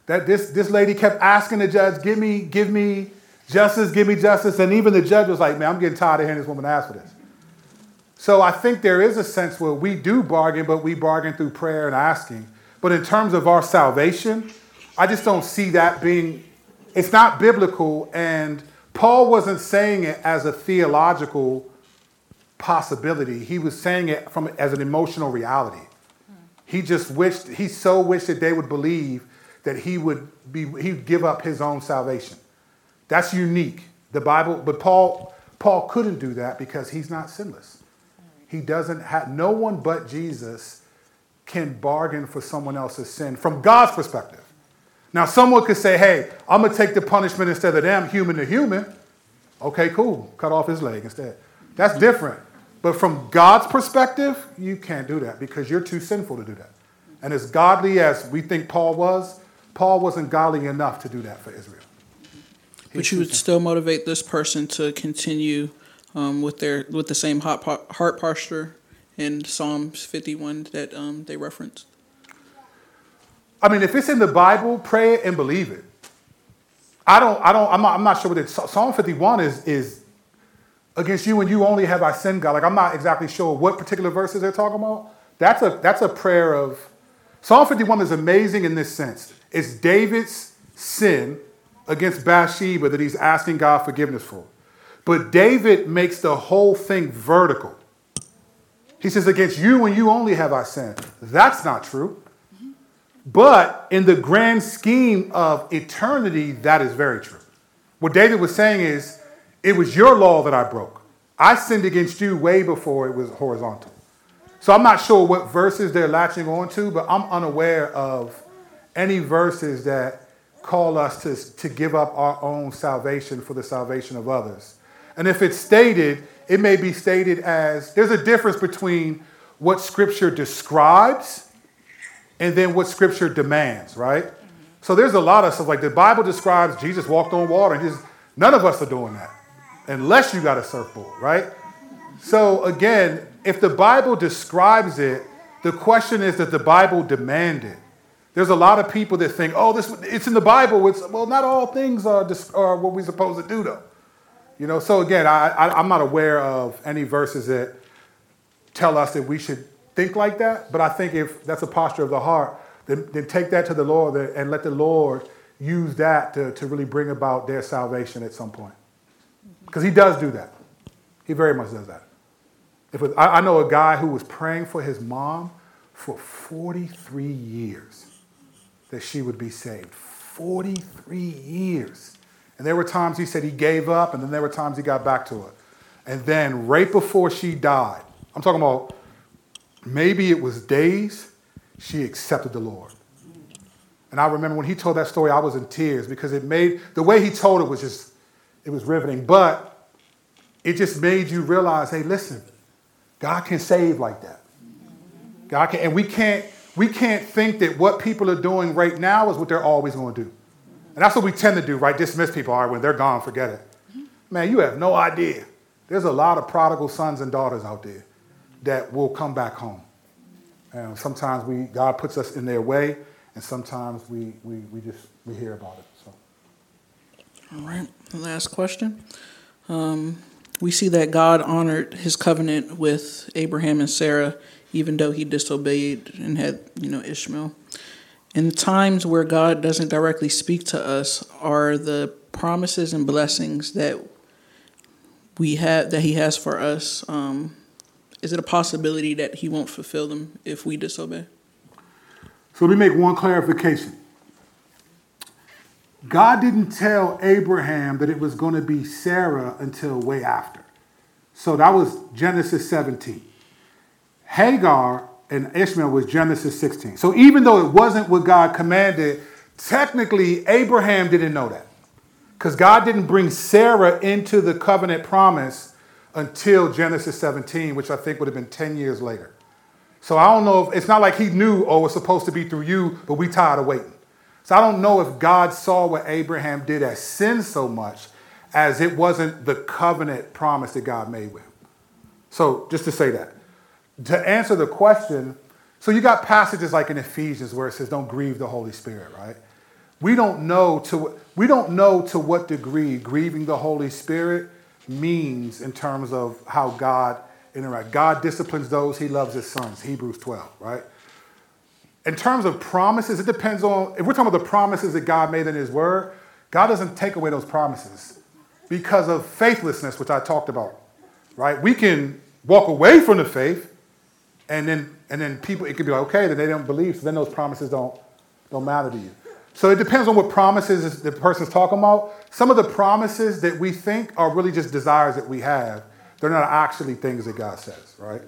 [0.06, 3.12] that this, this lady kept asking the judge, give me, give me
[3.50, 4.60] justice, give me justice.
[4.60, 6.88] And even the judge was like, man, I'm getting tired of hearing this woman ask
[6.88, 7.12] for this.
[8.18, 11.52] So I think there is a sense where we do bargain, but we bargain through
[11.52, 12.48] prayer and asking.
[12.82, 14.52] But in terms of our salvation,
[14.98, 16.44] I just don't see that being,
[16.96, 18.10] it's not biblical.
[18.14, 18.64] And
[18.94, 21.70] Paul wasn't saying it as a theological
[22.58, 23.44] possibility.
[23.44, 25.86] He was saying it from as an emotional reality.
[26.66, 29.24] He just wished, he so wished that they would believe
[29.64, 32.38] that he would be, he'd give up his own salvation.
[33.08, 33.84] That's unique.
[34.12, 37.82] The Bible, but Paul, Paul couldn't do that because he's not sinless.
[38.48, 40.82] He doesn't have, no one but Jesus
[41.46, 44.42] can bargain for someone else's sin from God's perspective.
[45.12, 48.36] Now, someone could say, hey, I'm going to take the punishment instead of them, human
[48.38, 48.86] to human.
[49.62, 50.34] Okay, cool.
[50.38, 51.38] Cut off his leg instead.
[51.76, 52.40] That's different.
[52.82, 56.72] But from God's perspective, you can't do that because you're too sinful to do that.
[57.22, 59.40] And as godly as we think Paul was,
[59.74, 61.82] Paul wasn't godly enough to do that for Israel.
[62.92, 65.70] He's but you would still motivate this person to continue
[66.14, 68.76] um, with their with the same heart, heart posture
[69.18, 71.88] in Psalms 51 that um, they referenced.
[73.62, 75.86] I mean, if it's in the Bible, pray it and believe it.
[77.06, 78.52] I don't, I don't, I'm not, I'm not sure what it is.
[78.52, 80.04] Psalm 51 is, is
[80.96, 82.52] against you and you only have I sinned, God.
[82.52, 85.10] Like, I'm not exactly sure what particular verses they're talking about.
[85.38, 86.80] That's a, that's a prayer of,
[87.42, 89.34] Psalm 51 is amazing in this sense.
[89.54, 91.40] It's David's sin
[91.88, 94.46] against Bathsheba that he's asking God forgiveness for.
[95.06, 97.78] But David makes the whole thing vertical.
[99.00, 101.06] He says, Against you and you only have I sinned.
[101.22, 102.22] That's not true.
[103.26, 107.40] But in the grand scheme of eternity, that is very true.
[108.00, 109.22] What David was saying is,
[109.62, 111.02] it was your law that I broke.
[111.40, 113.94] I sinned against you way before it was horizontal.
[114.60, 118.43] So I'm not sure what verses they're latching on to, but I'm unaware of
[118.96, 120.30] any verses that
[120.62, 124.76] call us to, to give up our own salvation for the salvation of others.
[125.18, 129.24] And if it's stated, it may be stated as there's a difference between
[129.60, 131.50] what Scripture describes
[132.40, 134.26] and then what Scripture demands, right?
[134.82, 137.90] So there's a lot of stuff like the Bible describes Jesus walked on water, and
[137.90, 138.04] just,
[138.36, 139.30] none of us are doing that
[139.88, 141.46] unless you got a surfboard, right?
[142.22, 145.24] So again, if the Bible describes it,
[145.64, 147.78] the question is that the Bible demanded.
[148.34, 150.88] There's a lot of people that think, oh, this it's in the Bible.
[150.88, 153.84] It's, well, not all things are, are what we're supposed to do, though.
[154.58, 157.76] You know, so again, I, I, I'm not aware of any verses that
[158.74, 160.72] tell us that we should think like that.
[160.72, 163.74] But I think if that's a posture of the heart, then, then take that to
[163.74, 165.30] the Lord and let the Lord
[165.60, 168.74] use that to, to really bring about their salvation at some point.
[169.66, 170.54] Because he does do that.
[171.26, 172.04] He very much does that.
[172.92, 175.52] If it, I, I know a guy who was praying for his mom
[175.94, 178.13] for 43 years
[178.94, 179.92] that she would be saved.
[179.92, 182.16] 43 years.
[182.58, 184.84] And there were times he said he gave up, and then there were times he
[184.84, 185.52] got back to her.
[186.06, 188.04] And then, right before she died,
[188.36, 188.96] I'm talking about
[189.84, 191.32] maybe it was days,
[191.80, 192.94] she accepted the Lord.
[194.12, 196.80] And I remember when he told that story, I was in tears because it made,
[196.94, 198.14] the way he told it was just,
[198.64, 199.26] it was riveting.
[199.26, 199.90] But
[200.64, 202.44] it just made you realize hey, listen,
[203.18, 204.42] God can save like that.
[205.48, 209.30] God can, and we can't, we can't think that what people are doing right now
[209.30, 210.32] is what they're always going to do.
[210.96, 211.98] And that's what we tend to do, right?
[211.98, 212.54] Dismiss people.
[212.54, 213.62] All right, when they're gone, forget it.
[214.30, 215.46] Man, you have no idea.
[215.88, 218.06] There's a lot of prodigal sons and daughters out there
[218.64, 219.82] that will come back home.
[220.72, 222.98] And sometimes we, God puts us in their way,
[223.36, 225.86] and sometimes we, we, we just we hear about it.
[226.04, 226.14] So.
[227.56, 229.04] All right, last question.
[229.70, 230.18] Um,
[230.60, 234.36] we see that God honored His covenant with Abraham and Sarah,
[234.74, 237.54] even though He disobeyed and had you know Ishmael.
[238.36, 244.00] In times where God doesn't directly speak to us, are the promises and blessings that
[245.38, 247.56] we have that He has for us um,
[248.24, 251.26] is it a possibility that he won't fulfill them if we disobey?
[252.54, 253.98] So let me make one clarification.
[256.08, 260.64] God didn't tell Abraham that it was going to be Sarah until way after.
[261.34, 263.22] So that was Genesis 17.
[264.34, 266.98] Hagar and Ishmael was Genesis 16.
[266.98, 269.22] So even though it wasn't what God commanded,
[269.58, 271.68] technically Abraham didn't know that.
[272.34, 275.76] Because God didn't bring Sarah into the covenant promise
[276.16, 279.36] until Genesis 17, which I think would have been 10 years later.
[280.02, 282.50] So I don't know if it's not like he knew, oh, it's supposed to be
[282.50, 283.94] through you, but we tired of waiting.
[284.42, 288.08] So I don't know if God saw what Abraham did as sin so much
[288.52, 291.52] as it wasn't the covenant promise that God made with him.
[292.32, 293.36] So just to say that.
[294.06, 295.38] To answer the question,
[295.80, 299.12] so you got passages like in Ephesians where it says, don't grieve the Holy Spirit,
[299.18, 299.36] right?
[300.02, 304.50] We don't know to we don't know to what degree grieving the Holy Spirit
[304.88, 307.18] means in terms of how God
[307.56, 307.92] interact.
[307.92, 310.84] God disciplines those he loves his sons, Hebrews 12, right?
[312.06, 315.32] In terms of promises, it depends on, if we're talking about the promises that God
[315.32, 316.14] made in his word,
[316.52, 318.20] God doesn't take away those promises
[318.68, 320.80] because of faithlessness, which I talked about,
[321.38, 321.62] right?
[321.62, 323.73] We can walk away from the faith
[324.50, 327.04] and then, and then people, it could be like, okay, then they don't believe, so
[327.04, 328.00] then those promises don't,
[328.52, 329.12] don't matter to you.
[329.54, 332.14] So it depends on what promises the person's talking about.
[332.32, 335.84] Some of the promises that we think are really just desires that we have.
[336.20, 338.22] They're not actually things that God says, right?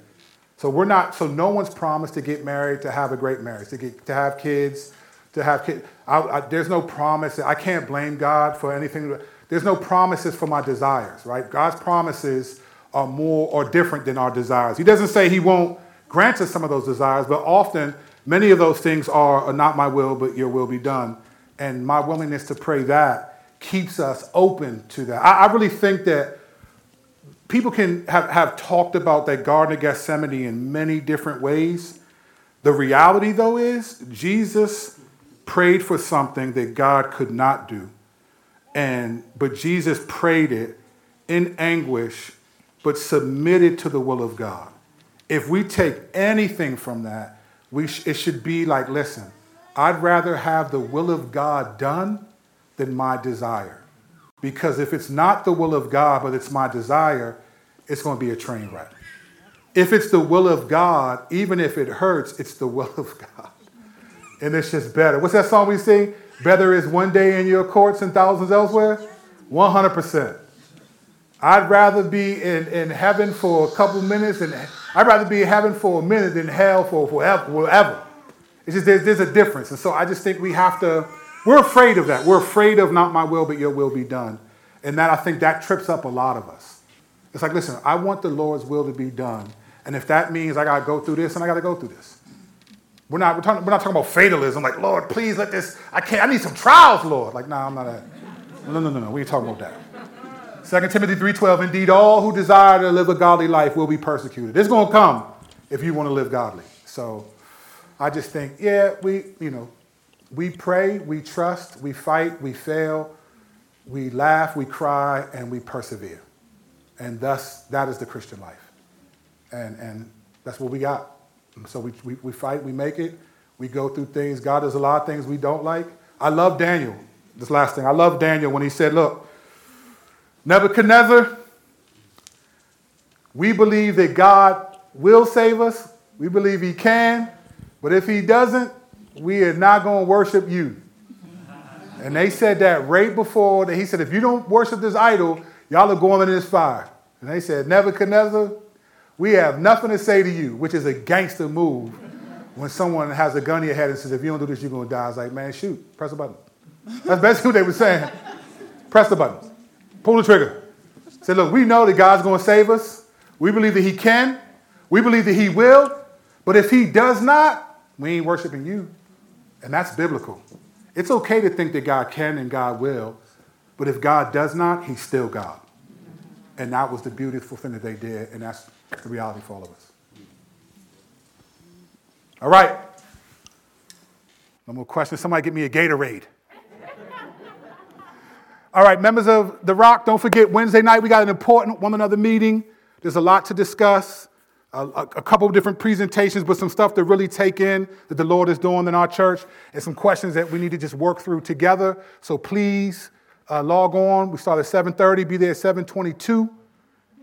[0.57, 1.15] So we're not.
[1.15, 4.13] So no one's promised to get married, to have a great marriage, to get to
[4.13, 4.93] have kids,
[5.33, 5.83] to have kids.
[6.07, 7.39] I, I, there's no promise.
[7.39, 9.17] I can't blame God for anything.
[9.49, 11.49] There's no promises for my desires, right?
[11.49, 12.61] God's promises
[12.93, 14.77] are more or different than our desires.
[14.77, 15.79] He doesn't say He won't
[16.15, 17.93] grant us some of those desires, but often
[18.25, 21.17] Many of those things are, not my will, but your will be done.
[21.59, 25.23] And my willingness to pray that keeps us open to that.
[25.23, 26.39] I, I really think that
[27.47, 31.99] people can have, have talked about that Garden of Gethsemane in many different ways.
[32.63, 34.99] The reality, though, is Jesus
[35.45, 37.89] prayed for something that God could not do.
[38.73, 40.79] And but Jesus prayed it
[41.27, 42.33] in anguish,
[42.83, 44.69] but submitted to the will of God.
[45.27, 47.39] If we take anything from that,
[47.71, 49.31] we sh- it should be like, listen,
[49.75, 52.25] I'd rather have the will of God done
[52.77, 53.83] than my desire.
[54.41, 57.37] Because if it's not the will of God, but it's my desire,
[57.87, 58.91] it's going to be a train wreck.
[59.73, 63.49] If it's the will of God, even if it hurts, it's the will of God.
[64.41, 65.19] And it's just better.
[65.19, 66.13] What's that song we sing?
[66.43, 69.01] Better is one day in your courts and thousands elsewhere?
[69.51, 70.39] 100%.
[71.45, 74.51] I'd rather be in, in heaven for a couple minutes, and
[74.95, 77.45] I'd rather be in heaven for a minute than hell for forever.
[77.45, 78.03] forever.
[78.65, 79.69] It's just there's, there's a difference.
[79.69, 81.07] And so I just think we have to,
[81.45, 82.25] we're afraid of that.
[82.25, 84.39] We're afraid of not my will, but your will be done.
[84.83, 86.81] And that I think that trips up a lot of us.
[87.31, 89.47] It's like, listen, I want the Lord's will to be done.
[89.85, 91.75] And if that means I got to go through this, and I got to go
[91.75, 92.21] through this.
[93.07, 96.01] We're not, we're, talking, we're not talking about fatalism, like, Lord, please let this, I
[96.01, 97.35] can't, I need some trials, Lord.
[97.35, 98.03] Like, no, nah, I'm not a,
[98.65, 99.84] no, no, no, no, we ain't talking about that.
[100.67, 104.57] 2 Timothy 3.12, indeed, all who desire to live a godly life will be persecuted.
[104.57, 105.23] It's going to come
[105.69, 106.63] if you want to live godly.
[106.85, 107.27] So
[107.99, 109.69] I just think, yeah, we, you know,
[110.31, 113.15] we pray, we trust, we fight, we fail,
[113.85, 116.21] we laugh, we cry, and we persevere.
[116.97, 118.71] And thus, that is the Christian life.
[119.51, 120.11] And, and
[120.43, 121.11] that's what we got.
[121.67, 123.19] So we, we, we fight, we make it,
[123.59, 124.39] we go through things.
[124.39, 125.85] God does a lot of things we don't like.
[126.19, 126.95] I love Daniel.
[127.35, 127.85] This last thing.
[127.85, 129.24] I love Daniel when he said, Look,
[130.45, 131.37] Nebuchadnezzar,
[133.33, 135.91] we believe that God will save us.
[136.17, 137.29] We believe he can.
[137.81, 138.71] But if he doesn't,
[139.19, 140.81] we are not going to worship you.
[142.01, 143.75] And they said that right before that.
[143.75, 146.89] He said, if you don't worship this idol, y'all are going in this fire.
[147.21, 148.51] And they said, Nebuchadnezzar,
[149.17, 151.89] we have nothing to say to you, which is a gangster move
[152.55, 154.61] when someone has a gun in your head and says, if you don't do this,
[154.61, 155.07] you're going to die.
[155.07, 156.35] It's like, man, shoot, press the button.
[157.03, 158.09] That's basically what they were saying.
[158.89, 159.51] Press the button,
[160.05, 160.63] pull the trigger.
[161.21, 163.05] Say, look, we know that God's going to save us.
[163.39, 164.39] We believe that He can.
[164.89, 165.99] We believe that He will.
[166.45, 168.87] But if He does not, we ain't worshiping you.
[169.63, 170.41] And that's biblical.
[170.93, 173.17] It's okay to think that God can and God will.
[173.77, 175.59] But if God does not, He's still God.
[176.57, 178.29] And that was the beautiful thing that they did.
[178.29, 178.69] And that's
[179.01, 179.91] the reality for all of us.
[182.41, 182.77] All right.
[184.67, 185.19] No more questions.
[185.19, 186.23] Somebody get me a Gatorade.
[188.75, 191.93] All right, members of The Rock, don't forget Wednesday night we got an important one
[191.93, 192.61] another meeting.
[192.99, 194.27] There's a lot to discuss,
[194.73, 198.25] a, a, couple of different presentations, but some stuff to really take in that the
[198.25, 201.21] Lord is doing in our church, and some questions that we need to just work
[201.21, 202.03] through together.
[202.19, 203.11] So please
[203.49, 204.29] uh, log on.
[204.29, 205.25] We start at 7:30.
[205.25, 206.49] Be there at 7:22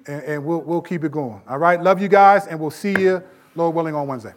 [0.07, 1.43] and, and we'll, we'll keep it going.
[1.47, 1.79] All right?
[1.79, 3.23] Love you guys, and we'll see you,
[3.55, 4.33] Lord willing, on Wednesday.